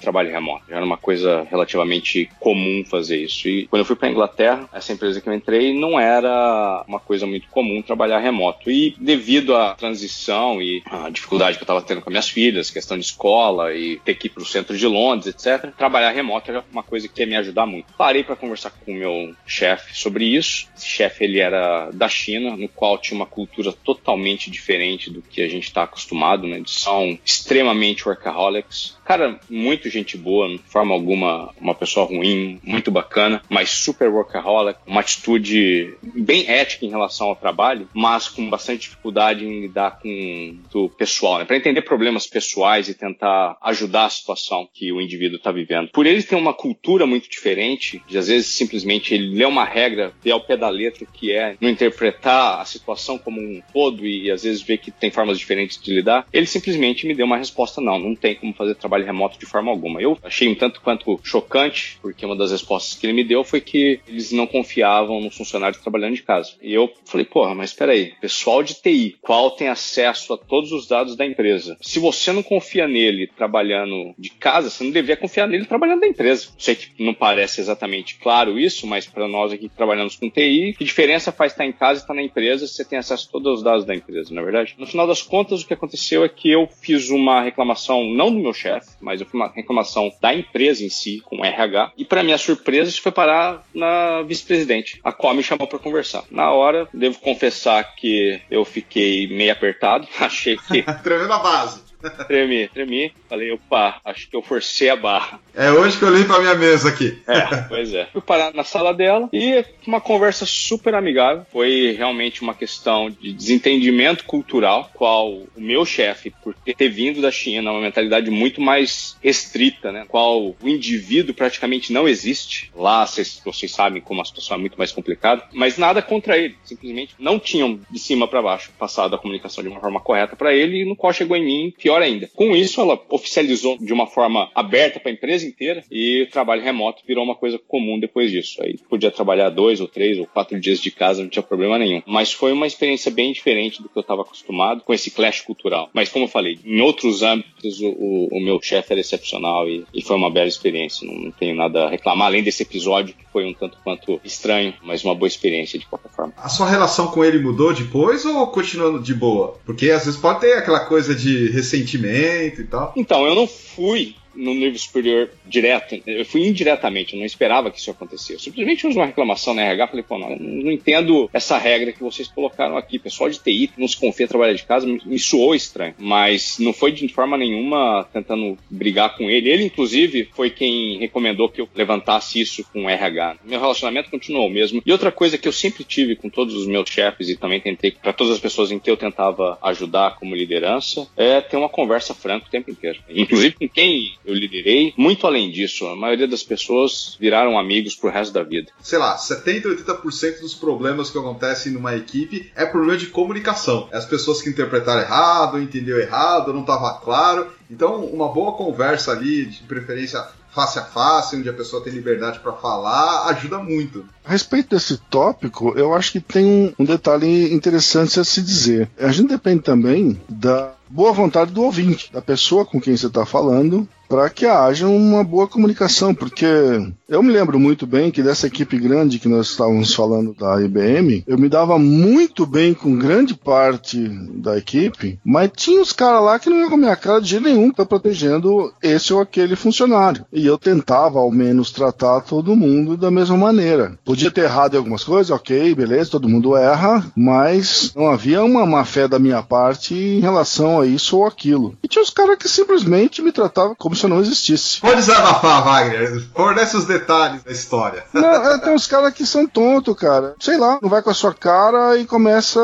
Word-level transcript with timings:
trabalho 0.00 0.30
remoto. 0.30 0.64
Já 0.68 0.76
era 0.76 0.84
uma 0.84 0.96
coisa 0.96 1.46
relativamente 1.50 2.28
comum 2.38 2.84
fazer 2.84 3.18
isso. 3.18 3.48
E 3.48 3.66
quando 3.66 3.80
eu 3.80 3.86
fui 3.86 3.96
para 3.96 4.08
Inglaterra, 4.08 4.68
essa 4.72 4.92
empresa 4.92 5.20
que 5.20 5.28
eu 5.28 5.34
entrei 5.34 5.74
não 5.74 5.98
era 5.98 6.84
uma 6.86 7.00
coisa 7.00 7.26
muito 7.26 7.48
comum 7.48 7.82
trabalhar 7.82 8.18
remoto. 8.18 8.70
E 8.70 8.94
devido 8.98 9.54
à 9.56 9.74
transição 9.74 10.60
e 10.60 10.82
à 10.86 11.08
dificuldade 11.08 11.56
que 11.56 11.62
eu 11.62 11.64
estava 11.64 11.82
tendo 11.82 12.00
com 12.00 12.10
minhas 12.10 12.28
filhas, 12.28 12.70
questão 12.70 12.98
de 12.98 13.04
escola 13.04 13.74
e 13.74 13.98
ter 14.04 14.14
que 14.14 14.26
ir 14.26 14.30
para 14.30 14.42
o 14.42 14.46
centro 14.46 14.76
de 14.76 14.86
Londres, 14.86 15.34
etc., 15.34 15.70
trabalhar 15.76 16.10
remoto 16.10 16.50
era 16.50 16.64
uma 16.72 16.82
coisa 16.82 17.08
que 17.08 17.20
ia 17.20 17.26
me 17.26 17.36
ajudar 17.36 17.66
muito. 17.66 17.92
Parei 17.96 18.22
para 18.22 18.36
conversar 18.36 18.70
com 18.70 18.92
o 18.92 18.94
meu 18.94 19.34
chefe 19.46 19.96
sobre 19.96 20.24
isso. 20.24 20.68
Esse 20.76 20.88
chefe 21.02 21.24
ele 21.24 21.40
era 21.40 21.90
da 21.92 22.08
China, 22.08 22.56
no 22.56 22.68
qual 22.68 22.98
tinha 22.98 23.16
uma 23.16 23.26
cultura 23.26 23.72
totalmente 23.72 24.50
diferente 24.50 25.10
do 25.10 25.20
que 25.22 25.42
a 25.42 25.48
gente 25.48 25.64
está 25.64 25.82
acostumado, 25.82 26.46
né? 26.46 26.62
São 26.66 27.18
extremamente 27.24 28.06
workaholics. 28.06 28.96
Cara, 29.04 29.40
muito 29.50 29.88
gente 29.88 30.16
boa, 30.16 30.48
de 30.48 30.58
forma 30.58 30.94
alguma 30.94 31.52
uma 31.60 31.74
pessoa 31.74 32.06
ruim, 32.06 32.60
muito 32.62 32.90
bacana, 32.90 33.42
mas 33.48 33.70
super 33.70 34.08
workaholic, 34.08 34.78
uma 34.86 35.00
atitude 35.00 35.94
bem 36.02 36.48
ética 36.48 36.86
em 36.86 36.90
relação 36.90 37.28
ao 37.28 37.36
trabalho, 37.36 37.88
mas 37.92 38.28
com 38.28 38.48
bastante 38.48 38.82
dificuldade 38.82 39.44
em 39.44 39.60
lidar 39.60 39.98
com 40.00 40.56
o 40.74 40.88
pessoal, 40.88 41.38
né? 41.38 41.44
Para 41.44 41.56
entender 41.56 41.82
problemas 41.82 42.26
pessoais 42.26 42.88
e 42.88 42.94
tentar 42.94 43.56
ajudar 43.62 44.06
a 44.06 44.10
situação 44.10 44.68
que 44.72 44.92
o 44.92 45.00
indivíduo 45.00 45.36
está 45.36 45.50
vivendo. 45.50 45.90
Por 45.90 46.06
ele 46.06 46.22
ter 46.22 46.36
uma 46.36 46.54
cultura 46.54 47.06
muito 47.06 47.28
diferente, 47.28 48.02
de 48.08 48.18
às 48.18 48.28
vezes 48.28 48.48
simplesmente 48.48 49.14
ele 49.14 49.36
lê 49.36 49.44
uma 49.44 49.64
regra, 49.64 50.12
vê 50.22 50.30
ao 50.30 50.40
pé 50.40 50.56
da 50.56 50.68
letra 50.68 51.04
o 51.04 51.06
que 51.06 51.32
é, 51.32 51.56
não 51.60 51.68
interpretar 51.68 52.60
a 52.60 52.64
situação 52.64 53.18
como 53.18 53.40
um 53.40 53.60
todo 53.72 54.06
e 54.06 54.30
às 54.30 54.42
vezes 54.42 54.62
ver 54.62 54.78
que 54.78 54.90
tem 54.90 55.10
formas 55.10 55.38
diferentes 55.38 55.80
de 55.80 55.92
lidar, 55.92 56.26
ele 56.32 56.46
simplesmente 56.46 57.06
me 57.06 57.14
deu 57.14 57.26
uma 57.26 57.36
resposta: 57.36 57.80
não, 57.80 57.98
não 57.98 58.14
tem 58.14 58.34
como 58.34 58.54
fazer 58.54 58.74
trabalho 58.74 58.91
remoto 59.00 59.38
de 59.38 59.46
forma 59.46 59.70
alguma. 59.70 60.00
Eu 60.00 60.18
achei 60.22 60.48
um 60.48 60.54
tanto 60.54 60.80
quanto 60.80 61.18
chocante, 61.22 61.98
porque 62.02 62.26
uma 62.26 62.36
das 62.36 62.52
respostas 62.52 62.98
que 62.98 63.06
ele 63.06 63.14
me 63.14 63.24
deu 63.24 63.42
foi 63.44 63.60
que 63.60 64.00
eles 64.06 64.32
não 64.32 64.46
confiavam 64.46 65.20
nos 65.20 65.36
funcionários 65.36 65.80
trabalhando 65.80 66.14
de 66.14 66.22
casa. 66.22 66.52
E 66.60 66.72
eu 66.74 66.90
falei: 67.04 67.24
porra, 67.24 67.54
mas 67.54 67.70
espera 67.70 67.92
aí, 67.92 68.12
pessoal 68.20 68.62
de 68.62 68.74
TI, 68.74 69.16
qual 69.20 69.52
tem 69.52 69.68
acesso 69.68 70.34
a 70.34 70.38
todos 70.38 70.72
os 70.72 70.86
dados 70.86 71.16
da 71.16 71.24
empresa? 71.24 71.76
Se 71.80 71.98
você 71.98 72.32
não 72.32 72.42
confia 72.42 72.86
nele 72.86 73.26
trabalhando 73.26 74.14
de 74.18 74.30
casa, 74.30 74.68
você 74.68 74.84
não 74.84 74.90
deveria 74.90 75.16
confiar 75.16 75.48
nele 75.48 75.64
trabalhando 75.64 76.00
da 76.00 76.06
empresa. 76.06 76.48
Sei 76.58 76.74
que 76.74 77.02
não 77.02 77.14
parece 77.14 77.60
exatamente 77.60 78.16
claro 78.16 78.58
isso, 78.58 78.86
mas 78.86 79.06
para 79.06 79.26
nós 79.26 79.52
aqui 79.52 79.68
que 79.68 79.76
trabalhamos 79.76 80.16
com 80.16 80.28
TI, 80.28 80.74
que 80.76 80.84
diferença 80.84 81.32
faz 81.32 81.52
estar 81.52 81.64
em 81.64 81.72
casa 81.72 82.00
e 82.00 82.02
estar 82.02 82.14
na 82.14 82.22
empresa 82.22 82.66
se 82.66 82.74
você 82.74 82.84
tem 82.84 82.98
acesso 82.98 83.28
a 83.28 83.32
todos 83.32 83.58
os 83.58 83.62
dados 83.62 83.84
da 83.84 83.94
empresa, 83.94 84.34
na 84.34 84.40
é 84.40 84.44
verdade? 84.44 84.74
No 84.78 84.86
final 84.86 85.06
das 85.06 85.22
contas, 85.22 85.62
o 85.62 85.66
que 85.66 85.74
aconteceu 85.74 86.24
é 86.24 86.28
que 86.28 86.50
eu 86.50 86.68
fiz 86.80 87.10
uma 87.10 87.42
reclamação, 87.42 88.04
não 88.04 88.32
do 88.32 88.38
meu 88.38 88.52
chefe, 88.52 88.81
mas 89.00 89.20
fiz 89.20 89.34
uma 89.34 89.48
reclamação 89.48 90.12
da 90.20 90.34
empresa 90.34 90.84
em 90.84 90.88
si, 90.88 91.20
com 91.24 91.44
RH, 91.44 91.92
e 91.96 92.04
para 92.04 92.22
minha 92.22 92.38
surpresa, 92.38 92.90
isso 92.90 93.02
foi 93.02 93.12
parar 93.12 93.62
na 93.74 94.22
vice-presidente, 94.22 95.00
a 95.02 95.12
qual 95.12 95.34
me 95.34 95.42
chamou 95.42 95.66
para 95.66 95.78
conversar. 95.78 96.24
Na 96.30 96.50
hora, 96.50 96.88
devo 96.92 97.18
confessar 97.18 97.94
que 97.94 98.40
eu 98.50 98.64
fiquei 98.64 99.26
meio 99.28 99.52
apertado, 99.52 100.06
achei 100.20 100.56
que. 100.56 100.82
Tremendo 101.02 101.32
a 101.32 101.38
base. 101.38 101.91
Tremi, 102.26 102.68
tremi. 102.68 103.12
Falei, 103.28 103.52
opa, 103.52 104.00
acho 104.04 104.28
que 104.28 104.36
eu 104.36 104.42
forcei 104.42 104.88
a 104.88 104.96
barra. 104.96 105.40
É 105.54 105.70
hoje 105.70 105.98
que 105.98 106.04
eu 106.04 106.14
limpo 106.14 106.32
a 106.32 106.40
minha 106.40 106.54
mesa 106.54 106.88
aqui. 106.88 107.20
É, 107.26 107.56
pois 107.68 107.92
é. 107.94 108.06
Fui 108.12 108.20
parar 108.20 108.52
na 108.54 108.64
sala 108.64 108.92
dela 108.92 109.28
e 109.32 109.64
uma 109.86 110.00
conversa 110.00 110.44
super 110.46 110.94
amigável. 110.94 111.46
Foi 111.50 111.94
realmente 111.96 112.42
uma 112.42 112.54
questão 112.54 113.10
de 113.10 113.32
desentendimento 113.32 114.24
cultural, 114.24 114.90
qual 114.94 115.30
o 115.32 115.48
meu 115.56 115.84
chefe, 115.84 116.32
por 116.42 116.54
ter 116.54 116.88
vindo 116.88 117.20
da 117.20 117.30
China, 117.30 117.72
uma 117.72 117.80
mentalidade 117.80 118.30
muito 118.30 118.60
mais 118.60 119.16
restrita, 119.22 119.92
né? 119.92 120.04
Qual 120.08 120.56
o 120.60 120.68
indivíduo 120.68 121.34
praticamente 121.34 121.92
não 121.92 122.08
existe. 122.08 122.70
Lá, 122.74 123.06
vocês, 123.06 123.40
vocês 123.44 123.72
sabem 123.72 124.00
como 124.00 124.20
a 124.20 124.24
situação 124.24 124.56
é 124.56 124.60
muito 124.60 124.76
mais 124.76 124.92
complicada, 124.92 125.44
mas 125.52 125.78
nada 125.78 126.02
contra 126.02 126.36
ele. 126.36 126.56
Simplesmente 126.64 127.14
não 127.18 127.38
tinham 127.38 127.80
de 127.90 127.98
cima 127.98 128.26
para 128.26 128.42
baixo 128.42 128.70
passado 128.78 129.14
a 129.14 129.18
comunicação 129.18 129.62
de 129.62 129.68
uma 129.68 129.80
forma 129.80 130.00
correta 130.00 130.36
para 130.36 130.54
ele, 130.54 130.82
e 130.82 130.84
no 130.84 130.96
qual 130.96 131.12
chegou 131.12 131.36
em 131.36 131.44
mim, 131.44 131.74
pior 131.92 132.02
ainda. 132.02 132.30
Com 132.34 132.56
isso, 132.56 132.80
ela 132.80 132.98
oficializou 133.10 133.76
de 133.78 133.92
uma 133.92 134.06
forma 134.06 134.50
aberta 134.54 134.98
para 134.98 135.10
a 135.10 135.14
empresa 135.14 135.46
inteira 135.46 135.84
e 135.90 136.22
o 136.22 136.30
trabalho 136.30 136.62
remoto 136.62 137.02
virou 137.06 137.24
uma 137.24 137.34
coisa 137.34 137.58
comum 137.58 137.98
depois 137.98 138.30
disso. 138.30 138.62
Aí 138.62 138.78
podia 138.88 139.10
trabalhar 139.10 139.50
dois 139.50 139.80
ou 139.80 139.88
três 139.88 140.18
ou 140.18 140.26
quatro 140.26 140.58
dias 140.58 140.80
de 140.80 140.90
casa, 140.90 141.22
não 141.22 141.28
tinha 141.28 141.42
problema 141.42 141.78
nenhum. 141.78 142.02
Mas 142.06 142.32
foi 142.32 142.52
uma 142.52 142.66
experiência 142.66 143.10
bem 143.10 143.32
diferente 143.32 143.82
do 143.82 143.88
que 143.88 143.98
eu 143.98 144.02
estava 144.02 144.22
acostumado 144.22 144.82
com 144.82 144.94
esse 144.94 145.10
clash 145.10 145.42
cultural. 145.42 145.90
Mas 145.92 146.08
como 146.08 146.24
eu 146.24 146.28
falei, 146.28 146.58
em 146.64 146.80
outros 146.80 147.22
âmbitos 147.22 147.80
o, 147.80 147.88
o, 147.88 148.28
o 148.32 148.40
meu 148.40 148.60
chefe 148.62 148.92
era 148.92 149.00
excepcional 149.00 149.68
e, 149.68 149.84
e, 149.92 150.02
foi 150.02 150.16
uma 150.16 150.30
bela 150.30 150.48
experiência. 150.48 151.06
Não, 151.06 151.14
não, 151.14 151.30
tenho 151.30 151.54
nada 151.54 151.84
a 151.84 151.90
reclamar, 151.90 152.28
além 152.28 152.42
desse 152.42 152.62
episódio 152.62 153.14
que 153.14 153.24
foi 153.32 153.44
um 153.44 153.52
tanto 153.52 153.78
quanto 153.82 154.20
estranho, 154.24 154.74
mas 154.82 155.04
uma 155.04 155.14
boa 155.14 155.28
experiência 155.28 155.78
de 155.78 155.86
qualquer 155.86 156.10
forma. 156.10 156.32
A 156.36 156.48
sua 156.48 156.68
relação 156.68 157.08
com 157.08 157.24
ele 157.24 157.38
mudou 157.38 157.72
depois 157.72 158.24
ou 158.24 158.46
continuando 158.48 159.00
de 159.00 159.14
boa? 159.14 159.58
Porque 159.64 159.90
às 159.90 160.04
vezes 160.04 160.18
pode 160.18 160.40
ter 160.40 160.54
aquela 160.54 160.80
coisa 160.80 161.14
de 161.14 161.48
ressentimento 161.82 162.60
e 162.60 162.64
tal. 162.64 162.92
Então, 162.96 163.26
eu 163.26 163.34
não 163.34 163.46
fui 163.46 164.14
no 164.34 164.54
nível 164.54 164.78
superior 164.78 165.30
direto, 165.46 166.00
eu 166.06 166.24
fui 166.24 166.46
indiretamente, 166.46 167.14
eu 167.14 167.18
não 167.18 167.26
esperava 167.26 167.70
que 167.70 167.78
isso 167.78 167.90
acontecesse. 167.90 168.32
Eu 168.32 168.38
simplesmente 168.38 168.82
fiz 168.82 168.96
uma 168.96 169.06
reclamação 169.06 169.54
na 169.54 169.62
RH, 169.62 169.88
falei, 169.88 170.02
pô, 170.02 170.18
não, 170.18 170.36
não 170.36 170.70
entendo 170.70 171.28
essa 171.32 171.58
regra 171.58 171.92
que 171.92 172.02
vocês 172.02 172.28
colocaram 172.28 172.76
aqui. 172.76 172.98
Pessoal 172.98 173.30
de 173.30 173.38
TI 173.38 173.70
não 173.76 173.88
se 173.88 173.96
confia 173.96 174.28
trabalhar 174.28 174.54
de 174.54 174.64
casa, 174.64 174.86
me, 174.86 175.00
me 175.04 175.18
soou 175.18 175.54
estranho. 175.54 175.94
Mas 175.98 176.58
não 176.58 176.72
foi 176.72 176.92
de 176.92 177.08
forma 177.08 177.36
nenhuma 177.36 178.06
tentando 178.12 178.56
brigar 178.70 179.16
com 179.16 179.30
ele. 179.30 179.50
Ele, 179.50 179.64
inclusive, 179.64 180.28
foi 180.34 180.50
quem 180.50 180.98
recomendou 180.98 181.48
que 181.48 181.60
eu 181.60 181.68
levantasse 181.74 182.40
isso 182.40 182.64
com 182.72 182.84
o 182.84 182.90
RH. 182.90 183.36
Meu 183.44 183.60
relacionamento 183.60 184.10
continuou 184.10 184.46
o 184.46 184.50
mesmo. 184.50 184.82
E 184.84 184.92
outra 184.92 185.12
coisa 185.12 185.38
que 185.38 185.48
eu 185.48 185.52
sempre 185.52 185.84
tive 185.84 186.16
com 186.16 186.28
todos 186.28 186.54
os 186.54 186.66
meus 186.66 186.88
chefes 186.88 187.28
e 187.28 187.36
também 187.36 187.60
tentei 187.60 187.90
para 187.90 188.12
todas 188.12 188.34
as 188.34 188.40
pessoas 188.40 188.70
em 188.70 188.78
que 188.78 188.90
eu 188.90 188.96
tentava 188.96 189.58
ajudar 189.62 190.16
como 190.16 190.34
liderança 190.34 191.06
é 191.16 191.40
ter 191.40 191.56
uma 191.56 191.68
conversa 191.68 192.14
franca 192.14 192.46
o 192.46 192.50
tempo 192.50 192.70
inteiro. 192.70 193.00
Inclusive 193.08 193.54
com 193.54 193.68
quem 193.68 194.14
eu 194.24 194.34
liderei. 194.34 194.92
Muito 194.96 195.26
além 195.26 195.50
disso, 195.50 195.86
a 195.86 195.96
maioria 195.96 196.28
das 196.28 196.42
pessoas 196.42 197.16
viraram 197.18 197.58
amigos 197.58 197.94
pro 197.94 198.10
resto 198.10 198.32
da 198.32 198.42
vida. 198.42 198.70
Sei 198.82 198.98
lá, 198.98 199.16
70, 199.16 199.68
80% 199.68 200.40
dos 200.40 200.54
problemas 200.54 201.10
que 201.10 201.18
acontecem 201.18 201.72
numa 201.72 201.96
equipe 201.96 202.50
é 202.54 202.64
problema 202.66 202.96
de 202.96 203.06
comunicação. 203.06 203.88
É 203.92 203.96
as 203.96 204.06
pessoas 204.06 204.42
que 204.42 204.50
interpretaram 204.50 205.00
errado, 205.00 205.60
entendeu 205.60 205.98
errado, 205.98 206.52
não 206.52 206.60
estava 206.62 206.98
claro. 207.00 207.50
Então, 207.70 208.04
uma 208.04 208.28
boa 208.28 208.52
conversa 208.52 209.12
ali, 209.12 209.46
de 209.46 209.62
preferência 209.62 210.22
face 210.52 210.78
a 210.78 210.82
face, 210.82 211.36
onde 211.36 211.48
a 211.48 211.52
pessoa 211.52 211.82
tem 211.82 211.92
liberdade 211.92 212.38
para 212.40 212.52
falar, 212.52 213.28
ajuda 213.28 213.58
muito. 213.58 214.04
A 214.24 214.30
respeito 214.30 214.70
desse 214.70 214.98
tópico, 214.98 215.72
eu 215.76 215.94
acho 215.94 216.12
que 216.12 216.20
tem 216.20 216.74
um 216.78 216.84
detalhe 216.84 217.52
interessante 217.52 218.20
a 218.20 218.24
se 218.24 218.42
dizer. 218.42 218.88
A 218.98 219.10
gente 219.10 219.30
depende 219.30 219.62
também 219.62 220.20
da 220.28 220.74
boa 220.92 221.12
vontade 221.12 221.52
do 221.52 221.62
ouvinte, 221.62 222.12
da 222.12 222.20
pessoa 222.20 222.66
com 222.66 222.78
quem 222.78 222.94
você 222.94 223.06
está 223.06 223.24
falando, 223.24 223.88
para 224.12 224.28
que 224.28 224.44
haja 224.44 224.86
uma 224.86 225.24
boa 225.24 225.48
comunicação, 225.48 226.14
porque 226.14 226.44
eu 227.08 227.22
me 227.22 227.32
lembro 227.32 227.58
muito 227.58 227.86
bem 227.86 228.10
que 228.10 228.22
dessa 228.22 228.46
equipe 228.46 228.78
grande 228.78 229.18
que 229.18 229.26
nós 229.26 229.48
estávamos 229.48 229.94
falando 229.94 230.34
da 230.34 230.60
IBM, 230.60 231.24
eu 231.26 231.38
me 231.38 231.48
dava 231.48 231.78
muito 231.78 232.44
bem 232.44 232.74
com 232.74 232.98
grande 232.98 233.34
parte 233.34 234.06
da 234.34 234.58
equipe, 234.58 235.18
mas 235.24 235.50
tinha 235.56 235.80
os 235.80 235.94
caras 235.94 236.22
lá 236.22 236.38
que 236.38 236.50
não 236.50 236.58
iam 236.58 236.68
com 236.68 236.74
a 236.74 236.78
minha 236.78 236.94
cara 236.94 237.22
de 237.22 237.28
jeito 237.30 237.44
nenhum 237.44 237.70
para 237.70 237.86
protegendo 237.86 238.70
esse 238.82 239.14
ou 239.14 239.20
aquele 239.20 239.56
funcionário. 239.56 240.26
E 240.30 240.44
eu 240.44 240.58
tentava 240.58 241.18
ao 241.18 241.30
menos 241.30 241.70
tratar 241.70 242.20
todo 242.20 242.54
mundo 242.54 242.98
da 242.98 243.10
mesma 243.10 243.38
maneira. 243.38 243.98
Podia 244.04 244.30
ter 244.30 244.42
errado 244.42 244.74
em 244.74 244.76
algumas 244.76 245.04
coisas, 245.04 245.30
ok, 245.30 245.74
beleza, 245.74 246.10
todo 246.10 246.28
mundo 246.28 246.54
erra, 246.54 247.02
mas 247.16 247.94
não 247.96 248.10
havia 248.10 248.44
uma 248.44 248.66
má 248.66 248.84
fé 248.84 249.08
da 249.08 249.18
minha 249.18 249.42
parte 249.42 249.94
em 249.94 250.20
relação 250.20 250.81
a 250.81 250.81
isso 250.86 251.18
ou 251.18 251.26
aquilo. 251.26 251.76
E 251.82 251.88
tinha 251.88 252.02
os 252.02 252.10
caras 252.10 252.36
que 252.36 252.48
simplesmente 252.48 253.22
me 253.22 253.32
tratavam 253.32 253.74
como 253.78 253.94
se 253.94 254.04
eu 254.04 254.10
não 254.10 254.20
existisse. 254.20 254.80
Pode 254.80 254.96
desabafar, 254.96 255.64
Wagner. 255.64 256.22
Fornece 256.34 256.76
os 256.76 256.84
detalhes 256.84 257.42
da 257.42 257.52
história. 257.52 258.04
Não, 258.12 258.24
é, 258.24 258.58
tem 258.58 258.74
uns 258.74 258.86
caras 258.86 259.12
que 259.12 259.26
são 259.26 259.46
tontos, 259.46 259.96
cara. 259.96 260.34
Sei 260.38 260.56
lá, 260.56 260.78
não 260.82 260.88
vai 260.88 261.02
com 261.02 261.10
a 261.10 261.14
sua 261.14 261.34
cara 261.34 261.96
e 261.96 262.06
começa 262.06 262.60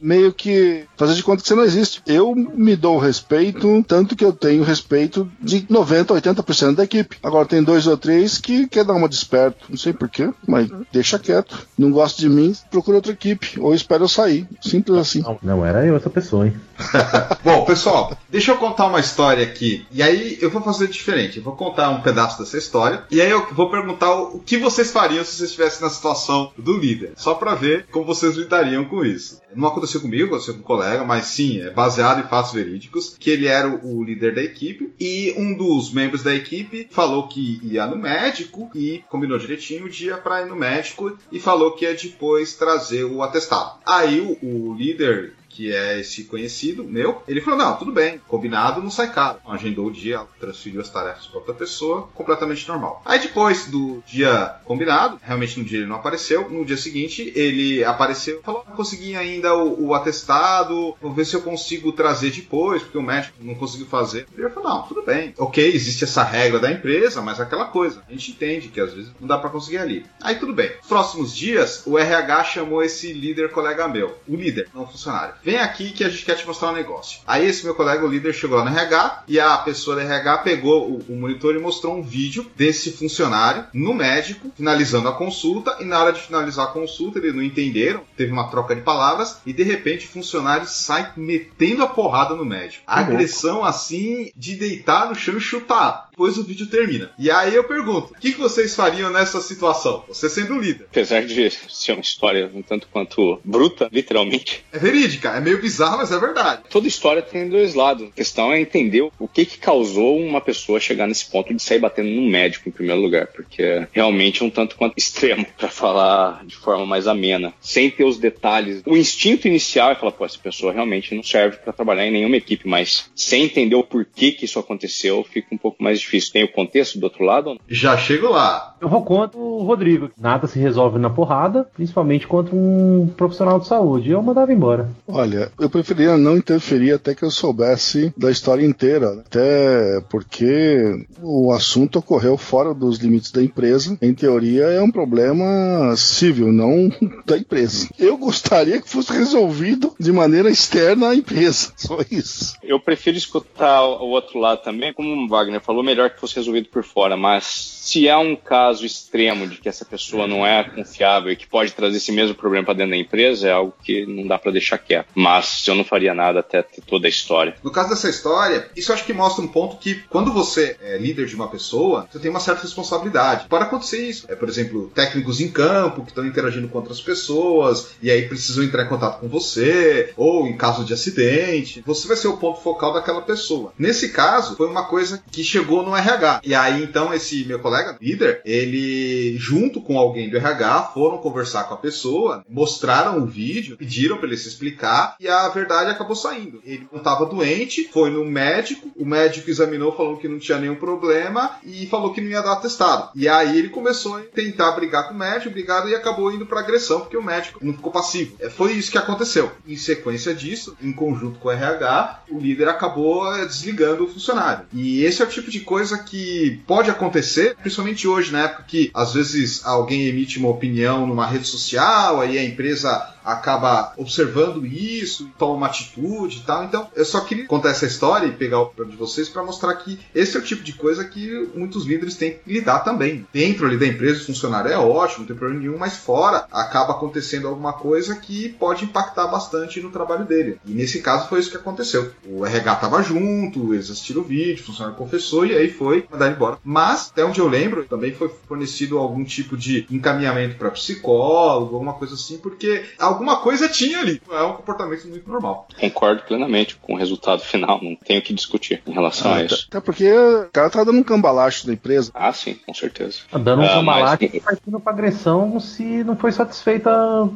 meio 0.00 0.32
que 0.32 0.84
fazer 0.96 1.14
de 1.14 1.22
conta 1.22 1.42
que 1.42 1.48
você 1.48 1.54
não 1.54 1.64
existe. 1.64 2.02
Eu 2.06 2.34
me 2.34 2.76
dou 2.76 2.98
respeito, 2.98 3.84
tanto 3.86 4.16
que 4.16 4.24
eu 4.24 4.32
tenho 4.32 4.64
respeito 4.64 5.30
de 5.40 5.66
90, 5.68 6.14
80% 6.14 6.74
da 6.74 6.84
equipe. 6.84 7.18
Agora 7.22 7.46
tem 7.46 7.62
dois 7.62 7.86
ou 7.86 7.96
três 7.96 8.38
que 8.38 8.66
quer 8.66 8.84
dar 8.84 8.94
uma 8.94 9.08
desperto. 9.08 9.66
Não 9.68 9.76
sei 9.76 9.92
porquê, 9.92 10.30
mas 10.46 10.68
deixa 10.92 11.18
quieto. 11.18 11.66
Não 11.78 11.90
gosta 11.90 12.20
de 12.20 12.28
mim, 12.28 12.54
procura 12.70 12.98
outra 12.98 13.12
equipe. 13.12 13.58
Ou 13.60 13.74
espera 13.74 14.02
eu 14.02 14.08
sair. 14.08 14.48
Simples 14.60 14.98
assim. 14.98 15.22
Não, 15.22 15.38
não 15.42 15.66
era 15.66 15.86
eu 15.86 15.96
essa 15.96 16.10
pessoa, 16.10 16.46
hein? 16.46 16.54
Bom, 17.44 17.53
Bom, 17.54 17.64
pessoal, 17.64 18.18
deixa 18.28 18.50
eu 18.50 18.56
contar 18.56 18.86
uma 18.86 18.98
história 18.98 19.44
aqui. 19.44 19.86
E 19.92 20.02
aí 20.02 20.36
eu 20.40 20.50
vou 20.50 20.60
fazer 20.60 20.88
diferente. 20.88 21.36
Eu 21.36 21.44
vou 21.44 21.54
contar 21.54 21.88
um 21.90 22.00
pedaço 22.00 22.40
dessa 22.40 22.58
história. 22.58 23.04
E 23.12 23.20
aí 23.20 23.30
eu 23.30 23.46
vou 23.52 23.70
perguntar 23.70 24.12
o 24.12 24.40
que 24.40 24.58
vocês 24.58 24.90
fariam 24.90 25.24
se 25.24 25.36
vocês 25.36 25.50
estivessem 25.50 25.82
na 25.82 25.88
situação 25.88 26.52
do 26.58 26.76
líder. 26.76 27.12
Só 27.14 27.34
pra 27.34 27.54
ver 27.54 27.86
como 27.92 28.04
vocês 28.04 28.34
lidariam 28.34 28.84
com 28.86 29.04
isso. 29.04 29.40
Não 29.54 29.68
aconteceu 29.68 30.00
comigo, 30.00 30.26
aconteceu 30.26 30.54
com 30.54 30.60
um 30.60 30.64
colega, 30.64 31.04
mas 31.04 31.26
sim, 31.26 31.60
é 31.60 31.70
baseado 31.70 32.24
em 32.24 32.28
fatos 32.28 32.52
verídicos. 32.52 33.16
Que 33.20 33.30
ele 33.30 33.46
era 33.46 33.68
o 33.68 34.02
líder 34.02 34.34
da 34.34 34.42
equipe. 34.42 34.92
E 34.98 35.32
um 35.38 35.56
dos 35.56 35.92
membros 35.92 36.24
da 36.24 36.34
equipe 36.34 36.88
falou 36.90 37.28
que 37.28 37.60
ia 37.62 37.86
no 37.86 37.96
médico 37.96 38.68
e 38.74 39.04
combinou 39.08 39.38
direitinho 39.38 39.84
o 39.84 39.88
dia 39.88 40.16
pra 40.16 40.42
ir 40.42 40.48
no 40.48 40.56
médico. 40.56 41.16
E 41.30 41.38
falou 41.38 41.70
que 41.70 41.84
ia 41.84 41.94
depois 41.94 42.54
trazer 42.54 43.04
o 43.04 43.22
atestado. 43.22 43.78
Aí 43.86 44.20
o, 44.20 44.44
o 44.44 44.74
líder 44.74 45.34
que 45.54 45.72
é 45.72 46.00
esse 46.00 46.24
conhecido 46.24 46.84
meu, 46.84 47.22
ele 47.28 47.40
falou: 47.40 47.58
não, 47.58 47.76
tudo 47.76 47.92
bem, 47.92 48.20
combinado, 48.26 48.82
não 48.82 48.90
sai 48.90 49.12
caro. 49.12 49.38
Agendou 49.46 49.86
o 49.86 49.92
dia, 49.92 50.20
transferiu 50.40 50.80
as 50.80 50.88
tarefas 50.88 51.26
para 51.26 51.38
outra 51.38 51.54
pessoa, 51.54 52.08
completamente 52.14 52.66
normal. 52.66 53.00
Aí 53.04 53.20
depois 53.20 53.66
do 53.66 54.02
dia 54.04 54.56
combinado, 54.64 55.18
realmente 55.22 55.58
no 55.58 55.64
dia 55.64 55.78
ele 55.78 55.86
não 55.86 55.96
apareceu, 55.96 56.50
no 56.50 56.64
dia 56.64 56.76
seguinte 56.76 57.32
ele 57.36 57.84
apareceu 57.84 58.42
falou: 58.42 58.64
não 58.68 58.74
consegui 58.74 59.14
ainda 59.14 59.54
o, 59.54 59.88
o 59.88 59.94
atestado, 59.94 60.96
vou 61.00 61.12
ver 61.12 61.24
se 61.24 61.36
eu 61.36 61.42
consigo 61.42 61.92
trazer 61.92 62.30
depois, 62.30 62.82
porque 62.82 62.98
o 62.98 63.02
médico 63.02 63.36
não 63.40 63.54
conseguiu 63.54 63.86
fazer. 63.86 64.26
Ele 64.36 64.50
falou: 64.50 64.68
não, 64.68 64.82
tudo 64.82 65.02
bem, 65.02 65.34
ok, 65.38 65.72
existe 65.72 66.04
essa 66.04 66.24
regra 66.24 66.58
da 66.58 66.72
empresa, 66.72 67.22
mas 67.22 67.38
é 67.38 67.42
aquela 67.42 67.66
coisa, 67.66 68.02
a 68.08 68.12
gente 68.12 68.32
entende 68.32 68.68
que 68.68 68.80
às 68.80 68.92
vezes 68.92 69.12
não 69.20 69.28
dá 69.28 69.38
para 69.38 69.50
conseguir 69.50 69.78
ali. 69.78 70.04
Aí 70.20 70.34
tudo 70.36 70.52
bem. 70.52 70.72
Próximos 70.88 71.34
dias, 71.34 71.82
o 71.86 71.96
RH 71.96 72.44
chamou 72.44 72.82
esse 72.82 73.12
líder 73.12 73.50
colega 73.50 73.86
meu, 73.86 74.18
o 74.26 74.34
líder, 74.34 74.68
não 74.74 74.86
funcionário 74.86 75.34
vem 75.44 75.58
aqui 75.58 75.92
que 75.92 76.02
a 76.02 76.08
gente 76.08 76.24
quer 76.24 76.36
te 76.36 76.46
mostrar 76.46 76.70
um 76.70 76.74
negócio. 76.74 77.20
Aí 77.26 77.46
esse 77.46 77.64
meu 77.64 77.74
colega, 77.74 78.04
o 78.04 78.08
líder, 78.08 78.32
chegou 78.32 78.58
lá 78.58 78.64
no 78.64 78.70
RH 78.70 79.24
e 79.28 79.38
a 79.38 79.56
pessoa 79.58 79.96
da 79.96 80.02
RH 80.02 80.38
pegou 80.38 80.90
o, 80.90 81.04
o, 81.08 81.16
monitor 81.16 81.54
e 81.54 81.58
mostrou 81.58 81.96
um 81.96 82.02
vídeo 82.02 82.50
desse 82.56 82.92
funcionário 82.92 83.66
no 83.72 83.92
médico, 83.92 84.50
finalizando 84.56 85.08
a 85.08 85.12
consulta, 85.12 85.76
e 85.80 85.84
na 85.84 86.02
hora 86.02 86.12
de 86.12 86.20
finalizar 86.20 86.66
a 86.66 86.72
consulta, 86.72 87.18
eles 87.18 87.34
não 87.34 87.42
entenderam, 87.42 88.02
teve 88.16 88.32
uma 88.32 88.48
troca 88.48 88.74
de 88.74 88.80
palavras, 88.80 89.40
e 89.44 89.52
de 89.52 89.62
repente 89.62 90.06
o 90.06 90.10
funcionário 90.10 90.66
sai 90.66 91.12
metendo 91.16 91.82
a 91.82 91.86
porrada 91.86 92.34
no 92.34 92.44
médico. 92.44 92.84
A 92.86 93.00
agressão 93.00 93.64
assim 93.64 94.30
de 94.34 94.56
deitar 94.56 95.08
no 95.08 95.14
chão 95.14 95.36
e 95.36 95.40
chutar. 95.40 96.08
Depois 96.14 96.38
o 96.38 96.44
vídeo 96.44 96.66
termina. 96.68 97.10
E 97.18 97.28
aí 97.28 97.54
eu 97.54 97.64
pergunto: 97.64 98.12
o 98.12 98.20
que, 98.20 98.32
que 98.32 98.38
vocês 98.38 98.74
fariam 98.74 99.10
nessa 99.10 99.40
situação? 99.40 100.04
Você 100.06 100.30
sendo 100.30 100.54
o 100.54 100.60
líder. 100.60 100.86
Apesar 100.88 101.24
de 101.24 101.50
ser 101.50 101.92
uma 101.92 102.00
história 102.00 102.48
um 102.54 102.62
tanto 102.62 102.86
quanto 102.86 103.40
bruta, 103.44 103.88
literalmente. 103.90 104.64
É 104.72 104.78
verídica, 104.78 105.30
é 105.30 105.40
meio 105.40 105.60
bizarro, 105.60 105.98
mas 105.98 106.12
é 106.12 106.18
verdade. 106.18 106.62
Toda 106.70 106.86
história 106.86 107.20
tem 107.20 107.48
dois 107.48 107.74
lados. 107.74 108.08
A 108.08 108.12
questão 108.12 108.52
é 108.52 108.60
entender 108.60 109.02
o 109.18 109.26
que, 109.26 109.44
que 109.44 109.58
causou 109.58 110.16
uma 110.20 110.40
pessoa 110.40 110.78
chegar 110.78 111.08
nesse 111.08 111.26
ponto 111.26 111.52
de 111.52 111.60
sair 111.60 111.80
batendo 111.80 112.10
no 112.10 112.22
médico 112.22 112.68
em 112.68 112.72
primeiro 112.72 113.00
lugar, 113.00 113.26
porque 113.26 113.88
realmente 113.90 114.42
é 114.42 114.46
um 114.46 114.50
tanto 114.50 114.76
quanto 114.76 114.94
extremo, 114.96 115.44
para 115.58 115.68
falar 115.68 116.44
de 116.46 116.54
forma 116.54 116.86
mais 116.86 117.08
amena, 117.08 117.52
sem 117.60 117.90
ter 117.90 118.04
os 118.04 118.18
detalhes. 118.18 118.82
O 118.86 118.96
instinto 118.96 119.48
inicial 119.48 119.90
é 119.90 119.96
falar, 119.96 120.12
pô, 120.12 120.24
essa 120.24 120.38
pessoa 120.38 120.72
realmente 120.72 121.12
não 121.12 121.24
serve 121.24 121.56
para 121.56 121.72
trabalhar 121.72 122.06
em 122.06 122.12
nenhuma 122.12 122.36
equipe, 122.36 122.68
mas 122.68 123.10
sem 123.16 123.44
entender 123.44 123.74
o 123.74 123.82
porquê 123.82 124.30
que 124.30 124.44
isso 124.44 124.60
aconteceu, 124.60 125.26
fica 125.28 125.52
um 125.52 125.58
pouco 125.58 125.82
mais 125.82 126.03
difícil. 126.04 126.32
Tem 126.32 126.44
o 126.44 126.52
contexto 126.52 126.98
do 126.98 127.04
outro 127.04 127.24
lado? 127.24 127.58
Já 127.68 127.96
chego 127.96 128.28
lá. 128.28 128.74
Eu 128.80 128.88
vou 128.88 129.02
contra 129.02 129.38
o 129.38 129.62
Rodrigo. 129.62 130.10
Nada 130.18 130.46
se 130.46 130.58
resolve 130.58 130.98
na 130.98 131.08
porrada, 131.08 131.66
principalmente 131.74 132.26
contra 132.26 132.54
um 132.54 133.10
profissional 133.16 133.58
de 133.58 133.66
saúde. 133.66 134.10
Eu 134.10 134.22
mandava 134.22 134.52
embora. 134.52 134.90
Olha, 135.08 135.50
eu 135.58 135.70
preferia 135.70 136.18
não 136.18 136.36
interferir 136.36 136.92
até 136.92 137.14
que 137.14 137.24
eu 137.24 137.30
soubesse 137.30 138.12
da 138.16 138.30
história 138.30 138.64
inteira. 138.64 139.22
Até 139.26 140.02
porque 140.10 141.06
o 141.22 141.50
assunto 141.52 141.98
ocorreu 141.98 142.36
fora 142.36 142.74
dos 142.74 142.98
limites 142.98 143.32
da 143.32 143.42
empresa. 143.42 143.96
Em 144.02 144.12
teoria, 144.12 144.64
é 144.64 144.82
um 144.82 144.90
problema 144.90 145.96
civil, 145.96 146.52
não 146.52 146.90
da 147.24 147.38
empresa. 147.38 147.88
Eu 147.98 148.18
gostaria 148.18 148.80
que 148.80 148.88
fosse 148.88 149.12
resolvido 149.12 149.94
de 149.98 150.12
maneira 150.12 150.50
externa 150.50 151.08
à 151.08 151.14
empresa. 151.14 151.72
Só 151.76 151.98
isso. 152.10 152.54
Eu 152.62 152.78
prefiro 152.78 153.16
escutar 153.16 153.82
o 153.82 154.08
outro 154.08 154.38
lado 154.38 154.62
também. 154.62 154.92
Como 154.92 155.24
o 155.24 155.28
Wagner 155.28 155.60
falou, 155.60 155.82
melhor 155.94 156.10
que 156.10 156.20
fosse 156.20 156.34
resolvido 156.34 156.68
por 156.68 156.82
fora, 156.82 157.16
mas 157.16 157.44
se 157.84 158.08
é 158.08 158.16
um 158.16 158.34
caso 158.34 158.84
extremo 158.84 159.46
de 159.46 159.58
que 159.58 159.68
essa 159.68 159.84
pessoa 159.84 160.26
não 160.26 160.46
é 160.46 160.64
confiável 160.64 161.30
e 161.30 161.36
que 161.36 161.46
pode 161.46 161.72
trazer 161.72 161.98
esse 161.98 162.10
mesmo 162.10 162.34
problema 162.34 162.64
para 162.64 162.74
dentro 162.74 162.92
da 162.92 162.96
empresa, 162.96 163.48
é 163.48 163.52
algo 163.52 163.74
que 163.82 164.06
não 164.06 164.26
dá 164.26 164.38
para 164.38 164.52
deixar 164.52 164.78
quieto. 164.78 165.08
Mas 165.14 165.66
eu 165.68 165.74
não 165.74 165.84
faria 165.84 166.14
nada 166.14 166.40
até 166.40 166.62
ter 166.62 166.80
toda 166.80 167.06
a 167.06 167.10
história. 167.10 167.54
No 167.62 167.70
caso 167.70 167.90
dessa 167.90 168.08
história, 168.08 168.70
isso 168.74 168.92
acho 168.92 169.04
que 169.04 169.12
mostra 169.12 169.44
um 169.44 169.48
ponto 169.48 169.76
que 169.76 170.02
quando 170.08 170.32
você 170.32 170.76
é 170.80 170.96
líder 170.96 171.26
de 171.26 171.34
uma 171.34 171.48
pessoa, 171.48 172.08
você 172.10 172.18
tem 172.18 172.30
uma 172.30 172.40
certa 172.40 172.62
responsabilidade. 172.62 173.48
Pode 173.48 173.64
acontecer 173.64 174.08
isso. 174.08 174.26
É, 174.30 174.34
por 174.34 174.48
exemplo, 174.48 174.90
técnicos 174.94 175.40
em 175.40 175.50
campo 175.50 176.02
que 176.02 176.10
estão 176.10 176.26
interagindo 176.26 176.68
com 176.68 176.78
outras 176.78 177.00
pessoas 177.00 177.94
e 178.02 178.10
aí 178.10 178.26
precisam 178.26 178.64
entrar 178.64 178.84
em 178.84 178.88
contato 178.88 179.20
com 179.20 179.28
você, 179.28 180.12
ou 180.16 180.46
em 180.46 180.56
caso 180.56 180.84
de 180.84 180.94
acidente, 180.94 181.82
você 181.86 182.08
vai 182.08 182.16
ser 182.16 182.28
o 182.28 182.38
ponto 182.38 182.60
focal 182.60 182.94
daquela 182.94 183.20
pessoa. 183.20 183.72
Nesse 183.78 184.08
caso, 184.08 184.56
foi 184.56 184.66
uma 184.66 184.84
coisa 184.84 185.22
que 185.30 185.44
chegou 185.44 185.83
no 185.84 185.96
RH. 185.96 186.40
E 186.44 186.54
aí 186.54 186.82
então 186.82 187.12
esse 187.12 187.44
meu 187.44 187.58
colega 187.58 187.96
líder, 188.00 188.40
ele 188.44 189.36
junto 189.38 189.80
com 189.80 189.98
alguém 189.98 190.30
do 190.30 190.36
RH 190.36 190.90
foram 190.94 191.18
conversar 191.18 191.64
com 191.64 191.74
a 191.74 191.78
pessoa, 191.78 192.44
mostraram 192.48 193.22
o 193.22 193.26
vídeo, 193.26 193.76
pediram 193.76 194.16
para 194.16 194.28
ele 194.28 194.36
se 194.36 194.48
explicar 194.48 195.16
e 195.20 195.28
a 195.28 195.48
verdade 195.48 195.90
acabou 195.90 196.16
saindo. 196.16 196.60
Ele 196.64 196.86
não 196.90 196.98
estava 196.98 197.26
doente, 197.26 197.88
foi 197.92 198.10
no 198.10 198.24
médico, 198.24 198.90
o 198.96 199.04
médico 199.04 199.50
examinou, 199.50 199.96
falou 199.96 200.16
que 200.16 200.28
não 200.28 200.38
tinha 200.38 200.58
nenhum 200.58 200.76
problema 200.76 201.58
e 201.64 201.86
falou 201.86 202.12
que 202.12 202.20
não 202.20 202.30
ia 202.30 202.42
dar 202.42 202.52
atestado. 202.52 203.10
E 203.14 203.28
aí 203.28 203.58
ele 203.58 203.68
começou 203.68 204.16
a 204.16 204.20
tentar 204.20 204.72
brigar 204.72 205.08
com 205.08 205.14
o 205.14 205.18
médico, 205.18 205.52
brigado 205.52 205.88
e 205.88 205.94
acabou 205.94 206.32
indo 206.32 206.46
para 206.46 206.60
agressão 206.60 207.00
porque 207.00 207.16
o 207.16 207.22
médico 207.22 207.58
não 207.62 207.72
ficou 207.72 207.92
passivo. 207.92 208.36
É, 208.40 208.48
foi 208.48 208.72
isso 208.72 208.90
que 208.90 208.98
aconteceu. 208.98 209.50
Em 209.66 209.76
sequência 209.76 210.34
disso, 210.34 210.76
em 210.82 210.92
conjunto 210.92 211.38
com 211.38 211.48
o 211.48 211.52
RH, 211.52 212.24
o 212.30 212.38
líder 212.38 212.68
acabou 212.68 213.34
é, 213.34 213.44
desligando 213.44 214.04
o 214.04 214.08
funcionário. 214.08 214.66
E 214.72 215.02
esse 215.04 215.22
é 215.22 215.24
o 215.24 215.28
tipo 215.28 215.50
de 215.50 215.60
coisa 215.60 215.73
que 215.98 216.62
pode 216.66 216.90
acontecer, 216.90 217.56
principalmente 217.56 218.06
hoje, 218.06 218.32
na 218.32 218.44
época 218.44 218.64
que 218.66 218.90
às 218.94 219.14
vezes 219.14 219.64
alguém 219.64 220.06
emite 220.06 220.38
uma 220.38 220.48
opinião 220.48 221.06
numa 221.06 221.26
rede 221.26 221.46
social, 221.46 222.20
aí 222.20 222.38
a 222.38 222.44
empresa 222.44 223.14
acaba 223.24 223.94
observando 223.96 224.66
isso, 224.66 225.30
toma 225.38 225.54
uma 225.54 225.66
atitude 225.66 226.38
e 226.38 226.40
tal. 226.42 226.64
Então, 226.64 226.88
eu 226.94 227.04
só 227.04 227.20
queria 227.20 227.46
contar 227.46 227.70
essa 227.70 227.86
história 227.86 228.26
e 228.26 228.32
pegar 228.32 228.60
o 228.60 228.66
papel 228.66 228.86
de 228.86 228.96
vocês 228.96 229.28
para 229.28 229.42
mostrar 229.42 229.74
que 229.76 229.98
esse 230.14 230.36
é 230.36 230.40
o 230.40 230.42
tipo 230.42 230.62
de 230.62 230.74
coisa 230.74 231.04
que 231.04 231.48
muitos 231.54 231.86
líderes 231.86 232.16
têm 232.16 232.32
que 232.32 232.52
lidar 232.52 232.80
também. 232.80 233.26
Dentro 233.32 233.66
ali 233.66 233.78
da 233.78 233.86
empresa, 233.86 234.20
o 234.22 234.26
funcionário 234.26 234.70
é 234.70 234.76
ótimo, 234.76 235.20
não 235.20 235.26
tem 235.26 235.36
problema 235.36 235.60
nenhum, 235.60 235.78
mas 235.78 235.96
fora 235.96 236.46
acaba 236.52 236.92
acontecendo 236.92 237.48
alguma 237.48 237.72
coisa 237.72 238.14
que 238.16 238.50
pode 238.50 238.84
impactar 238.84 239.26
bastante 239.26 239.80
no 239.80 239.90
trabalho 239.90 240.26
dele. 240.26 240.60
E 240.66 240.72
nesse 240.72 241.00
caso 241.00 241.28
foi 241.28 241.40
isso 241.40 241.50
que 241.50 241.56
aconteceu. 241.56 242.12
O 242.26 242.44
RH 242.44 242.74
tava 242.76 243.02
junto, 243.02 243.72
eles 243.72 243.90
assistiram 243.90 244.20
o 244.20 244.24
vídeo, 244.24 244.62
o 244.62 244.66
funcionário 244.66 244.98
confessou 244.98 245.46
e 245.46 245.56
aí 245.56 245.63
foi 245.68 246.06
mandar 246.10 246.30
embora. 246.30 246.58
Mas, 246.64 247.10
até 247.10 247.24
onde 247.24 247.40
eu 247.40 247.48
lembro, 247.48 247.84
também 247.84 248.12
foi 248.12 248.28
fornecido 248.48 248.98
algum 248.98 249.24
tipo 249.24 249.56
de 249.56 249.86
encaminhamento 249.90 250.56
para 250.56 250.70
psicólogo, 250.70 251.74
alguma 251.74 251.94
coisa 251.94 252.14
assim, 252.14 252.38
porque 252.38 252.84
alguma 252.98 253.36
coisa 253.38 253.68
tinha 253.68 253.98
ali. 254.00 254.20
É 254.30 254.42
um 254.42 254.52
comportamento 254.54 255.06
muito 255.08 255.28
normal. 255.28 255.68
Concordo 255.78 256.22
plenamente 256.22 256.76
com 256.76 256.94
o 256.94 256.96
resultado 256.96 257.40
final, 257.44 257.80
não 257.82 257.96
tenho 257.96 258.20
o 258.20 258.22
que 258.22 258.32
discutir 258.32 258.82
em 258.86 258.92
relação 258.92 259.32
Ah, 259.32 259.36
a 259.36 259.44
isso. 259.44 259.66
Até 259.68 259.80
porque 259.80 260.10
o 260.12 260.48
cara 260.52 260.70
tá 260.70 260.84
dando 260.84 260.98
um 260.98 261.02
cambalacho 261.02 261.66
da 261.66 261.72
empresa. 261.72 262.10
Ah, 262.14 262.32
sim, 262.32 262.54
com 262.66 262.74
certeza. 262.74 263.20
Tá 263.30 263.38
dando 263.38 263.62
um 263.62 263.66
Ah, 263.66 263.74
cambalache 263.74 264.24
mas- 264.26 264.34
e 264.34 264.40
partindo 264.40 264.80
pra 264.80 264.92
agressão 264.92 265.58
se 265.60 265.82
não 266.04 266.16
foi 266.16 266.32
satisfeita 266.32 266.90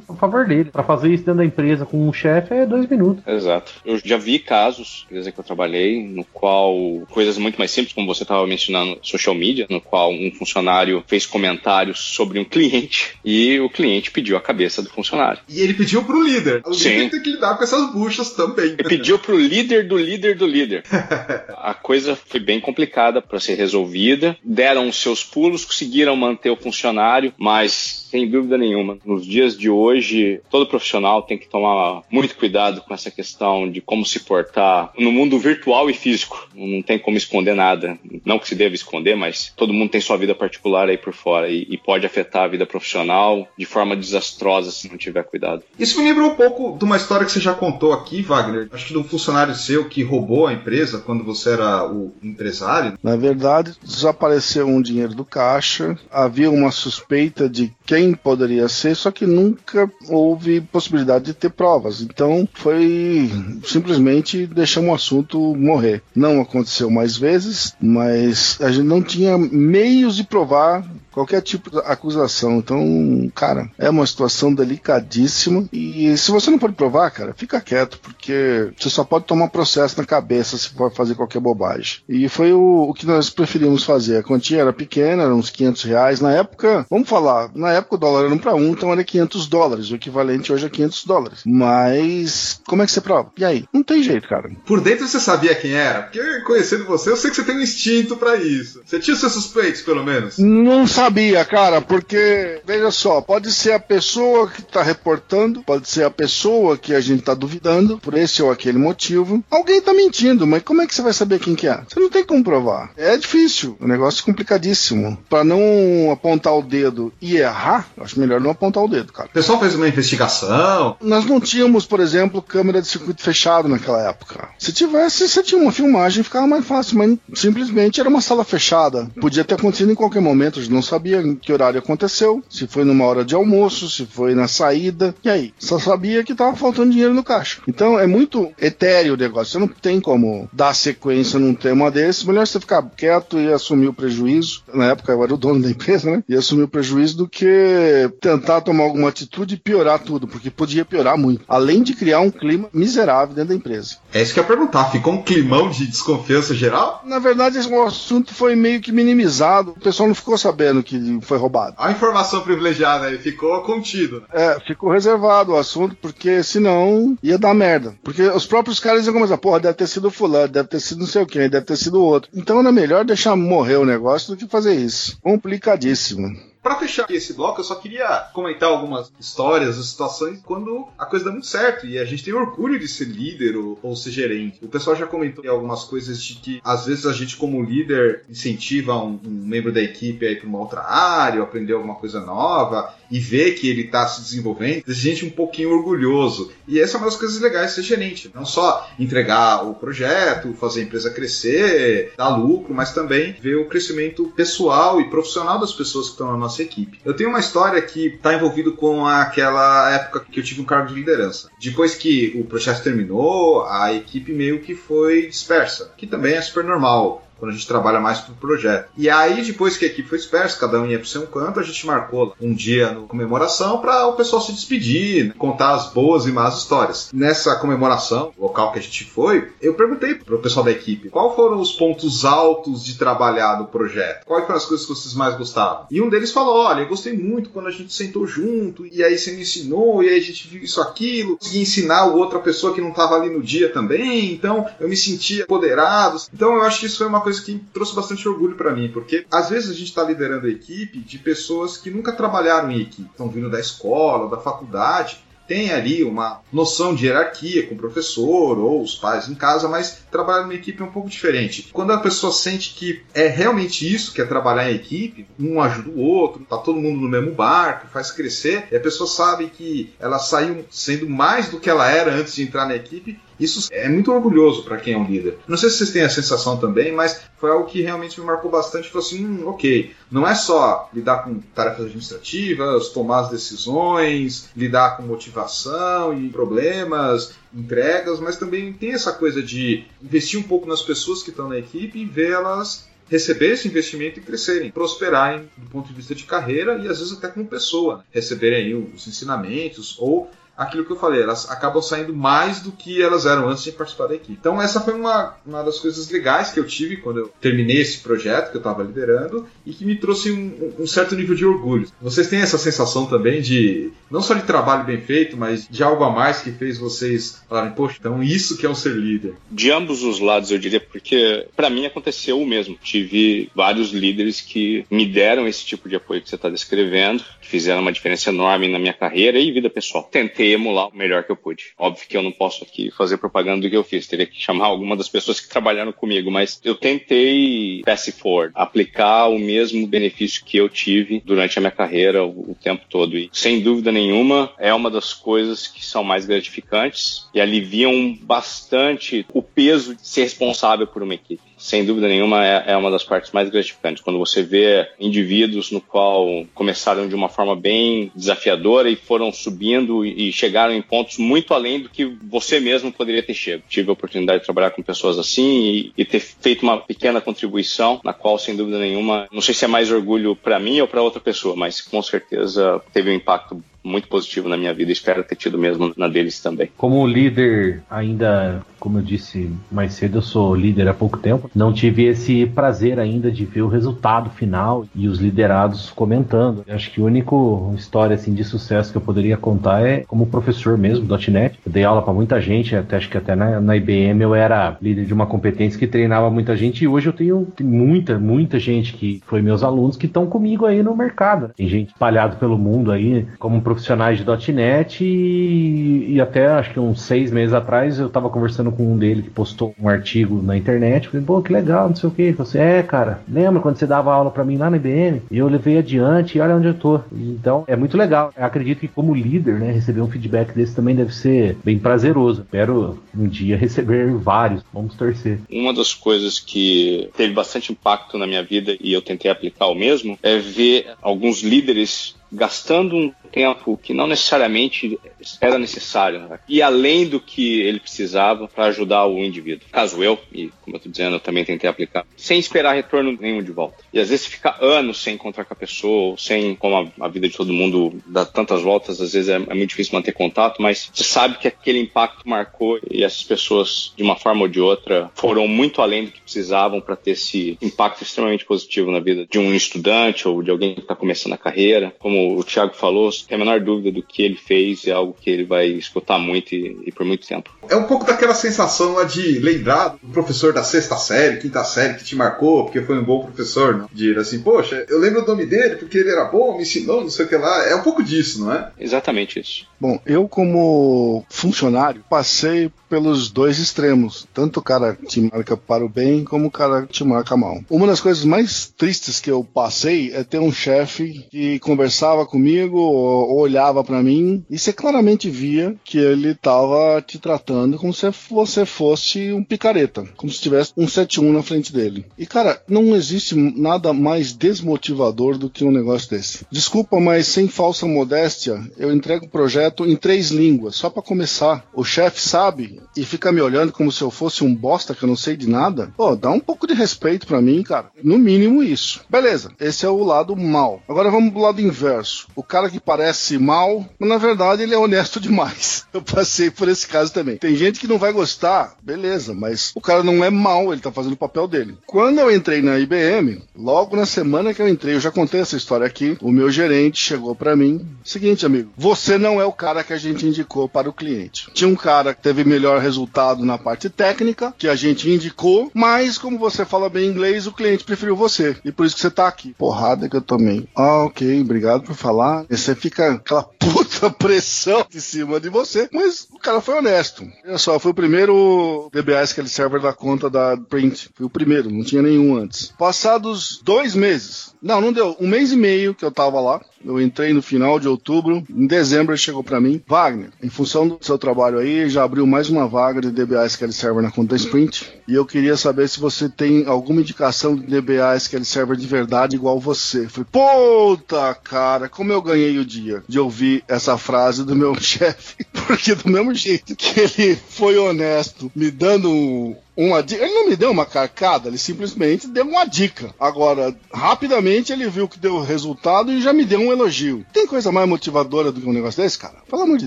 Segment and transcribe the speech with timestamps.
[0.08, 0.70] a favor dele.
[0.70, 3.22] Pra fazer isso dentro da empresa com o chefe é dois minutos.
[3.26, 3.72] Exato.
[3.84, 6.74] Eu já vi casos, empresa que eu trabalhei, no qual
[7.10, 11.26] coisas muito mais simples, como você estava mencionando, social media, no qual um funcionário fez
[11.26, 15.40] comentários sobre um cliente e o cliente pediu a cabeça do funcionário.
[15.48, 16.62] E ele pediu pro líder.
[16.66, 17.08] O Sim.
[17.08, 18.72] tem que lidar com essas buchas também.
[18.78, 20.84] Ele pediu pro líder do líder do líder.
[21.58, 24.36] A coisa foi bem complicada para ser resolvida.
[24.44, 29.68] Deram os seus pulos, conseguiram manter o funcionário, mas sem dúvida nenhuma, nos dias de
[29.68, 34.92] hoje, todo profissional tem que tomar muito cuidado com essa questão de como se portar
[34.98, 36.48] no mundo virtual e físico.
[36.54, 37.97] Não tem como esconder nada.
[38.24, 41.49] Não que se deva esconder, mas todo mundo tem sua vida particular aí por fora
[41.49, 45.62] e, e pode afetar a vida profissional de forma desastrosa se não tiver cuidado.
[45.78, 48.86] Isso me lembrou um pouco de uma história que você já contou aqui, Wagner, acho
[48.86, 52.99] que de um funcionário seu que roubou a empresa quando você era o empresário.
[53.03, 59.11] Na verdade, desapareceu um dinheiro do caixa, havia uma suspeita de quem poderia ser, só
[59.11, 62.03] que nunca houve possibilidade de ter provas.
[62.03, 63.30] Então foi
[63.64, 66.03] simplesmente deixar um assunto morrer.
[66.14, 70.84] Não aconteceu mais vezes, mas a gente não tinha meios de provar
[71.18, 72.58] qualquer tipo de acusação.
[72.58, 75.68] Então, cara, é uma situação delicadíssima.
[75.72, 79.98] E se você não pode provar, cara, fica quieto, porque você só pode tomar processo
[79.98, 82.00] na cabeça se for fazer qualquer bobagem.
[82.08, 84.18] E foi o, o que nós preferimos fazer.
[84.18, 86.20] A quantia era pequena, eram uns 500 reais.
[86.20, 89.46] Na época, vamos falar, na época o dólar era 1 para 1, então era 500
[89.46, 89.90] dólares.
[89.90, 91.40] O equivalente hoje é 500 dólares.
[91.44, 93.32] Mas, como é que você prova?
[93.36, 93.64] E aí?
[93.72, 94.50] Não tem jeito, cara.
[94.64, 96.02] Por dentro você sabia quem era?
[96.02, 98.82] Porque conhecendo você, eu sei que você tem um instinto para isso.
[98.84, 100.38] Você tinha seus suspeitos, pelo menos?
[100.38, 101.07] Não sabia,
[101.48, 106.76] cara, porque, veja só, pode ser a pessoa que tá reportando, pode ser a pessoa
[106.76, 109.42] que a gente tá duvidando, por esse ou aquele motivo.
[109.50, 111.80] Alguém tá mentindo, mas como é que você vai saber quem que é?
[111.88, 112.90] Você não tem como provar.
[112.96, 115.18] É difícil, o negócio é complicadíssimo.
[115.28, 119.28] Para não apontar o dedo e errar, acho melhor não apontar o dedo, cara.
[119.28, 120.96] O pessoal fez uma investigação.
[121.00, 124.48] Nós não tínhamos, por exemplo, câmera de circuito fechado naquela época.
[124.59, 129.11] Se tivesse, você tinha uma filmagem, ficava mais fácil, mas simplesmente era uma sala fechada.
[129.20, 132.66] Podia ter acontecido em qualquer momento, a gente não sabia em que horário aconteceu, se
[132.66, 135.55] foi numa hora de almoço, se foi na saída, e aí?
[135.59, 137.61] Só sabia que tava faltando dinheiro no caixa.
[137.68, 142.26] Então é muito etéreo o negócio, você não tem como dar sequência num tema desse,
[142.26, 144.62] melhor você ficar quieto e assumir o prejuízo.
[144.72, 146.22] Na época eu era o dono da empresa, né?
[146.28, 150.84] E assumir o prejuízo do que tentar tomar alguma atitude e piorar tudo, porque podia
[150.84, 151.45] piorar muito.
[151.49, 153.97] Além de criar um clima miserável dentro da empresa.
[154.12, 154.91] É isso que eu ia perguntar.
[154.91, 157.03] Ficou um climão de desconfiança geral?
[157.05, 159.72] Na verdade, o assunto foi meio que minimizado.
[159.72, 161.74] O pessoal não ficou sabendo que foi roubado.
[161.78, 164.24] A informação privilegiada aí ficou contido.
[164.32, 167.94] É, ficou reservado o assunto, porque senão ia dar merda.
[168.02, 171.06] Porque os próprios caras iam começar, porra, deve ter sido fulano, deve ter sido não
[171.06, 172.30] sei o quem, deve ter sido outro.
[172.34, 175.18] Então era melhor deixar morrer o negócio do que fazer isso.
[175.22, 176.47] Complicadíssimo.
[176.68, 181.24] Para fechar aqui esse bloco, eu só queria comentar algumas histórias, situações quando a coisa
[181.24, 184.62] dá muito certo e a gente tem orgulho de ser líder ou, ou ser gerente.
[184.62, 188.94] O pessoal já comentou algumas coisas de que às vezes a gente como líder incentiva
[188.98, 192.94] um, um membro da equipe a ir para uma outra área, aprender alguma coisa nova
[193.11, 196.52] e ver que ele está se desenvolvendo, a gente um pouquinho orgulhoso.
[196.66, 198.30] E essa é uma das coisas legais de ser gerente.
[198.34, 203.66] Não só entregar o projeto, fazer a empresa crescer, dar lucro, mas também ver o
[203.66, 207.00] crescimento pessoal e profissional das pessoas que estão na nossa equipe.
[207.04, 210.88] Eu tenho uma história que está envolvido com aquela época que eu tive um cargo
[210.88, 211.48] de liderança.
[211.61, 216.64] Depois que o processo terminou, a equipe meio que foi dispersa, que também é super
[216.64, 218.91] normal quando a gente trabalha mais pro projeto.
[218.97, 221.62] E aí, depois que a equipe foi dispersa, cada um ia pro seu canto, a
[221.62, 225.34] gente marcou um dia no comemoração para o pessoal se despedir, né?
[225.39, 227.11] contar as boas e más histórias.
[227.12, 231.61] Nessa comemoração, local que a gente foi, eu perguntei pro pessoal da equipe qual foram
[231.61, 235.86] os pontos altos de trabalhar no projeto, quais foram as coisas que vocês mais gostavam.
[235.91, 239.16] E um deles falou: Olha, eu gostei muito quando a gente sentou junto, e aí
[239.16, 242.80] você me ensinou, e aí a gente viu isso, aquilo, consegui ensinar outra pessoa que
[242.80, 246.18] não estava ali no dia também, então eu me sentia empoderado.
[246.32, 249.26] Então eu acho que isso foi uma coisa que trouxe bastante orgulho para mim, porque
[249.30, 253.08] às vezes a gente está liderando a equipe de pessoas que nunca trabalharam em equipe,
[253.10, 258.58] estão vindo da escola, da faculdade, tem ali uma noção de hierarquia com o professor
[258.58, 261.70] ou os pais em casa, mas trabalhar numa equipe é um pouco diferente.
[261.72, 265.88] Quando a pessoa sente que é realmente isso, que é trabalhar em equipe, um ajuda
[265.88, 269.94] o outro, tá todo mundo no mesmo barco, faz crescer, e a pessoa sabe que
[269.98, 273.89] ela saiu sendo mais do que ela era antes de entrar na equipe, isso é
[273.89, 275.39] muito orgulhoso para quem é um líder.
[275.47, 278.51] Não sei se vocês têm a sensação também, mas foi algo que realmente me marcou
[278.51, 278.89] bastante.
[278.89, 284.97] Falou assim, hum, ok, não é só lidar com tarefas administrativas, tomar as decisões, lidar
[284.97, 290.82] com motivação e problemas, entregas, mas também tem essa coisa de investir um pouco nas
[290.82, 295.70] pessoas que estão na equipe e ver elas receber esse investimento e crescerem, prosperarem do
[295.70, 300.30] ponto de vista de carreira e às vezes até como pessoa, receberem os ensinamentos ou
[300.59, 304.09] aquilo que eu falei, elas acabam saindo mais do que elas eram antes de participar
[304.09, 304.36] da equipe.
[304.38, 308.00] Então essa foi uma, uma das coisas legais que eu tive quando eu terminei esse
[308.00, 311.88] projeto que eu estava liderando e que me trouxe um, um, certo nível de orgulho.
[312.02, 316.02] Vocês têm essa sensação também de, não só de trabalho bem feito, mas de algo
[316.02, 319.34] a mais que fez vocês falarem, poxa, então isso que é um ser líder?
[319.48, 322.76] De ambos os lados, eu diria, porque para mim aconteceu o mesmo.
[322.82, 327.48] Tive vários líderes que me deram esse tipo de apoio que você está descrevendo, que
[327.48, 330.09] fizeram uma diferença enorme na minha carreira e vida pessoal.
[330.11, 331.72] Tentei emular o melhor que eu pude.
[331.78, 334.66] Óbvio que eu não posso aqui fazer propaganda do que eu fiz, teria que chamar
[334.66, 340.44] alguma das pessoas que trabalharam comigo, mas eu tentei pass forward, aplicar o mesmo benefício
[340.44, 343.16] que eu tive durante a minha carreira o, o tempo todo.
[343.16, 349.26] E sem dúvida nenhuma, é uma das coisas que são mais gratificantes e aliviam bastante
[349.32, 353.04] o peso de ser responsável por uma equipe sem dúvida nenhuma, é, é, uma das
[353.04, 354.02] partes mais gratificantes.
[354.02, 360.04] Quando você vê indivíduos no qual começaram de uma forma bem desafiadora e foram subindo
[360.04, 363.64] e chegaram em pontos muito além do que você mesmo poderia ter chegado.
[363.68, 368.00] Tive a oportunidade de trabalhar com pessoas assim e, e ter feito uma pequena contribuição,
[368.04, 371.02] na qual, sem dúvida nenhuma, não sei se é mais orgulho para mim ou para
[371.02, 375.24] outra pessoa, mas com certeza teve um impacto muito positivo na minha vida e espero
[375.24, 376.70] ter tido mesmo na deles também.
[376.76, 381.72] Como líder, ainda, como eu disse mais cedo, eu sou líder há pouco tempo, não
[381.72, 386.64] tive esse prazer ainda de ver o resultado final e os liderados comentando.
[386.66, 387.34] Eu acho que a única
[387.76, 391.58] história assim, de sucesso que eu poderia contar é como professor mesmo .NET.
[391.64, 394.76] Eu dei aula para muita gente, até, acho que até na, na IBM eu era
[394.80, 398.92] líder de uma competência que treinava muita gente e hoje eu tenho, muita, muita gente
[398.92, 401.50] que foi meus alunos que estão comigo aí no mercado.
[401.56, 406.80] Tem gente espalhado pelo mundo aí como profissionais de .NET e, e, até acho que
[406.80, 410.56] uns seis meses atrás eu tava conversando com um dele que postou um artigo na
[410.56, 413.86] internet, falei, pô, que legal, não sei o que, você é, cara, lembra quando você
[413.86, 415.22] dava aula para mim lá na IBM?
[415.30, 417.00] E eu levei adiante e olha onde eu tô.
[417.12, 418.32] Então, é muito legal.
[418.36, 422.42] Eu acredito que como líder, né, receber um feedback desse também deve ser bem prazeroso.
[422.42, 425.40] Espero um dia receber vários, vamos torcer.
[425.50, 429.74] Uma das coisas que teve bastante impacto na minha vida e eu tentei aplicar o
[429.74, 434.98] mesmo é ver alguns líderes gastando um tempo que não necessariamente
[435.40, 436.38] era necessário né?
[436.48, 439.66] e além do que ele precisava para ajudar o indivíduo.
[439.70, 443.42] Caso eu, e como eu estou dizendo, eu também tentei aplicar, sem esperar retorno nenhum
[443.42, 443.76] de volta.
[443.92, 447.28] E às vezes fica anos sem encontrar com a pessoa, sem, como a, a vida
[447.28, 450.90] de todo mundo dá tantas voltas, às vezes é, é, muito difícil manter contato, mas
[450.92, 455.10] você sabe que aquele impacto marcou e essas pessoas, de uma forma ou de outra,
[455.14, 459.38] foram muito além do que precisavam para ter esse impacto extremamente positivo na vida de
[459.38, 461.94] um estudante ou de alguém que está começando a carreira.
[461.98, 465.30] Como o Thiago falou, tem a menor dúvida do que ele fez, é algo que
[465.30, 467.50] ele vai escutar muito e, e por muito tempo.
[467.68, 472.04] É um pouco daquela sensação de lembrar do professor da sexta série, quinta série, que
[472.04, 473.88] te marcou, porque foi um bom professor, não?
[473.92, 477.02] de ir assim, poxa, eu lembro o nome dele porque ele era bom, me ensinou,
[477.02, 477.66] não sei o que lá.
[477.66, 478.70] É um pouco disso, não é?
[478.78, 479.66] Exatamente isso.
[479.80, 484.26] Bom, eu como funcionário passei pelos dois extremos.
[484.32, 487.60] Tanto o cara te marca para o bem, como o cara te marca mal.
[487.70, 492.78] Uma das coisas mais tristes que eu passei é ter um chefe que conversava comigo
[492.78, 498.11] ou, olhava para mim e você claramente via que ele estava te tratando como se
[498.30, 502.06] você fosse um picareta, como se tivesse um 71 na frente dele.
[502.18, 506.46] E cara, não existe nada mais desmotivador do que um negócio desse.
[506.50, 511.64] Desculpa, mas sem falsa modéstia, eu entrego o projeto em três línguas, só para começar.
[511.74, 515.09] O chefe sabe e fica me olhando como se eu fosse um bosta que eu
[515.09, 517.90] não sei de nada, pô, dá um pouco de respeito para mim, cara.
[518.02, 519.00] No mínimo isso.
[519.09, 520.82] Beleza, esse é o lado mal.
[520.88, 521.97] Agora vamos pro lado inverso.
[522.36, 525.86] O cara que parece mal, mas na verdade ele é honesto demais.
[525.92, 527.36] Eu passei por esse caso também.
[527.36, 530.92] Tem gente que não vai gostar, beleza, mas o cara não é mal, ele tá
[530.92, 531.76] fazendo o papel dele.
[531.86, 535.57] Quando eu entrei na IBM, logo na semana que eu entrei, eu já contei essa
[535.57, 539.82] história aqui, o meu gerente chegou para mim, seguinte, amigo, você não é o cara
[539.82, 541.51] que a gente indicou para o cliente.
[541.53, 545.70] Tinha um cara que teve melhor melhor resultado na parte técnica, que a gente indicou,
[545.72, 548.57] mas como você fala bem inglês, o cliente preferiu você.
[548.64, 549.55] E por isso que você tá aqui.
[549.57, 550.68] Porrada que eu tomei.
[550.74, 552.45] Ah, ok, obrigado por falar.
[552.51, 557.26] Você fica aquela puta pressão em cima de você, mas o cara foi honesto.
[557.45, 561.11] Olha só, foi o primeiro DBA SQL Server da conta da Print.
[561.14, 562.72] Foi o primeiro, não tinha nenhum antes.
[562.78, 567.00] Passados dois meses, não, não deu, um mês e meio que eu tava lá, eu
[567.00, 570.98] entrei no final de outubro, em dezembro ele chegou para mim, Wagner, em função do
[571.00, 574.88] seu trabalho aí, já abriu mais uma vaga de DBA SQL Server na conta Sprint,
[575.06, 579.36] e eu queria saber se você tem alguma indicação de DBA SQL Server de verdade
[579.36, 580.04] igual você.
[580.04, 584.74] Eu falei, puta cara, como eu ganhei o dia de ouvir essa frase do meu
[584.80, 590.24] chefe, porque do mesmo jeito que ele foi honesto, me dando uma dica.
[590.24, 593.14] Ele não me deu uma carcada, ele simplesmente deu uma dica.
[593.18, 597.24] Agora, rapidamente ele viu que deu resultado e já me deu um elogio.
[597.32, 599.36] Tem coisa mais motivadora do que um negócio desse, cara?
[599.48, 599.86] Pelo amor de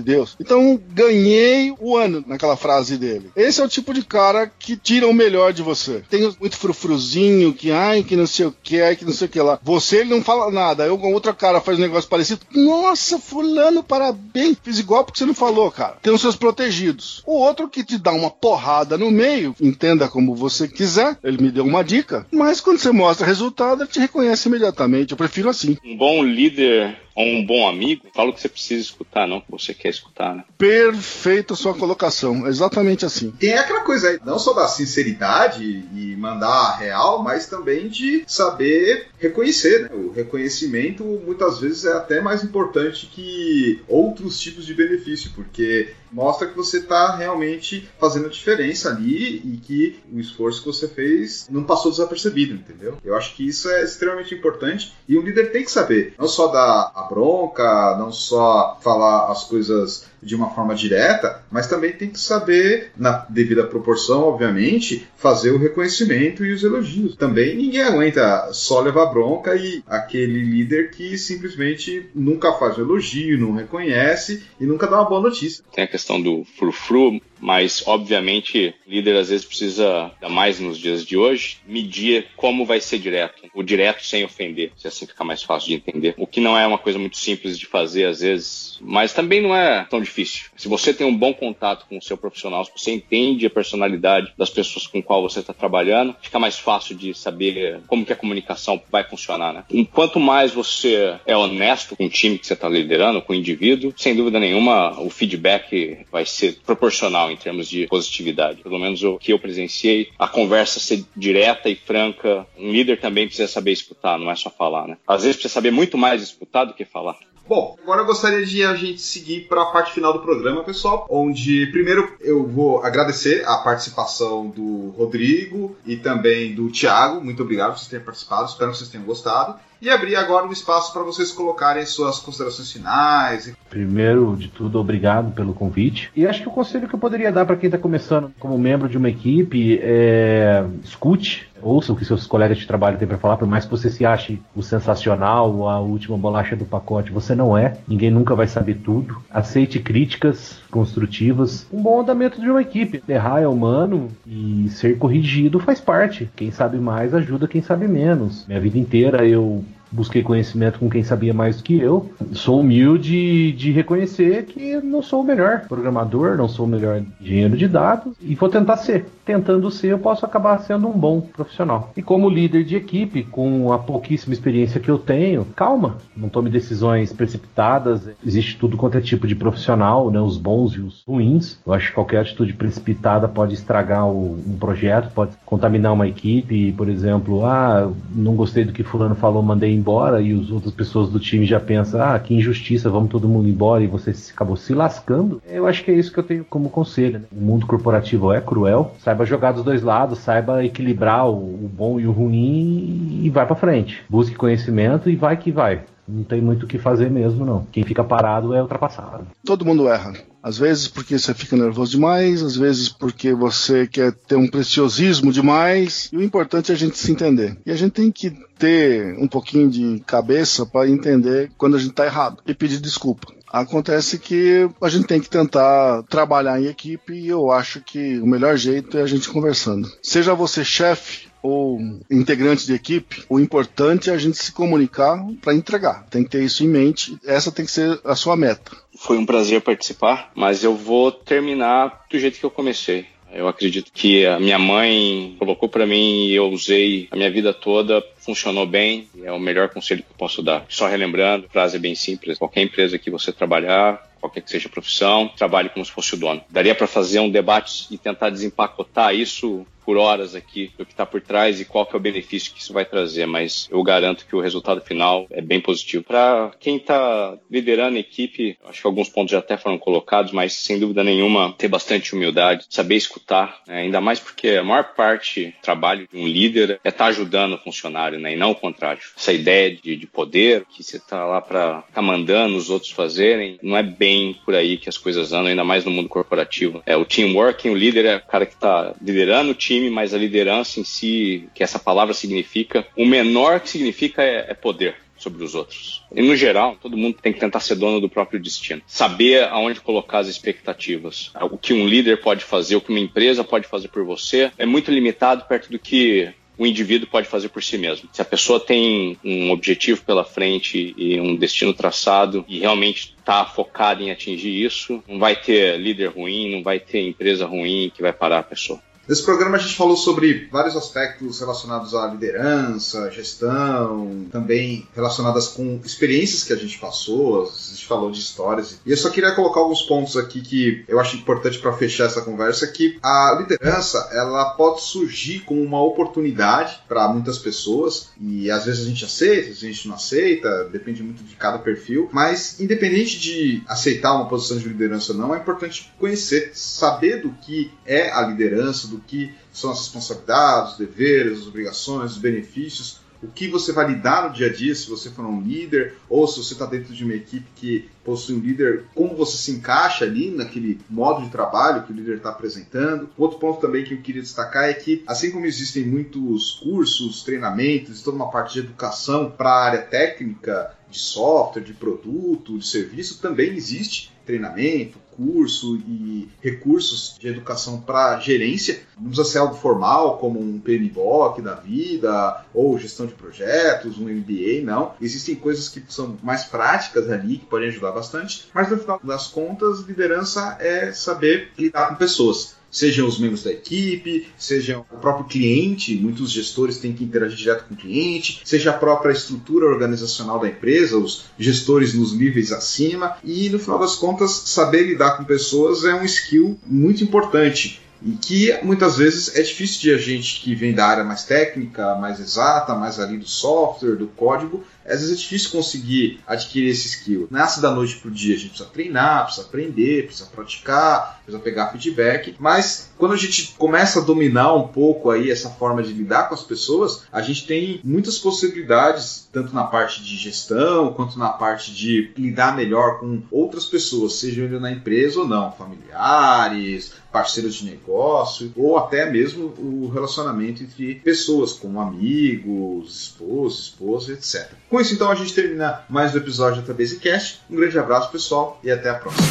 [0.00, 0.36] Deus.
[0.40, 3.30] Então, ganhei o ano naquela frase dele.
[3.36, 6.02] Esse é o tipo de cara que tira o melhor de você.
[6.08, 9.30] Tem muito frufruzinho, que ai, que não sei o que, ai, que não sei o
[9.30, 9.58] que lá.
[9.62, 10.86] Você, ele não fala nada.
[10.86, 12.40] Eu, com outro cara, faz um negócio parecido.
[12.54, 14.56] Nossa, fulano, parabéns.
[14.62, 15.98] Fiz igual porque você não falou, cara.
[16.00, 17.22] Tem os seus protegidos.
[17.26, 21.18] O outro que te dá uma porrada no meio, entenda como você quiser.
[21.24, 25.10] Ele me deu uma dica, mas quando você mostra resultado, ele te reconhece imediatamente.
[25.10, 25.76] Eu prefiro assim.
[25.84, 29.42] Um bom líder ou um bom amigo, fala o que você precisa escutar, não o
[29.42, 30.44] que você quer escutar, né?
[30.56, 33.30] Perfeita sua colocação, exatamente assim.
[33.32, 38.24] Tem aquela coisa aí, não só da sinceridade e mandar a real, mas também de
[38.26, 39.82] saber reconhecer.
[39.82, 39.90] Né?
[39.92, 46.46] O reconhecimento muitas vezes é até mais importante que outros tipos de benefício, porque mostra
[46.46, 51.46] que você está realmente fazendo a diferença ali e que o esforço que você fez
[51.50, 52.98] não passou desapercebido, entendeu?
[53.02, 56.48] Eu acho que isso é extremamente importante e o líder tem que saber, não só
[56.48, 62.08] dar a bronca, não só falar as coisas de uma forma direta, mas também tem
[62.08, 67.16] que saber, na devida proporção, obviamente, fazer o reconhecimento e os elogios.
[67.16, 73.38] Também ninguém aguenta só levar bronca e aquele líder que simplesmente nunca faz o elogio,
[73.38, 75.64] não reconhece e nunca dá uma boa notícia.
[75.74, 80.78] Tem a questão do frufru, mas obviamente o líder às vezes precisa, ainda mais nos
[80.78, 83.42] dias de hoje, medir como vai ser direto.
[83.54, 86.14] O direto sem ofender, se assim fica mais fácil de entender.
[86.16, 89.54] O que não é uma coisa muito simples de fazer às vezes, mas também não
[89.54, 90.11] é tão difícil.
[90.56, 94.32] Se você tem um bom contato com o seu profissional, se você entende a personalidade
[94.36, 98.16] das pessoas com qual você está trabalhando, fica mais fácil de saber como que a
[98.16, 99.64] comunicação vai funcionar, né?
[99.70, 103.94] Enquanto mais você é honesto com o time que você está liderando, com o indivíduo,
[103.96, 108.62] sem dúvida nenhuma o feedback vai ser proporcional em termos de positividade.
[108.62, 112.46] Pelo menos o que eu presenciei, a conversa ser direta e franca.
[112.58, 114.98] Um líder também precisa saber escutar, não é só falar, né?
[115.06, 117.16] Às vezes precisa saber muito mais escutar do que falar.
[117.48, 121.06] Bom, agora eu gostaria de a gente seguir para a parte final do programa, pessoal,
[121.10, 127.20] onde primeiro eu vou agradecer a participação do Rodrigo e também do Thiago.
[127.20, 129.58] Muito obrigado por vocês terem participado, espero que vocês tenham gostado.
[129.82, 133.52] E abrir agora um espaço para vocês colocarem suas considerações finais.
[133.68, 136.08] Primeiro de tudo, obrigado pelo convite.
[136.14, 138.88] E acho que o conselho que eu poderia dar para quem está começando como membro
[138.88, 143.36] de uma equipe é escute ouça o que seus colegas de trabalho têm para falar,
[143.36, 147.56] por mais que você se ache o sensacional, a última bolacha do pacote, você não
[147.56, 147.78] é.
[147.86, 149.16] Ninguém nunca vai saber tudo.
[149.30, 151.66] Aceite críticas construtivas.
[151.72, 153.02] Um bom andamento de uma equipe.
[153.08, 156.28] Errar é humano e ser corrigido faz parte.
[156.34, 158.44] Quem sabe mais ajuda quem sabe menos.
[158.46, 162.10] Minha vida inteira eu busquei conhecimento com quem sabia mais do que eu.
[162.32, 167.56] Sou humilde de reconhecer que não sou o melhor programador, não sou o melhor engenheiro
[167.56, 169.06] de dados e vou tentar ser.
[169.24, 171.92] Tentando ser, eu posso acabar sendo um bom profissional.
[171.96, 176.50] E como líder de equipe, com a pouquíssima experiência que eu tenho, calma, não tome
[176.50, 178.08] decisões precipitadas.
[178.26, 180.20] Existe tudo quanto é tipo de profissional, né?
[180.20, 181.60] Os bons e os ruins.
[181.64, 186.72] Eu acho que qualquer atitude precipitada pode estragar o, um projeto, pode contaminar uma equipe.
[186.72, 191.08] Por exemplo, ah, não gostei do que fulano falou, mandei embora e as outras pessoas
[191.08, 194.72] do time já pensam, ah, que injustiça, vamos todo mundo embora e você acabou se
[194.72, 195.42] lascando.
[195.50, 197.18] Eu acho que é isso que eu tenho como conselho.
[197.18, 197.24] Né?
[197.32, 201.98] O mundo corporativo é cruel, saiba jogar dos dois lados, saiba equilibrar o, o bom
[201.98, 204.04] e o ruim e vai para frente.
[204.08, 205.82] Busque conhecimento e vai que vai.
[206.06, 207.64] Não tem muito o que fazer mesmo, não.
[207.70, 209.26] Quem fica parado é ultrapassado.
[209.44, 210.12] Todo mundo erra.
[210.42, 215.32] Às vezes porque você fica nervoso demais, às vezes porque você quer ter um preciosismo
[215.32, 216.08] demais.
[216.12, 217.56] E o importante é a gente se entender.
[217.64, 221.90] E a gente tem que ter um pouquinho de cabeça para entender quando a gente
[221.90, 223.32] está errado e pedir desculpa.
[223.52, 228.26] Acontece que a gente tem que tentar trabalhar em equipe e eu acho que o
[228.26, 229.88] melhor jeito é a gente conversando.
[230.02, 231.78] Seja você chefe ou
[232.10, 236.06] integrante de equipe, o importante é a gente se comunicar para entregar.
[236.08, 237.18] Tem que ter isso em mente.
[237.26, 238.70] Essa tem que ser a sua meta.
[238.96, 243.06] Foi um prazer participar, mas eu vou terminar do jeito que eu comecei.
[243.32, 247.54] Eu acredito que a minha mãe colocou para mim e eu usei a minha vida
[247.54, 250.66] toda, funcionou bem, é o melhor conselho que eu posso dar.
[250.68, 255.28] Só relembrando, frase bem simples: qualquer empresa que você trabalhar, qualquer que seja a profissão,
[255.36, 256.42] trabalhe como se fosse o dono.
[256.48, 261.04] Daria para fazer um debate e tentar desempacotar isso por horas aqui do que está
[261.04, 264.26] por trás e qual que é o benefício que isso vai trazer, mas eu garanto
[264.26, 266.04] que o resultado final é bem positivo.
[266.04, 270.54] Para quem está liderando a equipe, acho que alguns pontos já até foram colocados, mas
[270.54, 273.82] sem dúvida nenhuma ter bastante humildade, saber escutar, né?
[273.82, 277.54] ainda mais porque a maior parte do trabalho de um líder é estar tá ajudando
[277.54, 278.34] o funcionário, né?
[278.34, 279.02] e não o contrário.
[279.16, 282.92] Essa ideia de, de poder, que você está lá para ficar tá mandando os outros
[282.92, 284.11] fazerem, não é bem
[284.44, 286.82] por aí que as coisas andam, ainda mais no mundo corporativo.
[286.86, 290.12] É o teamwork, o líder é o cara que está liderando o time time, mas
[290.12, 294.96] a liderança em si, que essa palavra significa, o menor que significa é, é poder
[295.16, 296.02] sobre os outros.
[296.12, 298.82] E no geral, todo mundo tem que tentar ser dono do próprio destino.
[298.86, 301.30] Saber aonde colocar as expectativas.
[301.42, 304.66] O que um líder pode fazer, o que uma empresa pode fazer por você, é
[304.66, 306.32] muito limitado perto do que
[306.62, 308.08] o indivíduo pode fazer por si mesmo.
[308.12, 313.44] Se a pessoa tem um objetivo pela frente e um destino traçado e realmente está
[313.44, 318.00] focada em atingir isso, não vai ter líder ruim, não vai ter empresa ruim que
[318.00, 318.80] vai parar a pessoa.
[319.08, 325.80] Nesse programa a gente falou sobre vários aspectos relacionados à liderança, gestão, também relacionadas com
[325.84, 328.78] experiências que a gente passou, a gente falou de histórias.
[328.86, 332.22] E eu só queria colocar alguns pontos aqui que eu acho importante para fechar essa
[332.22, 338.66] conversa, que a liderança, ela pode surgir como uma oportunidade para muitas pessoas, e às
[338.66, 342.08] vezes a gente aceita, às vezes a gente não aceita, depende muito de cada perfil,
[342.12, 347.30] mas independente de aceitar uma posição de liderança ou não, é importante conhecer, saber do
[347.30, 353.02] que é a liderança, do que são as responsabilidades, os deveres, as obrigações, os benefícios,
[353.22, 356.26] o que você vai lidar no dia a dia se você for um líder, ou
[356.26, 360.04] se você está dentro de uma equipe que possui um líder, como você se encaixa
[360.04, 363.08] ali naquele modo de trabalho que o líder está apresentando.
[363.16, 368.02] Outro ponto também que eu queria destacar é que, assim como existem muitos cursos, treinamentos,
[368.02, 373.20] toda uma parte de educação para a área técnica, de software, de produto, de serviço,
[373.20, 378.82] também existe treinamento, curso e recursos de educação para gerência.
[378.96, 384.04] Não precisa ser algo formal, como um PMBOK da vida, ou gestão de projetos, um
[384.04, 384.94] MBA, não.
[385.00, 389.26] Existem coisas que são mais práticas ali, que podem ajudar bastante, mas no final das
[389.26, 395.26] contas, liderança é saber lidar com pessoas sejam os membros da equipe, seja o próprio
[395.26, 400.40] cliente, muitos gestores têm que interagir direto com o cliente, seja a própria estrutura organizacional
[400.40, 405.24] da empresa, os gestores nos níveis acima, e no final das contas, saber lidar com
[405.24, 407.80] pessoas é um skill muito importante.
[408.04, 411.94] E que muitas vezes é difícil de a gente que vem da área mais técnica,
[411.94, 416.88] mais exata, mais ali do software, do código, às vezes é difícil conseguir adquirir esse
[416.88, 417.28] skill.
[417.30, 421.68] Nasce da noite pro dia, a gente precisa treinar, precisa aprender, precisa praticar, precisa pegar
[421.68, 426.28] feedback, mas quando a gente começa a dominar um pouco aí essa forma de lidar
[426.28, 431.28] com as pessoas, a gente tem muitas possibilidades, tanto na parte de gestão, quanto na
[431.28, 437.54] parte de lidar melhor com outras pessoas, sejam ele na empresa ou não, familiares, parceiros
[437.54, 444.52] de negócio, ou até mesmo o relacionamento entre pessoas, como amigos, esposo, esposa, etc.
[444.68, 447.42] Com isso, então, a gente termina mais um episódio da Basecast.
[447.50, 449.26] Um grande abraço, pessoal, e até a próxima.